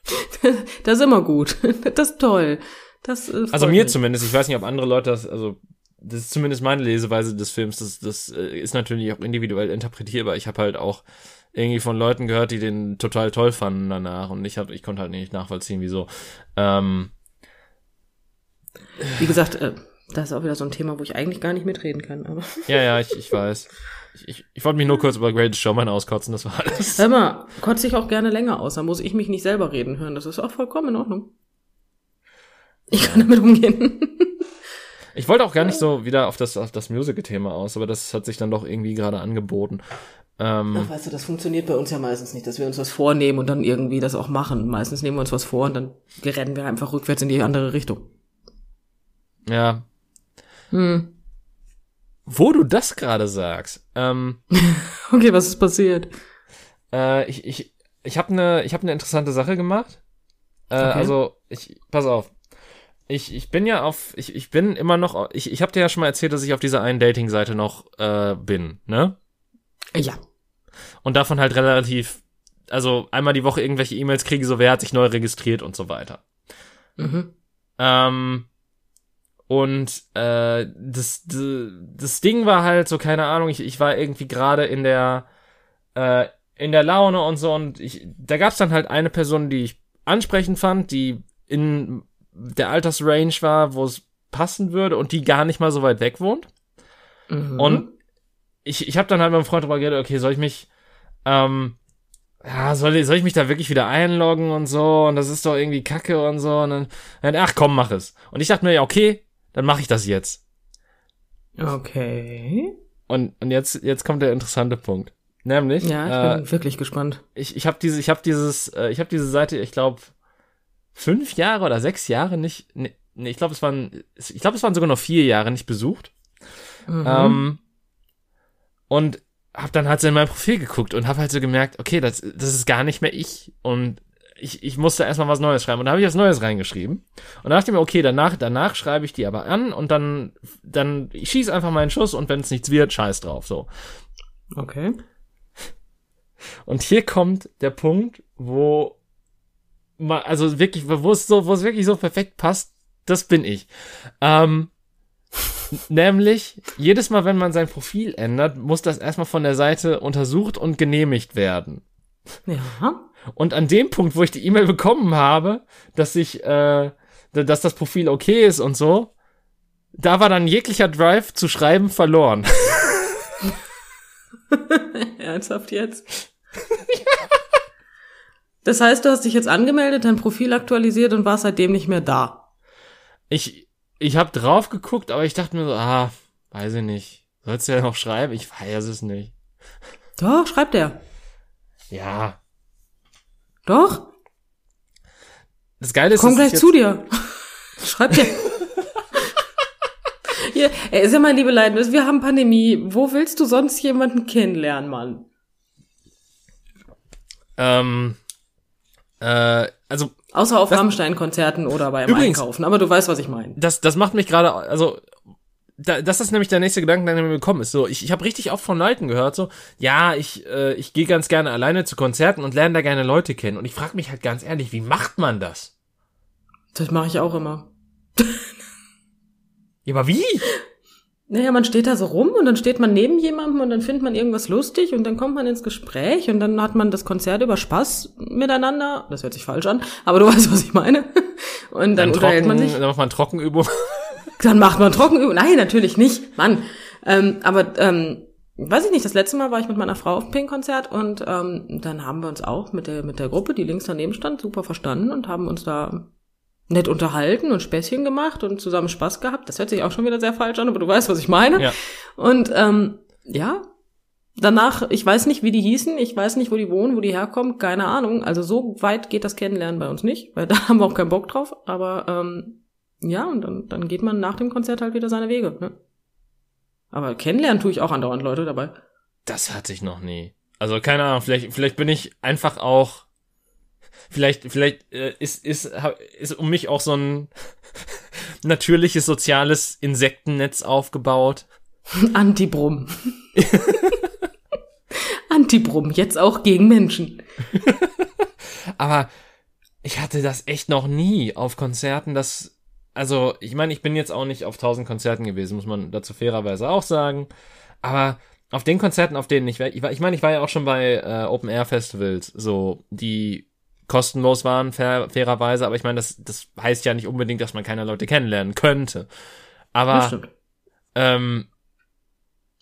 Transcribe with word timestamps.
das 0.84 0.98
ist 0.98 1.04
immer 1.04 1.22
gut. 1.22 1.58
Das 1.96 2.12
ist 2.12 2.20
toll. 2.20 2.60
Das, 3.04 3.30
äh, 3.30 3.46
also 3.52 3.68
mir 3.68 3.84
mich. 3.84 3.92
zumindest. 3.92 4.26
Ich 4.26 4.34
weiß 4.34 4.48
nicht, 4.48 4.58
ob 4.58 4.64
andere 4.64 4.88
Leute 4.88 5.12
das, 5.12 5.28
also 5.28 5.58
das 6.00 6.22
ist 6.22 6.32
zumindest 6.32 6.62
meine 6.62 6.84
Leseweise 6.84 7.36
des 7.36 7.52
Films. 7.52 7.80
Das, 7.80 8.00
das 8.00 8.30
äh, 8.30 8.60
ist 8.60 8.74
natürlich 8.74 9.12
auch 9.12 9.20
individuell 9.20 9.70
interpretierbar. 9.70 10.36
Ich 10.36 10.48
habe 10.48 10.62
halt 10.62 10.78
auch 10.78 11.04
irgendwie 11.54 11.80
von 11.80 11.98
Leuten 11.98 12.28
gehört, 12.28 12.52
die 12.52 12.60
den 12.60 12.98
total 12.98 13.32
toll 13.32 13.52
fanden 13.52 13.90
danach 13.90 14.30
und 14.30 14.44
ich 14.44 14.58
hab, 14.58 14.72
ich 14.72 14.82
konnte 14.82 15.02
halt 15.02 15.12
nicht 15.12 15.34
nachvollziehen, 15.34 15.82
wieso. 15.82 16.08
Ähm, 16.58 17.12
Wie 19.20 19.28
gesagt, 19.28 19.56
äh, 19.56 19.74
das 20.14 20.30
ist 20.30 20.34
auch 20.34 20.44
wieder 20.44 20.56
so 20.56 20.66
ein 20.66 20.72
Thema, 20.72 20.98
wo 20.98 21.04
ich 21.04 21.16
eigentlich 21.16 21.42
gar 21.42 21.54
nicht 21.54 21.66
mitreden 21.66 22.02
kann. 22.02 22.26
Aber 22.26 22.42
ja, 22.68 22.82
ja, 22.82 23.00
ich, 23.00 23.12
ich 23.16 23.32
weiß. 23.32 23.70
Ich, 24.26 24.46
ich, 24.54 24.66
wollte 24.66 24.78
mich 24.78 24.88
nur 24.88 25.00
kurz 25.00 25.16
über 25.16 25.34
Greatest 25.34 25.60
Showman 25.62 25.90
auskotzen, 25.90 26.32
das 26.32 26.46
war 26.46 26.60
alles. 26.60 27.00
Hör 27.00 27.10
mal, 27.10 27.48
kotze 27.62 27.88
ich 27.88 27.96
auch 27.96 28.08
gerne 28.08 28.30
länger 28.30 28.60
aus, 28.60 28.76
dann 28.76 28.86
muss 28.86 29.00
ich 29.00 29.14
mich 29.14 29.28
nicht 29.28 29.42
selber 29.42 29.72
reden 29.72 29.98
hören. 29.98 30.16
Das 30.16 30.26
ist 30.26 30.40
auch 30.40 30.52
vollkommen 30.52 30.90
in 30.90 30.96
Ordnung. 30.96 31.32
Ich 32.88 33.04
kann 33.04 33.22
damit 33.22 33.40
umgehen. 33.40 34.00
Ich 35.16 35.30
wollte 35.30 35.44
auch 35.44 35.54
gar 35.54 35.66
nicht 35.66 35.78
so 35.78 36.06
wieder 36.06 36.28
auf 36.28 36.38
das, 36.38 36.58
auf 36.58 36.72
das 36.72 36.90
Musical-Thema 36.90 37.54
aus, 37.54 37.78
aber 37.78 37.86
das 37.86 38.14
hat 38.14 38.26
sich 38.26 38.38
dann 38.38 38.50
doch 38.50 38.66
irgendwie 38.66 38.96
gerade 38.96 39.20
angeboten. 39.20 39.82
Ähm, 40.40 40.76
Ach, 40.78 40.90
weißt 40.90 41.06
du, 41.06 41.10
das 41.12 41.26
funktioniert 41.26 41.68
bei 41.68 41.76
uns 41.76 41.92
ja 41.92 42.00
meistens 42.00 42.34
nicht, 42.34 42.48
dass 42.48 42.58
wir 42.58 42.66
uns 42.66 42.80
was 42.80 42.90
vornehmen 42.90 43.38
und 43.38 43.48
dann 43.48 43.64
irgendwie 43.64 44.00
das 44.00 44.16
auch 44.16 44.28
machen. 44.28 44.68
Meistens 44.68 45.04
nehmen 45.04 45.18
wir 45.18 45.22
uns 45.22 45.32
was 45.32 45.44
vor 45.44 45.66
und 45.66 45.76
dann 45.76 45.92
rennen 46.24 46.56
wir 46.56 46.66
einfach 46.66 46.94
rückwärts 46.94 47.22
in 47.22 47.30
die 47.30 47.42
andere 47.44 47.74
Richtung. 47.74 48.10
Ja. 49.48 49.84
Hm. 50.72 51.10
Wo 52.26 52.54
du 52.54 52.64
das 52.64 52.96
gerade 52.96 53.28
sagst. 53.28 53.86
Ähm, 53.96 54.40
okay, 55.12 55.34
was 55.34 55.48
ist 55.48 55.60
passiert? 55.60 56.08
Äh, 56.92 57.30
ich 57.30 57.46
ich, 57.46 57.76
ich 58.04 58.18
habe 58.18 58.30
eine 58.30 58.64
ich 58.64 58.74
hab 58.74 58.84
ne 58.84 58.92
interessante 58.92 59.32
Sache 59.32 59.58
gemacht. 59.58 60.02
Äh, 60.70 60.76
okay. 60.76 61.00
Also, 61.00 61.38
ich, 61.50 61.80
pass 61.92 62.06
auf. 62.06 62.32
Ich, 63.08 63.34
ich 63.36 63.50
bin 63.52 63.66
ja 63.66 63.84
auf, 63.84 64.14
ich, 64.16 64.34
ich 64.34 64.50
bin 64.50 64.76
immer 64.76 64.98
noch, 64.98 65.30
ich, 65.34 65.52
ich 65.52 65.62
habe 65.62 65.72
dir 65.72 65.82
ja 65.82 65.90
schon 65.90 66.02
mal 66.02 66.08
erzählt, 66.08 66.32
dass 66.32 66.44
ich 66.44 66.54
auf 66.54 66.60
dieser 66.60 66.82
einen 66.82 67.00
Dating-Seite 67.00 67.54
noch 67.54 67.86
äh, 67.98 68.36
bin, 68.36 68.80
ne? 68.86 69.18
Ja. 69.96 70.18
Und 71.04 71.16
davon 71.16 71.40
halt 71.40 71.54
relativ, 71.56 72.24
also 72.70 73.10
einmal 73.12 73.34
die 73.34 73.44
Woche 73.44 73.62
irgendwelche 73.62 73.96
E-Mails 73.96 74.24
kriege, 74.24 74.46
so 74.46 74.58
wer 74.58 74.72
hat 74.72 74.82
sich 74.82 74.94
neu 74.94 75.06
registriert 75.06 75.62
und 75.62 75.76
so 75.76 75.90
weiter. 75.90 76.24
Mhm. 76.96 77.34
Ähm, 77.78 78.46
und 79.48 80.04
äh, 80.14 80.66
das, 80.76 81.24
das 81.26 82.22
Ding 82.22 82.46
war 82.46 82.64
halt 82.64 82.88
so, 82.88 82.98
keine 82.98 83.26
Ahnung, 83.26 83.50
ich, 83.50 83.60
ich 83.60 83.80
war 83.80 83.98
irgendwie 83.98 84.28
gerade 84.28 84.66
in 84.66 84.84
der 84.84 85.26
äh, 85.96 86.28
in 86.56 86.72
der 86.72 86.84
Laune 86.84 87.22
und 87.22 87.38
so 87.38 87.54
und 87.54 87.80
ich, 87.80 88.08
da 88.18 88.38
gab's 88.38 88.58
dann 88.58 88.72
halt 88.72 88.90
eine 88.90 89.10
Person, 89.10 89.50
die 89.50 89.64
ich 89.64 89.82
ansprechend 90.06 90.60
fand, 90.60 90.92
die 90.92 91.24
in 91.48 92.04
der 92.32 92.70
Altersrange 92.70 93.34
war, 93.42 93.74
wo 93.74 93.84
es 93.86 94.04
passen 94.32 94.72
würde 94.72 94.98
und 94.98 95.12
die 95.12 95.24
gar 95.24 95.46
nicht 95.46 95.60
mal 95.60 95.72
so 95.72 95.82
weit 95.82 96.00
weg 96.00 96.20
wohnt. 96.20 96.48
Mhm. 97.30 97.60
Und 97.60 97.90
ich, 98.64 98.88
ich 98.88 98.98
habe 98.98 99.08
dann 99.08 99.20
halt 99.20 99.32
mit 99.32 99.40
meinem 99.40 99.46
Freund 99.46 99.64
drüber 99.64 99.80
geredet, 99.80 100.00
okay, 100.00 100.18
soll 100.18 100.32
ich 100.32 100.38
mich, 100.38 100.70
ähm, 101.26 101.76
ja, 102.46 102.76
soll, 102.76 103.04
soll 103.04 103.18
ich 103.18 103.24
mich 103.24 103.34
da 103.34 103.50
wirklich 103.50 103.70
wieder 103.70 103.88
einloggen 103.88 104.52
und 104.52 104.68
so 104.68 105.08
und 105.08 105.16
das 105.16 105.30
ist 105.30 105.46
doch 105.46 105.56
irgendwie 105.56 105.84
Kacke 105.84 106.28
und 106.28 106.40
so 106.40 106.60
und 106.60 106.70
dann, 106.70 106.88
dann 107.22 107.36
ach 107.36 107.56
komm, 107.56 107.76
mach 107.76 107.92
es. 107.92 108.16
Und 108.32 108.42
ich 108.42 108.48
dachte 108.48 108.66
mir, 108.66 108.74
ja, 108.74 108.82
okay, 108.82 109.24
dann 109.54 109.66
mache 109.66 109.82
ich 109.82 109.88
das 109.88 110.06
jetzt. 110.06 110.46
Okay. 111.58 112.74
Und, 113.08 113.36
und 113.40 113.52
jetzt, 113.52 113.84
jetzt 113.84 114.04
kommt 114.04 114.22
der 114.22 114.32
interessante 114.32 114.78
Punkt. 114.78 115.14
Nämlich. 115.44 115.84
Ja, 115.84 116.06
ich 116.06 116.38
bin 116.38 116.46
äh, 116.46 116.52
wirklich 116.52 116.78
gespannt. 116.78 117.24
Ich, 117.36 117.56
ich 117.56 117.68
habe 117.68 117.78
diese, 117.82 118.00
ich 118.00 118.10
habe 118.10 118.22
dieses, 118.24 118.70
äh, 118.70 118.90
ich 118.90 119.00
habe 119.00 119.10
diese 119.10 119.30
Seite, 119.30 119.58
ich 119.58 119.72
glaube, 119.72 120.02
fünf 120.94 121.34
Jahre 121.34 121.66
oder 121.66 121.80
sechs 121.80 122.08
Jahre 122.08 122.38
nicht, 122.38 122.76
nee, 122.76 122.96
nee 123.14 123.30
ich 123.30 123.38
glaube, 123.38 123.54
es 123.54 123.62
waren, 123.62 124.04
ich 124.16 124.40
glaube, 124.40 124.56
es 124.56 124.64
waren 124.64 124.74
sogar 124.74 124.88
noch 124.88 125.00
vier 125.00 125.26
Jahre 125.26 125.52
nicht 125.52 125.66
besucht. 125.66 126.12
Mhm. 126.88 127.06
Ähm, 127.08 127.60
und 128.88 129.22
habe 129.56 129.72
dann 129.72 129.88
halt 129.88 130.02
so 130.02 130.08
in 130.08 130.14
mein 130.14 130.28
Profil 130.28 130.60
geguckt 130.60 130.94
und 130.94 131.08
habe 131.08 131.20
halt 131.20 131.32
so 131.32 131.40
gemerkt, 131.40 131.80
okay, 131.80 132.00
das, 132.00 132.22
das 132.22 132.56
ist 132.56 132.66
gar 132.66 132.84
nicht 132.84 133.02
mehr 133.02 133.14
ich. 133.14 133.54
Und 133.62 134.02
ich, 134.44 134.64
ich 134.64 134.78
musste 134.78 135.04
erstmal 135.04 135.28
was 135.28 135.40
Neues 135.40 135.64
schreiben. 135.64 135.80
Und 135.80 135.86
da 135.86 135.92
habe 135.92 136.02
ich 136.02 136.08
was 136.08 136.16
Neues 136.16 136.42
reingeschrieben. 136.42 137.06
Und 137.44 137.50
da 137.50 137.56
dachte 137.56 137.72
ich 137.72 137.74
mir, 137.74 137.80
okay, 137.80 138.02
danach, 138.02 138.36
danach 138.36 138.76
schreibe 138.76 139.06
ich 139.06 139.14
die 139.14 139.26
aber 139.26 139.46
an 139.46 139.72
und 139.72 139.90
dann, 139.90 140.34
dann, 140.64 141.10
ich 141.14 141.32
schieße 141.32 141.54
einfach 141.54 141.72
meinen 141.72 141.90
Schuss 141.90 142.14
und 142.14 142.30
wenn 142.30 142.42
es 142.42 142.52
nichts 142.52 142.70
wird, 142.70 142.92
scheiß 142.92 143.22
drauf, 143.22 143.48
so. 143.48 143.68
Okay. 144.56 144.94
Und 146.66 146.84
hier 146.84 147.04
kommt 147.04 147.50
der 147.62 147.70
Punkt, 147.70 148.22
wo 148.36 148.98
mal, 149.98 150.22
also 150.24 150.60
wirklich, 150.60 150.88
wo 150.88 151.12
es 151.12 151.26
so, 151.26 151.46
wo 151.46 151.54
es 151.54 151.64
wirklich 151.64 151.86
so 151.86 151.96
perfekt 151.96 152.36
passt, 152.36 152.74
das 153.06 153.24
bin 153.24 153.46
ich. 153.46 153.68
Ähm, 154.20 154.70
Nämlich, 155.90 156.62
jedes 156.78 157.10
Mal, 157.10 157.26
wenn 157.26 157.38
man 157.38 157.52
sein 157.52 157.68
Profil 157.68 158.14
ändert, 158.16 158.58
muss 158.58 158.84
das 158.84 159.00
erstmal 159.00 159.26
von 159.26 159.42
der 159.42 159.56
Seite 159.56 160.02
untersucht 160.02 160.58
und 160.58 160.78
genehmigt 160.78 161.36
werden. 161.36 161.82
Ja. 162.46 163.02
Und 163.36 163.54
an 163.54 163.68
dem 163.68 163.90
Punkt, 163.90 164.16
wo 164.16 164.24
ich 164.24 164.32
die 164.32 164.46
E-Mail 164.46 164.66
bekommen 164.66 165.16
habe, 165.16 165.66
dass 165.96 166.16
ich, 166.16 166.44
äh, 166.44 166.92
dass 167.32 167.62
das 167.62 167.74
Profil 167.74 168.10
okay 168.10 168.46
ist 168.46 168.60
und 168.60 168.76
so, 168.78 169.16
da 169.94 170.20
war 170.20 170.30
dann 170.30 170.48
jeglicher 170.48 170.88
Drive 170.88 171.34
zu 171.34 171.48
schreiben 171.48 171.90
verloren. 171.90 172.46
Ernsthaft 175.20 175.72
jetzt? 175.72 176.34
Das 178.64 178.80
heißt, 178.82 179.04
du 179.06 179.10
hast 179.10 179.26
dich 179.26 179.34
jetzt 179.34 179.48
angemeldet, 179.48 180.06
dein 180.06 180.16
Profil 180.16 180.54
aktualisiert 180.54 181.14
und 181.14 181.26
warst 181.26 181.44
seitdem 181.44 181.72
nicht 181.72 181.88
mehr 181.88 182.02
da. 182.02 182.54
Ich, 183.30 183.68
ich 184.00 184.16
habe 184.16 184.32
drauf 184.32 184.70
geguckt, 184.70 185.12
aber 185.12 185.26
ich 185.26 185.34
dachte 185.34 185.58
mir 185.58 185.66
so, 185.66 185.74
ah, 185.74 186.12
weiß 186.52 186.76
ich 186.76 186.84
nicht. 186.84 187.26
Sollst 187.44 187.68
du 187.68 187.74
ja 187.74 187.82
noch 187.82 187.96
schreiben? 187.96 188.34
Ich 188.34 188.50
weiß 188.50 188.86
es 188.86 189.02
nicht. 189.02 189.34
Doch, 190.18 190.48
schreibt 190.48 190.76
er. 190.76 191.02
Ja. 191.90 192.40
Doch? 193.66 194.08
Das 195.80 195.94
Geile 195.94 196.16
ist, 196.16 196.22
Komm 196.22 196.36
gleich 196.36 196.56
zu 196.56 196.72
dir. 196.72 197.06
Schreibt 197.84 198.18
er. 198.18 198.26
Hier, 200.54 200.70
er 200.92 201.02
ist 201.02 201.14
ja 201.14 201.20
mein 201.20 201.36
liebe 201.36 201.52
Leiden. 201.52 201.92
Wir 201.92 202.06
haben 202.06 202.22
Pandemie. 202.22 202.84
Wo 202.86 203.12
willst 203.12 203.40
du 203.40 203.46
sonst 203.46 203.82
jemanden 203.82 204.26
kennenlernen, 204.26 204.90
Mann? 204.90 205.26
Ähm, 207.58 208.16
äh, 209.20 209.68
also. 209.90 210.12
Außer 210.32 210.60
auf 210.60 210.72
Rammstein-Konzerten 210.72 211.68
oder 211.68 211.92
beim 211.92 212.10
übrigens, 212.10 212.40
Einkaufen, 212.40 212.66
aber 212.66 212.80
du 212.80 212.90
weißt, 212.90 213.08
was 213.08 213.20
ich 213.20 213.28
meine. 213.28 213.54
Das, 213.56 213.82
das 213.82 213.96
macht 213.96 214.16
mich 214.16 214.26
gerade, 214.26 214.54
also, 214.54 215.00
da, 215.78 216.02
das 216.02 216.22
ist 216.22 216.32
nämlich 216.32 216.50
der 216.50 216.60
nächste 216.60 216.82
Gedanke, 216.82 217.06
der 217.06 217.24
mir 217.24 217.30
gekommen 217.30 217.62
ist. 217.62 217.72
So, 217.72 217.88
ich, 217.88 218.04
ich 218.04 218.12
habe 218.12 218.24
richtig 218.24 218.52
oft 218.52 218.64
von 218.64 218.78
Leuten 218.78 219.08
gehört, 219.08 219.36
so, 219.36 219.50
ja, 219.80 220.14
ich, 220.14 220.46
äh, 220.46 220.74
ich 220.76 220.94
gehe 220.94 221.06
ganz 221.06 221.28
gerne 221.28 221.52
alleine 221.52 221.84
zu 221.84 221.96
Konzerten 221.96 222.44
und 222.44 222.54
lerne 222.54 222.74
da 222.74 222.82
gerne 222.82 223.04
Leute 223.04 223.34
kennen. 223.34 223.58
Und 223.58 223.66
ich 223.66 223.74
frage 223.74 223.96
mich 223.96 224.10
halt 224.10 224.22
ganz 224.22 224.44
ehrlich, 224.44 224.72
wie 224.72 224.82
macht 224.82 225.18
man 225.18 225.40
das? 225.40 225.80
Das 226.76 226.92
mache 226.92 227.08
ich 227.08 227.20
auch 227.20 227.34
immer. 227.34 227.72
ja, 229.84 229.96
aber 229.96 230.08
wie? 230.08 230.24
Naja, 231.28 231.52
man 231.52 231.66
steht 231.66 231.88
da 231.88 231.96
so 231.96 232.06
rum 232.06 232.30
und 232.30 232.46
dann 232.46 232.58
steht 232.58 232.80
man 232.80 232.94
neben 232.94 233.18
jemandem 233.18 233.62
und 233.62 233.72
dann 233.72 233.82
findet 233.82 234.04
man 234.04 234.14
irgendwas 234.14 234.50
lustig 234.50 234.94
und 234.94 235.04
dann 235.04 235.18
kommt 235.18 235.34
man 235.34 235.48
ins 235.48 235.64
Gespräch 235.64 236.30
und 236.30 236.40
dann 236.40 236.62
hat 236.62 236.76
man 236.76 236.92
das 236.92 237.06
Konzert 237.06 237.42
über 237.42 237.58
Spaß 237.58 238.14
miteinander. 238.18 239.08
Das 239.10 239.24
hört 239.24 239.34
sich 239.34 239.44
falsch 239.44 239.66
an, 239.66 239.82
aber 240.06 240.20
du 240.20 240.28
weißt, 240.28 240.52
was 240.52 240.62
ich 240.62 240.74
meine. 240.74 241.06
Und 241.72 241.96
dann, 241.96 241.96
dann 241.96 242.12
unterhält 242.12 242.46
man 242.46 242.60
sich. 242.60 242.74
Dann 242.74 242.82
macht 242.82 242.98
man 242.98 243.10
Trockenübung. 243.10 243.68
Dann 244.44 244.60
macht 244.60 244.80
man 244.80 244.92
Trockenübung. 244.92 245.36
Nein, 245.36 245.56
natürlich 245.56 245.98
nicht. 245.98 246.38
Mann. 246.38 246.64
Ähm, 247.06 247.38
aber 247.44 247.78
ähm, 247.80 248.24
weiß 248.58 248.86
ich 248.86 248.92
nicht, 248.92 249.06
das 249.06 249.14
letzte 249.14 249.38
Mal 249.38 249.52
war 249.52 249.60
ich 249.60 249.68
mit 249.68 249.78
meiner 249.78 249.96
Frau 249.96 250.16
auf 250.16 250.32
Pink-Konzert 250.32 250.92
und 250.92 251.24
ähm, 251.28 251.80
dann 251.82 252.06
haben 252.06 252.22
wir 252.22 252.30
uns 252.30 252.44
auch 252.44 252.72
mit 252.74 252.88
der, 252.88 253.04
mit 253.04 253.20
der 253.20 253.30
Gruppe, 253.30 253.54
die 253.54 253.64
links 253.64 253.86
daneben 253.86 254.14
stand, 254.14 254.42
super 254.42 254.64
verstanden 254.64 255.12
und 255.12 255.28
haben 255.28 255.48
uns 255.48 255.64
da 255.64 256.08
nett 256.70 256.88
unterhalten 256.88 257.52
und 257.52 257.62
Späßchen 257.62 258.04
gemacht 258.04 258.44
und 258.44 258.62
zusammen 258.62 258.90
Spaß 258.90 259.22
gehabt. 259.22 259.50
Das 259.50 259.60
hört 259.60 259.70
sich 259.70 259.84
auch 259.84 259.92
schon 259.92 260.06
wieder 260.06 260.20
sehr 260.20 260.34
falsch 260.34 260.60
an, 260.60 260.70
aber 260.70 260.80
du 260.80 260.88
weißt, 260.88 261.10
was 261.10 261.20
ich 261.20 261.28
meine. 261.28 261.62
Ja. 261.62 261.74
Und 262.16 262.52
ähm, 262.56 263.00
ja, 263.24 263.62
danach, 264.38 264.90
ich 264.90 265.06
weiß 265.06 265.26
nicht, 265.26 265.44
wie 265.44 265.52
die 265.52 265.62
hießen, 265.62 265.98
ich 265.98 266.16
weiß 266.16 266.38
nicht, 266.38 266.52
wo 266.52 266.56
die 266.56 266.70
wohnen, 266.70 266.96
wo 266.96 267.02
die 267.02 267.12
herkommen, 267.12 267.58
keine 267.58 267.86
Ahnung. 267.86 268.24
Also 268.24 268.42
so 268.42 268.76
weit 268.80 269.10
geht 269.10 269.24
das 269.24 269.36
Kennenlernen 269.36 269.80
bei 269.80 269.90
uns 269.90 270.04
nicht, 270.04 270.36
weil 270.36 270.48
da 270.48 270.68
haben 270.68 270.80
wir 270.80 270.86
auch 270.86 270.94
keinen 270.94 271.10
Bock 271.10 271.28
drauf. 271.28 271.56
Aber 271.66 272.06
ähm, 272.08 272.63
ja, 273.10 273.26
und 273.26 273.42
dann, 273.42 273.68
dann 273.68 273.88
geht 273.88 274.02
man 274.02 274.20
nach 274.20 274.36
dem 274.36 274.50
Konzert 274.50 274.82
halt 274.82 274.94
wieder 274.94 275.10
seine 275.10 275.30
Wege. 275.30 275.58
Ne? 275.60 275.72
Aber 276.92 277.16
kennenlernen 277.16 277.62
tue 277.62 277.72
ich 277.72 277.82
auch 277.82 277.92
andauernd 277.92 278.22
Leute 278.22 278.46
dabei. 278.46 278.72
Das 279.26 279.54
hatte 279.54 279.74
ich 279.74 279.82
noch 279.82 280.00
nie. 280.00 280.34
Also 280.60 280.80
keine 280.80 281.04
Ahnung, 281.04 281.22
vielleicht, 281.22 281.54
vielleicht 281.54 281.76
bin 281.76 281.88
ich 281.88 282.12
einfach 282.22 282.58
auch 282.58 283.06
Vielleicht, 284.10 284.52
vielleicht 284.52 284.92
äh, 284.94 285.16
ist, 285.20 285.46
ist, 285.46 285.72
ist 286.20 286.34
um 286.34 286.50
mich 286.50 286.68
auch 286.68 286.82
so 286.82 286.96
ein 286.96 287.30
natürliches 288.44 289.06
soziales 289.06 289.78
Insektennetz 289.82 290.62
aufgebaut. 290.62 291.46
Antibrum. 292.14 292.88
Antibrum, 295.30 295.92
jetzt 295.96 296.18
auch 296.18 296.44
gegen 296.44 296.68
Menschen. 296.68 297.24
Aber 298.78 299.10
ich 299.82 300.00
hatte 300.00 300.22
das 300.22 300.44
echt 300.46 300.70
noch 300.70 300.88
nie 300.88 301.36
auf 301.36 301.58
Konzerten, 301.58 302.14
das, 302.14 302.53
also, 302.94 303.36
ich 303.40 303.56
meine, 303.56 303.74
ich 303.74 303.82
bin 303.82 303.96
jetzt 303.96 304.12
auch 304.12 304.26
nicht 304.26 304.46
auf 304.46 304.58
tausend 304.58 304.88
Konzerten 304.88 305.24
gewesen, 305.24 305.56
muss 305.56 305.66
man 305.66 305.92
dazu 305.92 306.14
fairerweise 306.14 306.70
auch 306.70 306.84
sagen. 306.84 307.28
Aber 307.82 308.20
auf 308.52 308.64
den 308.64 308.78
Konzerten, 308.78 309.16
auf 309.16 309.28
denen 309.28 309.48
ich 309.48 309.60
war, 309.60 309.68
ich, 309.68 309.82
war, 309.82 309.92
ich 309.92 310.00
meine, 310.00 310.16
ich 310.16 310.22
war 310.22 310.32
ja 310.32 310.42
auch 310.42 310.50
schon 310.50 310.66
bei 310.66 310.96
äh, 310.96 311.26
Open 311.26 311.50
Air 311.50 311.66
Festivals, 311.66 312.28
so, 312.28 312.86
die 312.92 313.50
kostenlos 313.88 314.46
waren, 314.46 314.72
fair, 314.74 315.10
fairerweise, 315.10 315.66
aber 315.66 315.76
ich 315.76 315.84
meine, 315.84 315.98
das, 315.98 316.18
das 316.24 316.48
heißt 316.62 316.86
ja 316.86 316.94
nicht 316.94 317.08
unbedingt, 317.08 317.42
dass 317.42 317.54
man 317.54 317.64
keine 317.64 317.84
Leute 317.84 318.06
kennenlernen 318.06 318.56
könnte. 318.56 319.08
Aber 319.74 320.22
ähm, 320.96 321.48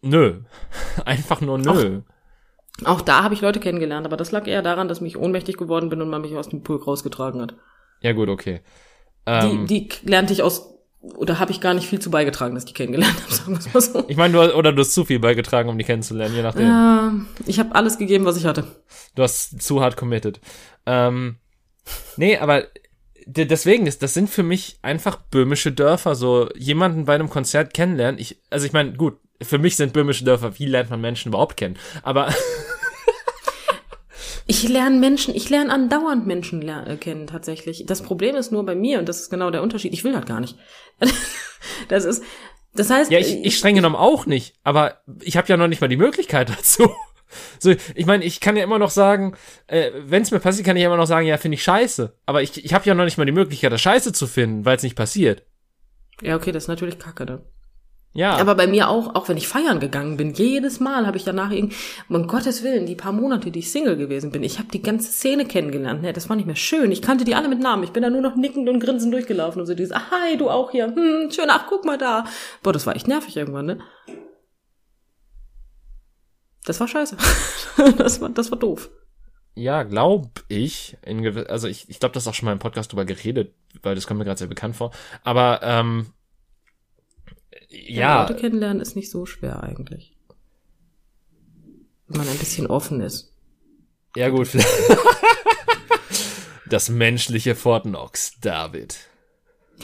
nö. 0.02 0.42
Einfach 1.06 1.42
nur 1.42 1.58
nö. 1.58 2.02
Auch, 2.84 3.00
auch 3.00 3.02
da 3.02 3.24
habe 3.24 3.34
ich 3.34 3.42
Leute 3.42 3.60
kennengelernt, 3.60 4.06
aber 4.06 4.18
das 4.18 4.32
lag 4.32 4.48
eher 4.48 4.62
daran, 4.62 4.88
dass 4.88 5.02
mich 5.02 5.18
ohnmächtig 5.18 5.58
geworden 5.58 5.90
bin 5.90 6.02
und 6.02 6.10
man 6.10 6.22
mich 6.22 6.36
aus 6.36 6.50
dem 6.50 6.64
Pool 6.64 6.78
rausgetragen 6.78 7.42
hat. 7.42 7.56
Ja, 8.02 8.14
gut, 8.14 8.30
okay. 8.30 8.62
Ähm, 9.26 9.68
die, 9.68 9.88
die 9.88 10.08
lernte 10.08 10.34
ich 10.34 10.44
aus 10.44 10.72
oder 11.02 11.40
habe 11.40 11.52
ich 11.52 11.62
gar 11.62 11.74
nicht 11.74 11.88
viel 11.88 12.00
zu 12.00 12.12
beigetragen, 12.12 12.54
dass 12.54 12.64
ich 12.64 12.70
die 12.70 12.74
kennengelernt 12.74 13.16
habe, 13.24 13.34
sagen 13.34 13.60
wir 13.60 13.74
mal 13.74 13.82
so. 13.82 14.06
Ich 14.08 14.18
meine, 14.18 14.34
du 14.34 14.56
oder 14.56 14.72
du 14.72 14.82
hast 14.82 14.94
zu 14.94 15.06
viel 15.06 15.20
beigetragen, 15.20 15.70
um 15.70 15.78
die 15.78 15.84
kennenzulernen, 15.84 16.36
je 16.36 16.44
nachdem. 16.44 16.68
Ja, 16.68 17.14
ich 17.48 17.60
habe 17.60 17.74
alles 17.76 17.98
gegeben, 17.98 18.26
was 18.26 18.38
ich 18.38 18.46
hatte. 18.46 18.66
Du 19.16 19.24
hast 19.24 19.62
zu 19.62 19.82
hart 19.82 19.98
committed. 19.98 20.40
Ähm, 20.86 21.38
nee, 22.18 22.38
aber 22.38 22.66
deswegen 23.26 23.88
ist, 23.88 24.04
das 24.04 24.14
sind 24.14 24.30
für 24.30 24.44
mich 24.44 24.78
einfach 24.82 25.18
böhmische 25.18 25.72
Dörfer, 25.72 26.16
so 26.16 26.50
jemanden 26.56 27.06
bei 27.06 27.16
einem 27.16 27.30
Konzert 27.30 27.74
kennenlernen. 27.74 28.20
Ich, 28.20 28.40
also 28.50 28.66
ich 28.66 28.74
meine, 28.74 28.94
gut, 28.94 29.18
für 29.42 29.58
mich 29.58 29.76
sind 29.76 29.94
böhmische 29.94 30.24
Dörfer, 30.24 30.60
wie 30.60 30.66
lernt 30.66 30.90
man 30.90 31.02
Menschen 31.02 31.30
überhaupt 31.30 31.58
kennen? 31.58 31.78
Aber 32.04 32.28
Ich 34.48 34.68
lerne 34.68 35.00
Menschen, 35.00 35.36
ich 35.36 35.50
lerne 35.50 35.72
andauernd 35.72 36.28
Menschen 36.28 36.68
äh, 36.68 36.98
kennen 36.98 37.28
tatsächlich. 37.28 37.86
Das 37.86 38.02
Problem 38.02 38.36
ist 38.36 38.52
nur 38.52 38.66
bei 38.66 38.76
mir 38.76 39.00
und 39.00 39.08
das 39.08 39.22
ist 39.22 39.30
genau 39.30 39.52
der 39.52 39.62
Unterschied. 39.62 39.94
Ich 39.94 40.04
will 40.04 40.14
das 40.14 40.26
gar 40.26 40.40
nicht. 40.40 40.58
das 41.88 42.06
ist, 42.06 42.24
das 42.74 42.90
heißt. 42.90 43.12
Ja, 43.12 43.20
ich, 43.20 43.44
ich 43.46 43.58
streng 43.58 43.76
genommen 43.76 43.96
auch 43.96 44.26
nicht, 44.26 44.56
aber 44.64 45.02
ich 45.22 45.38
habe 45.38 45.48
ja 45.48 45.58
noch 45.58 45.68
nicht 45.68 45.82
mal 45.82 45.88
die 45.88 45.98
Möglichkeit 45.98 46.50
dazu. 46.58 46.90
So, 47.60 47.74
ich 47.96 48.06
meine, 48.06 48.26
ich 48.26 48.42
kann 48.42 48.58
ja 48.58 48.64
immer 48.64 48.80
noch 48.80 48.90
sagen, 48.90 49.36
äh, 49.68 49.92
wenn 49.96 50.22
es 50.22 50.32
mir 50.32 50.40
passiert, 50.40 50.66
kann 50.66 50.76
ich 50.76 50.82
ja 50.82 50.90
immer 50.90 50.98
noch 50.98 51.06
sagen, 51.06 51.26
ja, 51.26 51.38
finde 51.38 51.56
ich 51.56 51.64
scheiße. 51.64 52.14
Aber 52.26 52.42
ich, 52.42 52.64
ich 52.64 52.74
habe 52.74 52.86
ja 52.86 52.94
noch 52.94 53.06
nicht 53.06 53.18
mal 53.18 53.26
die 53.26 53.32
Möglichkeit, 53.32 53.72
das 53.72 53.82
scheiße 53.82 54.12
zu 54.12 54.28
finden, 54.28 54.66
weil 54.66 54.76
es 54.76 54.84
nicht 54.84 54.96
passiert. 54.96 55.44
Ja, 56.22 56.36
okay, 56.36 56.52
das 56.52 56.66
ist 56.66 56.68
natürlich 56.68 57.00
kacke, 57.00 57.26
ne? 57.26 57.42
Ja. 58.14 58.36
Aber 58.38 58.56
bei 58.56 58.68
mir 58.68 58.90
auch, 58.90 59.16
auch 59.16 59.30
wenn 59.30 59.38
ich 59.38 59.48
feiern 59.48 59.80
gegangen 59.80 60.18
bin, 60.18 60.34
jedes 60.34 60.82
Mal 60.82 61.08
habe 61.08 61.16
ich 61.16 61.24
danach 61.24 61.52
irgendwie, 61.52 61.76
um 62.10 62.28
Gottes 62.28 62.62
Willen, 62.62 62.86
die 62.86 62.96
paar 62.96 63.14
Monate, 63.14 63.52
die 63.52 63.60
ich 63.60 63.72
Single 63.72 63.96
gewesen 63.96 64.32
bin, 64.32 64.44
ich 64.44 64.60
habe 64.60 64.68
die 64.68 64.82
ganze 64.82 65.12
Szene 65.12 65.46
kennengelernt. 65.46 66.02
Ne? 66.02 66.12
Das 66.12 66.28
war 66.28 66.36
nicht 66.36 66.46
mehr 66.46 66.58
schön. 66.58 66.92
Ich 66.92 67.02
kannte 67.02 67.24
die 67.24 67.36
alle 67.36 67.48
mit 67.48 67.60
Namen. 67.60 67.84
Ich 67.84 67.92
bin 67.92 68.04
da 68.04 68.10
nur 68.10 68.22
noch 68.22 68.36
nickend 68.36 68.68
und 68.68 68.82
grinsend 68.82 69.14
durchgelaufen 69.14 69.62
und 69.62 69.66
so 69.66 69.76
dieses, 69.76 69.94
ah, 69.94 70.12
hi, 70.12 70.36
du 70.36 70.50
auch 70.50 70.72
hier. 70.72 70.88
Hm, 70.88 71.32
schön, 71.32 71.50
ach, 71.50 71.68
guck 71.70 71.86
mal 71.86 71.98
da. 71.98 72.26
Boah, 72.64 72.74
das 72.74 72.86
war 72.86 72.96
echt 72.96 73.08
nervig 73.08 73.38
irgendwann, 73.38 73.66
ne? 73.66 73.80
Das 76.66 76.80
war 76.82 76.90
scheiße. 76.90 77.16
das 77.98 78.20
war, 78.20 78.30
das 78.30 78.52
war 78.52 78.60
doof. 78.60 78.90
Ja, 79.56 79.84
glaub 79.84 80.44
ich. 80.50 80.98
In 81.06 81.26
also 81.48 81.68
ich, 81.68 81.90
ich 81.90 82.00
glaube, 82.00 82.14
das 82.14 82.24
ist 82.24 82.28
auch 82.28 82.34
schon 82.34 82.46
mal 82.46 82.54
im 82.54 82.60
Podcast 82.60 82.92
drüber 82.92 83.06
geredet, 83.06 83.56
weil 83.84 83.96
das 83.96 84.06
kommt 84.06 84.18
mir 84.18 84.26
gerade 84.26 84.38
sehr 84.38 84.48
bekannt 84.48 84.76
vor. 84.76 84.92
Aber 85.24 85.62
ähm, 85.64 86.08
ja. 87.72 88.22
Leute 88.22 88.36
kennenlernen 88.36 88.82
ist 88.82 88.96
nicht 88.96 89.10
so 89.10 89.26
schwer 89.26 89.64
eigentlich. 89.64 90.16
Wenn 92.08 92.20
man 92.20 92.28
ein 92.28 92.38
bisschen 92.38 92.68
offen 92.68 93.02
ist. 93.02 93.34
Ja, 94.16 94.30
gut. 94.30 94.50
das 96.70 96.90
menschliche 96.90 97.56
Fort 97.56 97.84
Knox, 97.84 98.34
David. 98.42 99.00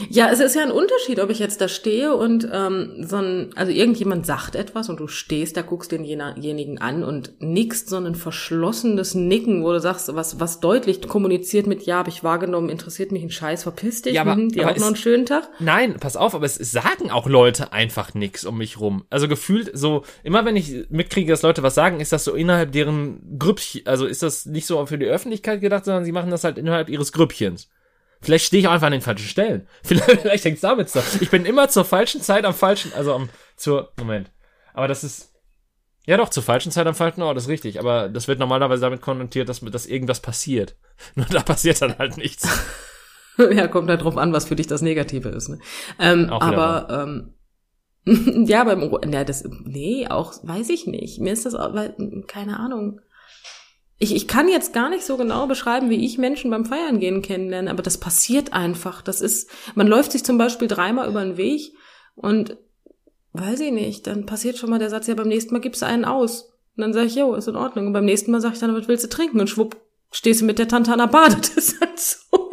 Ja, 0.08 0.30
es 0.30 0.40
ist 0.40 0.54
ja 0.54 0.62
ein 0.62 0.70
Unterschied, 0.70 1.20
ob 1.20 1.30
ich 1.30 1.38
jetzt 1.38 1.60
da 1.60 1.68
stehe 1.68 2.14
und 2.14 2.48
ähm, 2.52 3.04
so 3.06 3.16
ein, 3.16 3.50
also 3.56 3.72
irgendjemand 3.72 4.26
sagt 4.26 4.54
etwas 4.54 4.88
und 4.88 5.00
du 5.00 5.08
stehst 5.08 5.56
da, 5.56 5.62
guckst 5.62 5.92
denjenigen 5.92 6.78
an 6.78 7.04
und 7.04 7.32
nickst 7.40 7.88
so 7.88 7.96
ein 7.96 8.14
verschlossenes 8.14 9.14
Nicken, 9.14 9.64
wo 9.64 9.72
du 9.72 9.80
sagst, 9.80 10.14
was, 10.14 10.40
was 10.40 10.60
deutlich 10.60 11.06
kommuniziert 11.06 11.66
mit, 11.66 11.82
ja, 11.84 11.96
habe 11.96 12.10
ich 12.10 12.24
wahrgenommen, 12.24 12.68
interessiert 12.68 13.12
mich 13.12 13.22
ein 13.22 13.30
Scheiß, 13.30 13.62
verpiss 13.62 14.02
dich, 14.02 14.14
ja, 14.14 14.22
aber, 14.22 14.36
mhm, 14.36 14.50
dir 14.50 14.62
aber 14.62 14.72
auch 14.72 14.76
es, 14.76 14.80
noch 14.80 14.88
einen 14.88 14.96
schönen 14.96 15.26
Tag. 15.26 15.48
Nein, 15.58 15.96
pass 15.98 16.16
auf, 16.16 16.34
aber 16.34 16.46
es 16.46 16.56
sagen 16.56 17.10
auch 17.10 17.26
Leute 17.26 17.72
einfach 17.72 18.14
nix 18.14 18.44
um 18.44 18.58
mich 18.58 18.80
rum. 18.80 19.04
Also 19.10 19.28
gefühlt 19.28 19.70
so, 19.74 20.04
immer 20.22 20.44
wenn 20.44 20.56
ich 20.56 20.86
mitkriege, 20.90 21.30
dass 21.32 21.42
Leute 21.42 21.62
was 21.62 21.74
sagen, 21.74 22.00
ist 22.00 22.12
das 22.12 22.24
so 22.24 22.34
innerhalb 22.34 22.72
deren 22.72 23.38
Grüppchen, 23.38 23.82
also 23.86 24.06
ist 24.06 24.22
das 24.22 24.46
nicht 24.46 24.66
so 24.66 24.84
für 24.86 24.98
die 24.98 25.06
Öffentlichkeit 25.06 25.60
gedacht, 25.60 25.84
sondern 25.84 26.04
sie 26.04 26.12
machen 26.12 26.30
das 26.30 26.44
halt 26.44 26.58
innerhalb 26.58 26.88
ihres 26.88 27.12
Grüppchens. 27.12 27.68
Vielleicht 28.20 28.46
stehe 28.46 28.60
ich 28.60 28.68
auch 28.68 28.72
einfach 28.72 28.88
an 28.88 28.92
den 28.92 29.00
falschen 29.00 29.28
Stellen. 29.28 29.68
Vielleicht, 29.82 30.22
vielleicht 30.22 30.44
hängt 30.44 30.56
es 30.56 30.62
damit 30.62 30.90
so. 30.90 31.00
Ich 31.20 31.30
bin 31.30 31.44
immer 31.44 31.68
zur 31.68 31.84
falschen 31.84 32.20
Zeit 32.20 32.44
am 32.44 32.54
falschen, 32.54 32.92
also 32.94 33.14
am, 33.14 33.28
zur, 33.56 33.92
Moment. 33.96 34.30
Aber 34.74 34.88
das 34.88 35.04
ist, 35.04 35.32
ja 36.06 36.16
doch, 36.16 36.30
zur 36.30 36.42
falschen 36.42 36.72
Zeit 36.72 36.86
am 36.86 36.94
falschen 36.94 37.22
Ort, 37.22 37.36
ist 37.36 37.48
richtig. 37.48 37.78
Aber 37.78 38.08
das 38.08 38.28
wird 38.28 38.38
normalerweise 38.38 38.80
damit 38.80 39.02
konnotiert, 39.02 39.48
dass, 39.48 39.60
dass 39.60 39.86
irgendwas 39.86 40.20
passiert. 40.20 40.76
Nur 41.14 41.26
da 41.26 41.42
passiert 41.42 41.80
dann 41.80 41.98
halt 41.98 42.16
nichts. 42.16 42.48
ja, 43.38 43.68
kommt 43.68 43.88
halt 43.88 44.02
drauf 44.02 44.16
an, 44.16 44.32
was 44.32 44.46
für 44.46 44.56
dich 44.56 44.66
das 44.66 44.82
Negative 44.82 45.28
ist. 45.28 45.48
Ne? 45.48 45.58
Ähm, 46.00 46.30
aber, 46.30 46.88
ähm, 46.90 47.34
ja, 48.46 48.64
beim, 48.64 48.90
ja, 49.12 49.24
das, 49.24 49.44
nee, 49.64 50.08
auch, 50.08 50.32
weiß 50.42 50.70
ich 50.70 50.86
nicht. 50.86 51.20
Mir 51.20 51.32
ist 51.32 51.46
das, 51.46 51.54
weil, 51.54 51.94
keine 52.26 52.58
Ahnung. 52.58 53.00
Ich, 53.98 54.14
ich 54.14 54.28
kann 54.28 54.48
jetzt 54.48 54.72
gar 54.72 54.90
nicht 54.90 55.04
so 55.04 55.16
genau 55.16 55.46
beschreiben, 55.46 55.90
wie 55.90 56.04
ich 56.04 56.18
Menschen 56.18 56.50
beim 56.50 56.64
Feiern 56.64 57.00
gehen 57.00 57.20
kennenlerne, 57.20 57.70
aber 57.70 57.82
das 57.82 57.98
passiert 57.98 58.52
einfach. 58.52 59.02
Das 59.02 59.20
ist, 59.20 59.50
man 59.74 59.88
läuft 59.88 60.12
sich 60.12 60.24
zum 60.24 60.38
Beispiel 60.38 60.68
dreimal 60.68 61.08
über 61.08 61.24
den 61.24 61.36
Weg 61.36 61.72
und 62.14 62.56
weiß 63.32 63.60
ich 63.60 63.72
nicht, 63.72 64.06
dann 64.06 64.26
passiert 64.26 64.56
schon 64.56 64.70
mal 64.70 64.78
der 64.78 64.90
Satz, 64.90 65.06
ja, 65.06 65.14
beim 65.14 65.28
nächsten 65.28 65.52
Mal 65.52 65.60
gibst 65.60 65.82
du 65.82 65.86
einen 65.86 66.04
aus. 66.04 66.52
Und 66.76 66.82
dann 66.82 66.92
sage 66.92 67.06
ich, 67.06 67.16
jo, 67.16 67.34
ist 67.34 67.48
in 67.48 67.56
Ordnung. 67.56 67.88
Und 67.88 67.92
beim 67.92 68.04
nächsten 68.04 68.30
Mal 68.30 68.40
sage 68.40 68.54
ich 68.54 68.60
dann, 68.60 68.74
was 68.74 68.86
willst 68.86 69.04
du 69.04 69.08
trinken? 69.08 69.40
Und 69.40 69.50
schwupp, 69.50 69.76
stehst 70.12 70.40
du 70.40 70.44
mit 70.44 70.58
der 70.60 70.68
Tante 70.68 70.92
an 70.92 70.98
der 70.98 71.06
Bade. 71.08 71.36
Das 71.40 71.56
ist 71.56 71.80
halt 71.80 71.98
so. 71.98 72.50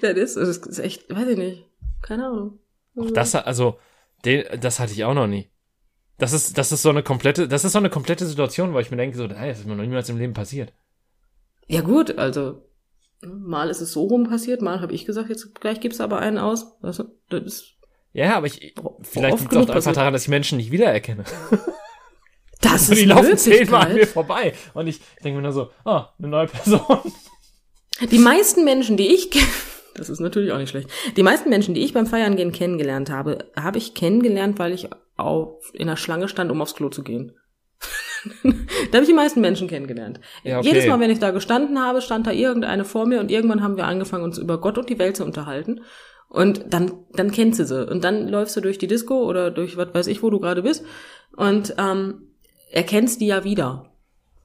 Das, 0.00 0.14
das, 0.14 0.36
ist, 0.36 0.60
das 0.60 0.66
ist 0.66 0.78
echt, 0.78 1.14
weiß 1.14 1.28
ich 1.28 1.36
nicht. 1.36 1.66
Keine 2.00 2.26
Ahnung. 2.26 2.58
Auch 2.96 3.10
das, 3.10 3.34
also, 3.34 3.78
den, 4.24 4.44
das 4.60 4.78
hatte 4.78 4.92
ich 4.92 5.04
auch 5.04 5.14
noch 5.14 5.26
nie. 5.26 5.50
Das 6.20 6.32
ist, 6.32 6.56
das 6.58 6.70
ist 6.70 6.82
so 6.82 6.90
eine 6.90 7.02
komplette, 7.02 7.48
das 7.48 7.64
ist 7.64 7.72
so 7.72 7.78
eine 7.78 7.90
komplette 7.90 8.26
Situation, 8.26 8.74
wo 8.74 8.78
ich 8.78 8.90
mir 8.90 8.96
denke, 8.96 9.16
so, 9.16 9.26
das 9.26 9.58
ist 9.58 9.66
mir 9.66 9.74
noch 9.74 9.82
niemals 9.82 10.08
im 10.08 10.18
Leben 10.18 10.34
passiert. 10.34 10.72
Ja 11.66 11.80
gut, 11.80 12.18
also 12.18 12.62
mal 13.22 13.70
ist 13.70 13.80
es 13.80 13.92
so 13.92 14.04
rum 14.04 14.28
passiert, 14.28 14.62
mal 14.62 14.80
habe 14.80 14.92
ich 14.92 15.06
gesagt, 15.06 15.30
jetzt 15.30 15.54
gleich 15.60 15.80
gibt's 15.80 16.00
aber 16.00 16.18
einen 16.18 16.38
aus. 16.38 16.76
Also, 16.82 17.04
das 17.28 17.42
ist, 17.42 17.64
ja, 18.12 18.36
aber 18.36 18.46
ich, 18.46 18.74
vielleicht 19.02 19.40
liegt 19.40 19.52
es 19.52 19.70
auch 19.70 19.74
einfach 19.74 19.92
daran, 19.92 20.12
dass 20.12 20.22
ich 20.22 20.28
Menschen 20.28 20.58
nicht 20.58 20.70
wiedererkenne. 20.70 21.24
Das 22.62 22.88
ist 22.90 23.00
Die 23.00 23.06
laufen 23.06 23.38
zehnmal 23.38 23.86
an 23.86 23.94
mir 23.94 24.06
vorbei 24.06 24.52
und 24.74 24.86
ich 24.86 25.00
denke 25.24 25.36
mir 25.36 25.42
nur 25.42 25.52
so, 25.52 25.70
ah, 25.84 26.10
oh, 26.10 26.14
eine 26.18 26.28
neue 26.28 26.46
Person. 26.46 26.82
Die 28.10 28.18
meisten 28.18 28.64
Menschen, 28.64 28.98
die 28.98 29.08
ich 29.08 29.30
Das 29.94 30.08
ist 30.08 30.20
natürlich 30.20 30.52
auch 30.52 30.58
nicht 30.58 30.70
schlecht. 30.70 30.88
Die 31.16 31.22
meisten 31.22 31.50
Menschen, 31.50 31.74
die 31.74 31.82
ich 31.82 31.92
beim 31.92 32.06
Feiern 32.06 32.36
gehen 32.36 32.52
kennengelernt 32.52 33.10
habe, 33.10 33.50
habe 33.56 33.78
ich 33.78 33.94
kennengelernt, 33.94 34.58
weil 34.58 34.72
ich 34.72 34.88
auf, 35.20 35.70
in 35.72 35.86
der 35.86 35.96
Schlange 35.96 36.28
stand, 36.28 36.50
um 36.50 36.60
aufs 36.60 36.74
Klo 36.74 36.88
zu 36.88 37.02
gehen. 37.02 37.32
da 38.44 38.50
habe 38.98 39.02
ich 39.02 39.08
die 39.08 39.14
meisten 39.14 39.40
Menschen 39.40 39.68
kennengelernt. 39.68 40.20
Ja, 40.44 40.58
okay. 40.58 40.68
Jedes 40.68 40.86
Mal, 40.86 41.00
wenn 41.00 41.10
ich 41.10 41.18
da 41.18 41.30
gestanden 41.30 41.80
habe, 41.80 42.02
stand 42.02 42.26
da 42.26 42.32
irgendeine 42.32 42.84
vor 42.84 43.06
mir 43.06 43.20
und 43.20 43.30
irgendwann 43.30 43.62
haben 43.62 43.76
wir 43.76 43.86
angefangen, 43.86 44.24
uns 44.24 44.38
über 44.38 44.60
Gott 44.60 44.76
und 44.76 44.90
die 44.90 44.98
Welt 44.98 45.16
zu 45.16 45.24
unterhalten. 45.24 45.80
Und 46.28 46.72
dann, 46.72 46.92
dann 47.12 47.32
kennst 47.32 47.58
du 47.58 47.64
sie. 47.64 47.88
Und 47.88 48.04
dann 48.04 48.28
läufst 48.28 48.56
du 48.56 48.60
durch 48.60 48.78
die 48.78 48.86
Disco 48.86 49.24
oder 49.24 49.50
durch 49.50 49.76
was 49.76 49.92
weiß 49.92 50.06
ich, 50.06 50.22
wo 50.22 50.30
du 50.30 50.38
gerade 50.38 50.62
bist 50.62 50.84
und 51.36 51.74
ähm, 51.78 52.28
erkennst 52.70 53.20
die 53.20 53.26
ja 53.26 53.42
wieder. 53.42 53.89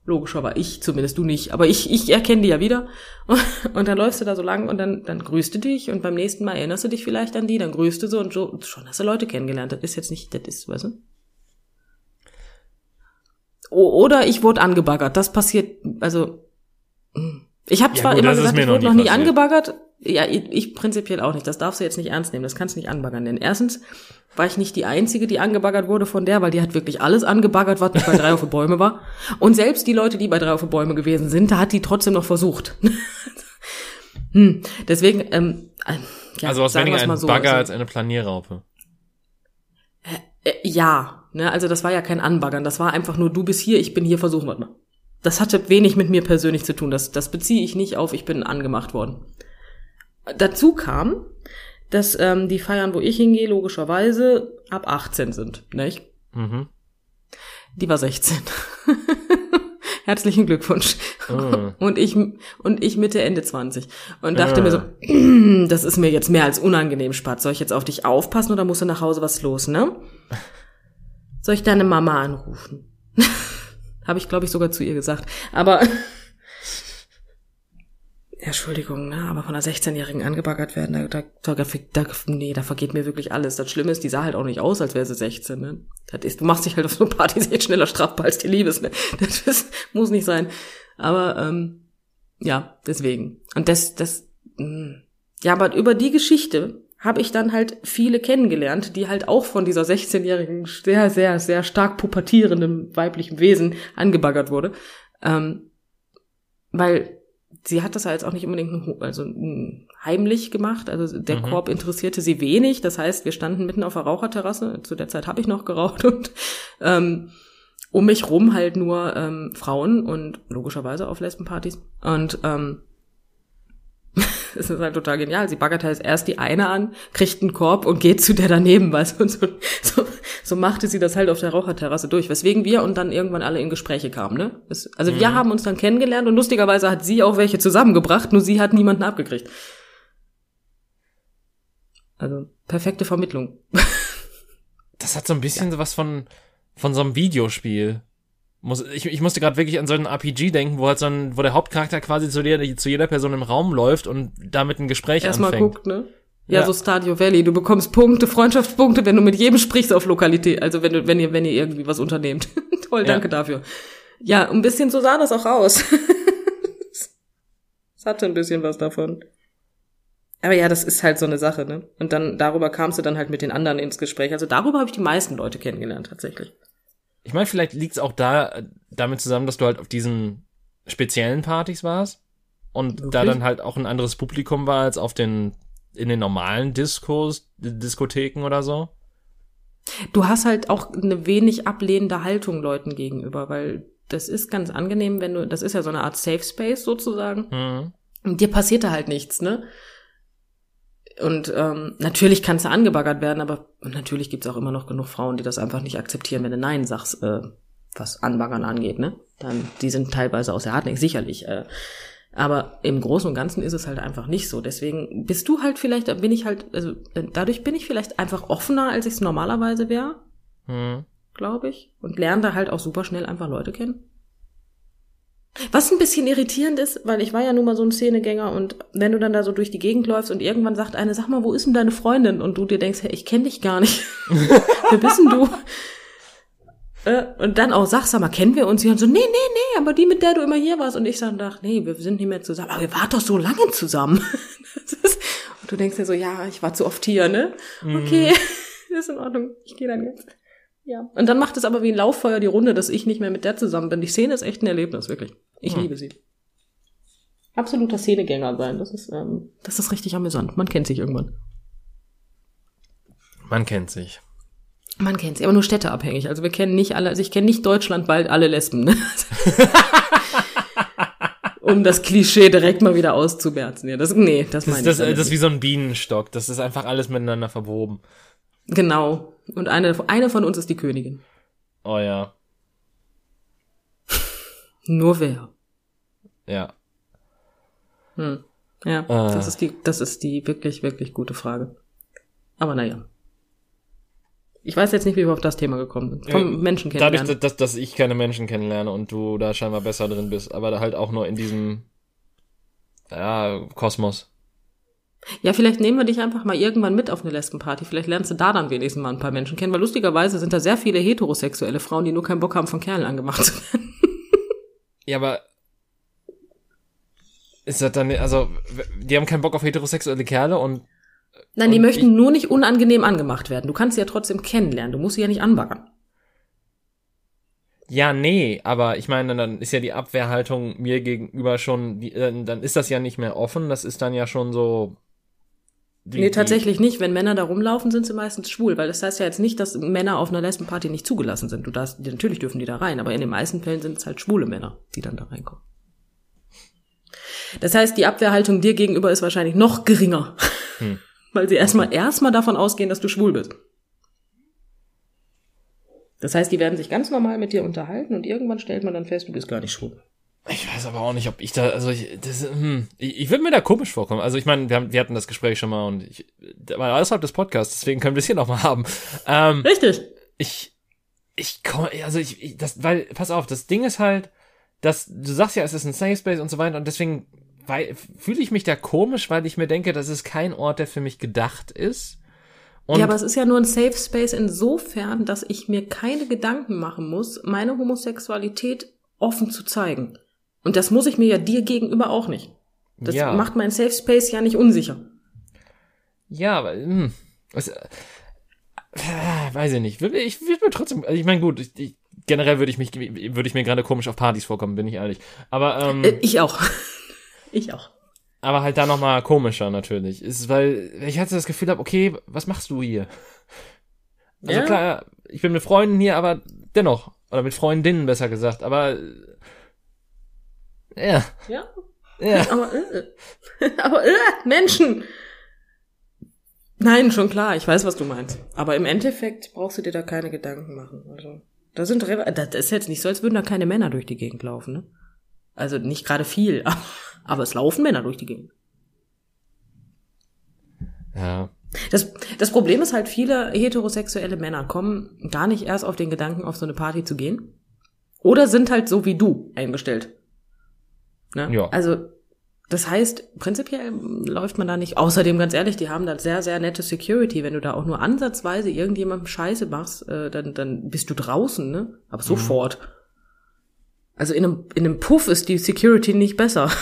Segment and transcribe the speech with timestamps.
[0.06, 2.86] Logischerweise, ich zumindest, du nicht, aber ich, ich erkenne die ja wieder.
[3.74, 6.14] Und dann läufst du da so lang und dann, dann grüßt du dich und beim
[6.14, 8.86] nächsten Mal erinnerst du dich vielleicht an die, dann grüßt du so und so, schon
[8.86, 9.72] hast du Leute kennengelernt.
[9.72, 11.02] Das ist jetzt nicht, das ist, weißt du?
[13.70, 15.16] Oder ich wurde angebaggert.
[15.16, 16.44] Das passiert, also
[17.68, 19.14] ich habe zwar ja, gut, immer gesagt, ich wurde noch nie passiert.
[19.14, 19.74] angebaggert.
[19.98, 21.46] Ja, ich, ich prinzipiell auch nicht.
[21.46, 22.42] Das darfst du jetzt nicht ernst nehmen.
[22.42, 23.24] Das kannst du nicht anbaggern.
[23.24, 23.80] Denn erstens
[24.36, 27.24] war ich nicht die Einzige, die angebaggert wurde von der, weil die hat wirklich alles
[27.24, 29.00] angebaggert, was nicht bei drei auf die Bäume war.
[29.38, 31.80] Und selbst die Leute, die bei drei auf die Bäume gewesen sind, da hat die
[31.80, 32.76] trotzdem noch versucht.
[34.32, 34.62] hm.
[34.86, 35.94] Deswegen, ähm, äh,
[36.40, 38.62] ja, also was weniger ein so, Bagger also, als eine Planierraupe.
[40.02, 42.64] Äh, äh, ja, ne, also das war ja kein Anbaggern.
[42.64, 44.74] Das war einfach nur, du bist hier, ich bin hier, versuchen wir mal.
[45.22, 46.90] Das hatte wenig mit mir persönlich zu tun.
[46.90, 49.24] Das, das beziehe ich nicht auf, ich bin angemacht worden.
[50.36, 51.26] Dazu kam,
[51.90, 56.02] dass ähm, die Feiern, wo ich hingehe, logischerweise ab 18 sind, nicht?
[56.32, 56.68] Mhm.
[57.76, 58.38] Die war 16.
[60.04, 60.96] Herzlichen Glückwunsch.
[61.28, 61.72] Oh.
[61.78, 63.88] Und ich und ich Mitte Ende 20
[64.22, 64.62] und dachte oh.
[64.62, 67.42] mir so, das ist mir jetzt mehr als unangenehm, Spatz.
[67.42, 69.96] Soll ich jetzt auf dich aufpassen oder musst du nach Hause was los, ne?
[71.42, 72.88] Soll ich deine Mama anrufen?
[74.06, 75.80] Habe ich glaube ich sogar zu ihr gesagt, aber
[78.46, 82.94] Entschuldigung, ne, aber von einer 16-Jährigen angebaggert werden, da, da, da, da, nee, da vergeht
[82.94, 83.56] mir wirklich alles.
[83.56, 85.80] Das Schlimme ist, die sah halt auch nicht aus, als wäre sie 16, ne.
[86.06, 88.80] Das ist, du machst dich halt auf so Partys jetzt schneller strafbar als die Liebes,
[88.80, 88.92] ne.
[89.18, 90.46] Das ist, muss nicht sein.
[90.96, 91.88] Aber, ähm,
[92.38, 93.40] ja, deswegen.
[93.56, 94.28] Und das, das,
[94.58, 94.64] mh.
[94.64, 95.02] Hm.
[95.42, 99.64] ja, aber über die Geschichte habe ich dann halt viele kennengelernt, die halt auch von
[99.64, 104.70] dieser 16-jährigen, sehr, sehr, sehr stark pubertierenden weiblichen Wesen angebaggert wurde.
[105.20, 105.70] Ähm,
[106.70, 107.15] weil
[107.64, 109.24] sie hat das ja jetzt auch nicht unbedingt also
[110.04, 110.90] heimlich gemacht.
[110.90, 111.42] Also der mhm.
[111.42, 112.80] Korb interessierte sie wenig.
[112.80, 114.80] Das heißt, wir standen mitten auf der Raucherterrasse.
[114.82, 116.30] Zu der Zeit habe ich noch geraucht und
[116.80, 117.30] ähm,
[117.90, 121.82] um mich rum halt nur ähm, Frauen und logischerweise auf Lesbenpartys.
[122.02, 122.82] Und ähm,
[124.60, 125.48] es ist halt total genial.
[125.48, 128.92] Sie baggert halt erst die eine an, kriegt einen Korb und geht zu der daneben,
[128.92, 129.46] weißt du, und so,
[129.82, 130.06] so,
[130.42, 133.60] so machte sie das halt auf der Raucherterrasse durch, weswegen wir und dann irgendwann alle
[133.60, 134.60] in Gespräche kamen, ne?
[134.68, 135.20] Es, also mhm.
[135.20, 138.72] wir haben uns dann kennengelernt und lustigerweise hat sie auch welche zusammengebracht, nur sie hat
[138.72, 139.50] niemanden abgekriegt.
[142.18, 143.58] Also, perfekte Vermittlung.
[144.98, 145.78] Das hat so ein bisschen ja.
[145.78, 146.24] was von,
[146.74, 148.00] von so einem Videospiel.
[148.60, 151.36] Muss, ich, ich musste gerade wirklich an so einen RPG denken, wo halt so ein,
[151.36, 154.88] wo der Hauptcharakter quasi zu, der, zu jeder Person im Raum läuft und damit ein
[154.88, 155.74] Gespräch Erstmal anfängt.
[155.74, 156.08] guckt, ne?
[156.48, 157.42] Ja, ja, so Stadio Valley.
[157.42, 160.62] Du bekommst Punkte, Freundschaftspunkte, wenn du mit jedem sprichst auf Lokalität.
[160.62, 162.48] Also wenn du, wenn ihr, wenn ihr irgendwie was unternehmt.
[162.88, 163.30] Toll, danke ja.
[163.30, 163.62] dafür.
[164.20, 165.84] Ja, ein bisschen so sah das auch aus.
[167.98, 169.24] Es hatte ein bisschen was davon.
[170.40, 171.88] Aber ja, das ist halt so eine Sache, ne?
[171.98, 174.32] Und dann darüber kamst du dann halt mit den anderen ins Gespräch.
[174.32, 176.52] Also darüber habe ich die meisten Leute kennengelernt tatsächlich.
[177.26, 180.46] Ich meine, vielleicht liegt es auch da damit zusammen, dass du halt auf diesen
[180.86, 182.22] speziellen Partys warst
[182.72, 183.10] und Wirklich?
[183.10, 185.56] da dann halt auch ein anderes Publikum war als auf den
[185.94, 188.90] in den normalen Diskos, Diskotheken oder so.
[190.12, 195.20] Du hast halt auch eine wenig ablehnende Haltung Leuten gegenüber, weil das ist ganz angenehm,
[195.20, 197.92] wenn du, das ist ja so eine Art Safe Space sozusagen.
[198.24, 198.36] Mhm.
[198.36, 199.64] dir passiert da halt nichts, ne?
[201.22, 205.36] Und ähm, natürlich kannst du angebaggert werden, aber natürlich gibt's auch immer noch genug Frauen,
[205.36, 207.40] die das einfach nicht akzeptieren, wenn du Nein sagst, äh,
[207.94, 209.14] was Anbaggern angeht, ne?
[209.38, 211.46] Dann, die sind teilweise aus der Hartnäck, sicherlich.
[211.48, 211.64] Äh,
[212.32, 214.60] aber im Großen und Ganzen ist es halt einfach nicht so.
[214.60, 216.92] Deswegen bist du halt vielleicht, bin ich halt, also
[217.32, 220.16] dadurch bin ich vielleicht einfach offener, als ich es normalerweise wäre,
[220.66, 221.04] hm.
[221.32, 221.92] glaube ich.
[222.02, 224.04] Und lerne da halt auch super schnell einfach Leute kennen.
[225.72, 228.76] Was ein bisschen irritierend ist, weil ich war ja nun mal so ein Szenegänger und
[228.92, 231.44] wenn du dann da so durch die Gegend läufst und irgendwann sagt eine, sag mal,
[231.44, 232.42] wo ist denn deine Freundin?
[232.42, 234.04] Und du dir denkst, hey, ich kenne dich gar nicht.
[234.90, 235.48] Wer bist denn du?
[237.06, 238.82] Äh, und dann auch sagst, sag mal, kennen wir uns?
[238.82, 240.96] Sie haben so, nee, nee, nee, aber die, mit der du immer hier warst.
[240.96, 242.70] Und ich sag, ach, nee, wir sind nicht mehr zusammen.
[242.70, 244.20] Aber wir waren doch so lange zusammen.
[245.02, 245.18] Ist,
[245.62, 247.54] und du denkst dir so, ja, ich war zu oft hier, ne?
[247.82, 247.96] Mhm.
[247.96, 248.32] Okay,
[248.88, 249.50] ist in Ordnung.
[249.64, 250.26] Ich gehe dann jetzt.
[250.86, 251.10] Ja.
[251.14, 253.44] Und dann macht es aber wie ein Lauffeuer die Runde, dass ich nicht mehr mit
[253.44, 254.00] der zusammen bin.
[254.00, 255.32] Die Szene ist echt ein Erlebnis, wirklich.
[255.60, 255.82] Ich hm.
[255.82, 256.10] liebe sie.
[257.56, 258.78] Absoluter Szenegänger sein.
[258.78, 260.56] Das ist, ähm, das ist richtig amüsant.
[260.56, 261.34] Man kennt sich irgendwann.
[263.50, 264.20] Man kennt sich.
[264.98, 266.28] Man kennt sie, aber nur städteabhängig.
[266.28, 268.84] Also wir kennen nicht alle, also ich kenne nicht Deutschland bald alle Lesben.
[268.84, 268.96] Ne?
[271.60, 273.88] um das Klischee direkt mal wieder auszumerzen.
[273.88, 275.06] Ja, das, nee, das meine das, ich.
[275.06, 276.30] Das, das ist wie so ein Bienenstock.
[276.32, 278.00] Das ist einfach alles miteinander verwoben.
[278.68, 279.35] Genau.
[279.54, 281.20] Und eine, eine von uns ist die Königin.
[281.84, 282.34] Oh ja.
[284.86, 285.48] Nur wer?
[286.46, 286.72] Ja.
[288.16, 288.44] Hm.
[288.84, 289.06] Ja, äh.
[289.06, 291.76] das ist die, das ist die wirklich, wirklich gute Frage.
[292.58, 293.04] Aber naja.
[294.62, 296.30] Ich weiß jetzt nicht, wie wir auf das Thema gekommen sind.
[296.30, 297.26] Vom ja, Menschen kennenlernen.
[297.26, 300.80] Dadurch, dass, dass ich keine Menschen kennenlerne und du da scheinbar besser drin bist, aber
[300.80, 301.82] halt auch nur in diesem
[303.10, 304.28] ja, Kosmos.
[305.42, 307.84] Ja, vielleicht nehmen wir dich einfach mal irgendwann mit auf eine Lesbenparty.
[307.84, 310.60] Vielleicht lernst du da dann wenigstens mal ein paar Menschen kennen, weil lustigerweise sind da
[310.60, 313.94] sehr viele heterosexuelle Frauen, die nur keinen Bock haben, von Kerlen angemacht zu werden.
[315.06, 315.40] Ja, aber
[317.64, 318.48] ist das dann, also,
[319.00, 320.82] die haben keinen Bock auf heterosexuelle Kerle und
[321.54, 323.66] Nein, die möchten nur nicht unangenehm angemacht werden.
[323.66, 324.92] Du kannst sie ja trotzdem kennenlernen.
[324.92, 325.90] Du musst sie ja nicht anbaggern.
[327.88, 332.62] Ja, nee, aber ich meine, dann ist ja die Abwehrhaltung mir gegenüber schon, die, dann
[332.62, 333.68] ist das ja nicht mehr offen.
[333.68, 334.96] Das ist dann ja schon so.
[336.08, 337.00] Die, nee, tatsächlich nicht.
[337.00, 339.76] Wenn Männer da rumlaufen, sind sie meistens schwul, weil das heißt ja jetzt nicht, dass
[339.76, 341.66] Männer auf einer Lesbenparty nicht zugelassen sind.
[341.66, 344.20] Du darfst, natürlich dürfen die da rein, aber in den meisten Fällen sind es halt
[344.20, 345.62] schwule Männer, die dann da reinkommen.
[347.60, 350.36] Das heißt, die Abwehrhaltung dir gegenüber ist wahrscheinlich noch geringer.
[350.78, 350.98] Hm
[351.36, 353.54] weil sie erstmal erstmal davon ausgehen, dass du schwul bist.
[356.18, 359.04] Das heißt, die werden sich ganz normal mit dir unterhalten und irgendwann stellt man dann
[359.04, 360.02] fest, du bist gar nicht schwul.
[360.48, 363.42] Ich weiß aber auch nicht, ob ich da, also ich, das, hm, ich, ich würde
[363.42, 364.20] mir da komisch vorkommen.
[364.20, 366.26] Also ich meine, wir, haben, wir hatten das Gespräch schon mal und ich,
[366.76, 368.84] war außerhalb des Podcasts, deswegen können wir es hier nochmal haben.
[369.26, 370.02] Ähm, Richtig.
[370.38, 370.76] Ich,
[371.34, 374.30] ich komme, also ich, ich, das, weil, pass auf, das Ding ist halt,
[374.80, 377.26] dass du sagst ja, es ist ein Safe Space und so weiter und deswegen
[378.16, 381.00] fühle ich mich da komisch, weil ich mir denke, das ist kein Ort, der für
[381.00, 382.18] mich gedacht ist.
[382.86, 386.28] Und ja, aber es ist ja nur ein Safe Space insofern, dass ich mir keine
[386.28, 390.18] Gedanken machen muss, meine Homosexualität offen zu zeigen.
[390.66, 392.50] Und das muss ich mir ja dir gegenüber auch nicht.
[392.96, 393.32] Das ja.
[393.32, 394.96] macht mein Safe Space ja nicht unsicher.
[396.28, 397.12] Ja, aber hm,
[397.52, 397.78] was, äh,
[399.52, 400.02] weiß ich nicht.
[400.02, 401.94] Ich würde mir trotzdem, also ich meine gut, ich, ich,
[402.26, 405.18] generell würde ich mich würde ich mir gerade komisch auf Partys vorkommen, bin ich ehrlich.
[405.50, 406.60] Aber ähm, äh, ich auch.
[407.52, 407.90] Ich auch.
[408.40, 410.20] Aber halt da nochmal komischer natürlich.
[410.20, 413.06] Ist, weil ich hatte das Gefühl habe, okay, was machst du hier?
[414.44, 414.66] Also ja.
[414.66, 416.42] klar, ich bin mit Freunden hier, aber
[416.74, 417.12] dennoch.
[417.30, 418.98] Oder mit Freundinnen besser gesagt, aber
[420.96, 421.24] ja.
[421.48, 421.64] Ja.
[422.18, 422.40] Ja.
[422.50, 423.04] Aber, äh,
[423.82, 424.10] aber äh,
[424.44, 425.04] Menschen.
[426.78, 428.38] Nein, schon klar, ich weiß, was du meinst.
[428.54, 431.04] Aber im Endeffekt brauchst du dir da keine Gedanken machen.
[431.10, 431.40] Also,
[431.74, 434.42] da sind das ist jetzt nicht so, als würden da keine Männer durch die Gegend
[434.42, 434.84] laufen, ne?
[435.54, 436.82] Also nicht gerade viel, aber
[437.24, 438.52] aber es laufen Männer durch die Gegend.
[441.14, 441.50] Ja.
[441.90, 446.44] Das, das Problem ist halt, viele heterosexuelle Männer kommen gar nicht erst auf den Gedanken,
[446.44, 447.54] auf so eine Party zu gehen.
[448.20, 450.15] Oder sind halt so wie du eingestellt.
[451.36, 451.48] Ne?
[451.52, 451.68] Ja.
[451.68, 452.08] Also,
[452.68, 453.92] das heißt, prinzipiell
[454.26, 454.96] läuft man da nicht.
[454.96, 457.44] Außerdem, ganz ehrlich, die haben da sehr, sehr nette Security.
[457.44, 461.70] Wenn du da auch nur ansatzweise irgendjemandem Scheiße machst, äh, dann, dann bist du draußen,
[461.70, 461.98] ne?
[462.08, 462.26] Aber mhm.
[462.26, 462.80] sofort.
[462.80, 462.86] Mhm.
[464.16, 466.72] Also in einem, in einem Puff ist die Security nicht besser.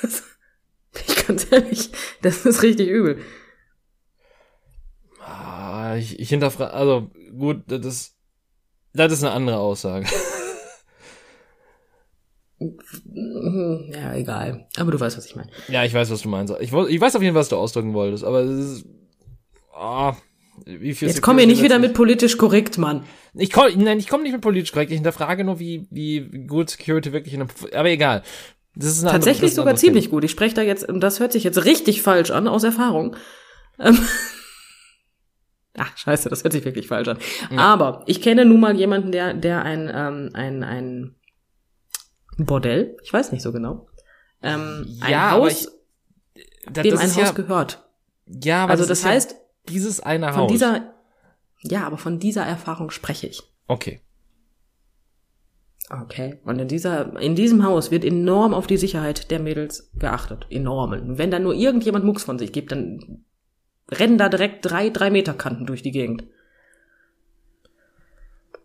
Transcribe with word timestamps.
ich 1.06 1.26
ganz 1.26 1.50
ehrlich, 1.50 1.90
das 2.22 2.46
ist 2.46 2.62
richtig 2.62 2.88
übel. 2.88 3.18
Ah, 5.20 5.96
ich, 5.96 6.20
ich 6.20 6.28
hinterfrage, 6.28 6.72
also 6.72 7.10
gut, 7.36 7.64
das 7.66 8.14
das 8.94 9.12
ist 9.12 9.24
eine 9.24 9.32
andere 9.32 9.58
Aussage. 9.58 10.06
Ja, 12.60 14.14
egal. 14.14 14.66
Aber 14.76 14.90
du 14.90 14.98
weißt, 14.98 15.16
was 15.16 15.26
ich 15.26 15.36
meine. 15.36 15.50
Ja, 15.68 15.84
ich 15.84 15.94
weiß, 15.94 16.10
was 16.10 16.22
du 16.22 16.28
meinst. 16.28 16.52
Ich, 16.60 16.72
ich 16.72 17.00
weiß 17.00 17.16
auf 17.16 17.22
jeden 17.22 17.34
Fall, 17.34 17.40
was 17.40 17.48
du 17.48 17.56
ausdrücken 17.56 17.94
wolltest, 17.94 18.24
aber 18.24 18.40
es 18.40 18.78
ist. 18.78 18.86
Oh, 19.78 20.12
wie 20.66 20.92
viel 20.94 21.08
Jetzt 21.08 21.22
komm 21.22 21.36
mir 21.36 21.46
nicht 21.46 21.62
wieder 21.62 21.78
mit 21.78 21.94
politisch 21.94 22.36
korrekt, 22.36 22.78
Mann. 22.78 23.04
Ich 23.34 23.52
komm, 23.52 23.66
nein, 23.76 23.98
ich 23.98 24.08
komme 24.08 24.24
nicht 24.24 24.32
mit 24.32 24.40
politisch 24.40 24.72
korrekt. 24.72 24.90
Ich 24.90 24.96
hinterfrage 24.96 25.44
nur, 25.44 25.60
wie, 25.60 25.86
wie 25.90 26.46
gut 26.46 26.70
Security 26.70 27.12
wirklich 27.12 27.34
in 27.34 27.42
einem. 27.42 27.50
Aber 27.72 27.90
egal. 27.90 28.22
Das 28.74 28.88
ist 28.88 29.02
Tatsächlich 29.02 29.52
andere, 29.52 29.54
sogar 29.54 29.76
ziemlich 29.76 30.10
gut. 30.10 30.24
Ich 30.24 30.30
spreche 30.30 30.54
da 30.54 30.62
jetzt, 30.62 30.88
und 30.88 31.00
das 31.00 31.20
hört 31.20 31.32
sich 31.32 31.44
jetzt 31.44 31.64
richtig 31.64 32.02
falsch 32.02 32.30
an, 32.30 32.48
aus 32.48 32.64
Erfahrung. 32.64 33.16
Ähm, 33.78 33.98
Ach, 35.76 35.96
scheiße, 35.96 36.28
das 36.28 36.42
hört 36.42 36.52
sich 36.52 36.64
wirklich 36.64 36.88
falsch 36.88 37.08
an. 37.08 37.18
Ja. 37.50 37.58
Aber 37.58 38.02
ich 38.06 38.20
kenne 38.20 38.44
nun 38.44 38.60
mal 38.60 38.76
jemanden, 38.76 39.12
der, 39.12 39.34
der 39.34 39.62
ein, 39.62 39.90
ähm, 39.92 40.30
ein, 40.32 40.64
ein 40.64 41.14
Bordell, 42.46 42.96
ich 43.02 43.12
weiß 43.12 43.32
nicht 43.32 43.42
so 43.42 43.52
genau, 43.52 43.88
ähm, 44.42 44.98
ein 45.00 45.10
ja, 45.10 45.32
Haus, 45.32 45.68
ich, 46.34 46.44
das, 46.72 46.82
dem 46.82 46.92
das 46.92 47.00
ein 47.00 47.10
Haus 47.10 47.28
ja, 47.28 47.32
gehört. 47.32 47.88
Ja, 48.26 48.64
aber 48.64 48.72
also 48.72 48.84
das, 48.84 49.00
das 49.00 49.10
heißt, 49.10 49.34
dieses 49.68 50.00
eine 50.00 50.28
Haus. 50.28 50.36
Von 50.36 50.48
dieser, 50.48 50.94
ja, 51.60 51.86
aber 51.86 51.98
von 51.98 52.18
dieser 52.18 52.44
Erfahrung 52.44 52.90
spreche 52.90 53.26
ich. 53.26 53.42
Okay. 53.66 54.00
Okay. 55.90 56.38
Und 56.44 56.58
in 56.58 56.68
dieser, 56.68 57.18
in 57.20 57.34
diesem 57.34 57.64
Haus 57.64 57.90
wird 57.90 58.04
enorm 58.04 58.52
auf 58.52 58.66
die 58.66 58.76
Sicherheit 58.76 59.30
der 59.30 59.40
Mädels 59.40 59.90
geachtet. 59.98 60.46
Enorm. 60.50 60.92
Und 60.92 61.18
wenn 61.18 61.30
da 61.30 61.38
nur 61.38 61.54
irgendjemand 61.54 62.04
Mucks 62.04 62.24
von 62.24 62.38
sich 62.38 62.52
gibt, 62.52 62.72
dann 62.72 63.24
rennen 63.90 64.18
da 64.18 64.28
direkt 64.28 64.64
drei, 64.66 64.90
drei 64.90 65.10
Meter 65.10 65.32
Kanten 65.32 65.64
durch 65.66 65.82
die 65.82 65.92
Gegend. 65.92 66.24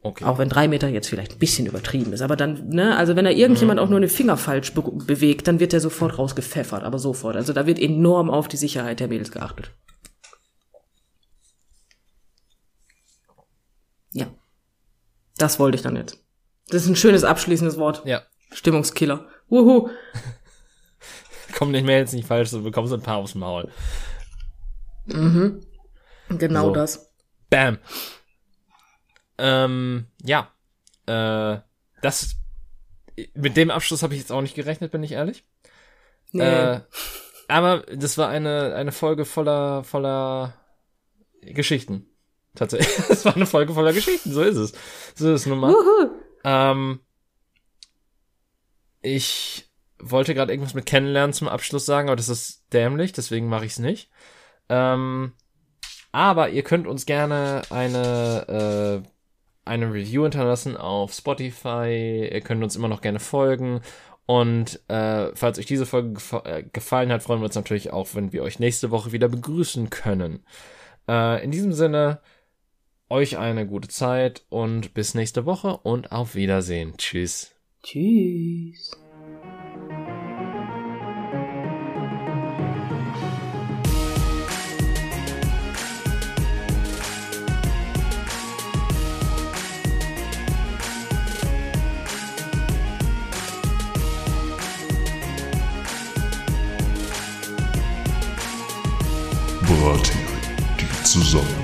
Okay. 0.06 0.26
Auch 0.26 0.38
wenn 0.38 0.49
drei 0.49 0.68
Meter 0.68 0.89
jetzt 0.89 1.08
vielleicht 1.08 1.32
ein 1.32 1.39
bisschen 1.39 1.66
übertrieben 1.66 2.12
ist. 2.12 2.22
Aber 2.22 2.36
dann, 2.36 2.68
ne, 2.68 2.97
also 2.97 3.16
wenn 3.16 3.24
da 3.24 3.32
irgendjemand 3.32 3.80
mhm. 3.80 3.86
auch 3.86 3.89
nur 3.89 3.97
einen 3.97 4.10
Finger 4.10 4.36
falsch 4.36 4.74
be 4.74 4.82
bewegt, 4.82 5.47
dann 5.47 5.62
wird 5.62 5.72
der 5.72 5.80
sofort 5.80 6.18
rausgepfeffert, 6.18 6.84
aber 6.84 6.99
sofort. 6.99 7.38
Also 7.38 7.54
da 7.54 7.66
wird 7.66 7.80
enorm 7.80 8.30
auf 8.30 8.49
die 8.49 8.58
Sicherheit 8.58 8.99
der 8.99 9.08
Mädels 9.08 9.32
geachtet. 9.32 9.72
Ja. 14.12 14.28
Das 15.38 15.58
wollte 15.58 15.78
ich 15.78 15.82
dann 15.82 15.95
jetzt. 15.95 16.22
Das 16.68 16.84
ist 16.84 16.89
ein 16.89 16.97
schönes 16.97 17.24
abschließendes 17.24 17.78
Wort. 17.78 18.01
Ja. 18.06 18.24
Stimmungskiller. 18.51 19.26
Wuhu. 19.47 19.89
Komm 21.58 21.72
nicht 21.72 21.86
mehr 21.86 21.99
jetzt 21.99 22.14
nicht 22.14 22.28
falsch, 22.28 22.49
du 22.49 22.62
bekommst 22.62 22.93
ein 22.93 23.01
paar 23.01 23.18
aufs 23.18 23.36
Maul. 23.36 23.72
Mhm. 25.06 25.62
Genau 26.28 26.66
so. 26.66 26.72
das. 26.74 27.14
Bam. 27.49 27.78
Ähm, 29.38 30.07
ja. 30.23 30.51
Äh, 31.05 31.59
das. 32.01 32.36
Mit 33.36 33.57
dem 33.57 33.69
Abschluss 33.69 34.01
habe 34.01 34.13
ich 34.15 34.21
jetzt 34.21 34.31
auch 34.31 34.41
nicht 34.41 34.55
gerechnet, 34.55 34.91
bin 34.91 35.03
ich 35.03 35.11
ehrlich. 35.11 35.43
Nee. 36.31 36.43
Äh, 36.43 36.81
aber 37.47 37.84
das 37.93 38.17
war 38.17 38.29
eine, 38.29 38.73
eine 38.75 38.91
Folge 38.91 39.25
voller, 39.25 39.84
voller 39.84 40.55
Geschichten. 41.41 42.07
Tatsächlich. 42.55 42.97
Es 43.09 43.25
war 43.25 43.36
eine 43.36 43.45
Folge 43.45 43.73
voller 43.73 43.93
Geschichten, 43.93 44.31
so 44.31 44.41
ist 44.41 44.57
es. 44.57 44.73
So 45.15 45.34
ist 45.34 45.41
es 45.41 45.45
nun 45.45 45.59
mal. 45.59 45.75
Ähm, 46.43 46.99
ich 49.01 49.69
wollte 49.99 50.34
gerade 50.34 50.51
irgendwas 50.51 50.73
mit 50.73 50.86
kennenlernen 50.86 51.34
zum 51.34 51.47
Abschluss 51.47 51.86
sagen, 51.86 52.09
aber 52.09 52.15
das 52.15 52.29
ist 52.29 52.63
dämlich, 52.73 53.13
deswegen 53.13 53.47
mache 53.47 53.65
ich 53.65 53.73
es 53.73 53.79
nicht. 53.79 54.09
Ähm, 54.69 55.34
aber 56.11 56.49
ihr 56.49 56.63
könnt 56.63 56.88
uns 56.88 57.05
gerne 57.05 57.63
eine, 57.69 59.03
äh, 59.03 59.09
eine 59.66 59.93
Review 59.93 60.24
hinterlassen 60.24 60.78
auf 60.78 61.14
Spotify. 61.14 62.30
Ihr 62.32 62.41
könnt 62.41 62.64
uns 62.64 62.76
immer 62.76 62.88
noch 62.88 63.01
gerne 63.01 63.20
folgen. 63.20 63.82
Und 64.26 64.80
äh, 64.89 65.36
falls 65.36 65.59
euch 65.59 65.66
diese 65.66 65.86
Folge 65.86 66.14
gef 66.14 66.34
äh, 66.45 66.64
gefallen 66.72 67.11
hat, 67.11 67.24
freuen 67.24 67.41
wir 67.41 67.45
uns 67.45 67.55
natürlich 67.55 67.91
auch, 67.91 68.09
wenn 68.14 68.32
wir 68.32 68.43
euch 68.43 68.59
nächste 68.59 68.91
Woche 68.91 69.11
wieder 69.11 69.28
begrüßen 69.28 69.89
können. 69.89 70.45
Äh, 71.09 71.43
in 71.43 71.51
diesem 71.51 71.74
Sinne, 71.74 72.20
euch 73.09 73.38
eine 73.38 73.68
gute 73.68 73.89
Zeit 73.89 74.43
und 74.49 74.93
bis 74.93 75.14
nächste 75.14 75.45
Woche 75.45 75.78
und 75.78 76.11
auf 76.11 76.36
Wiedersehen. 76.36 76.93
Tschüss. 76.97 77.51
Tschüss. 77.84 79.03
Brathering, 101.14 101.22
die 101.22 101.30
Zusammenkunft. 101.30 101.62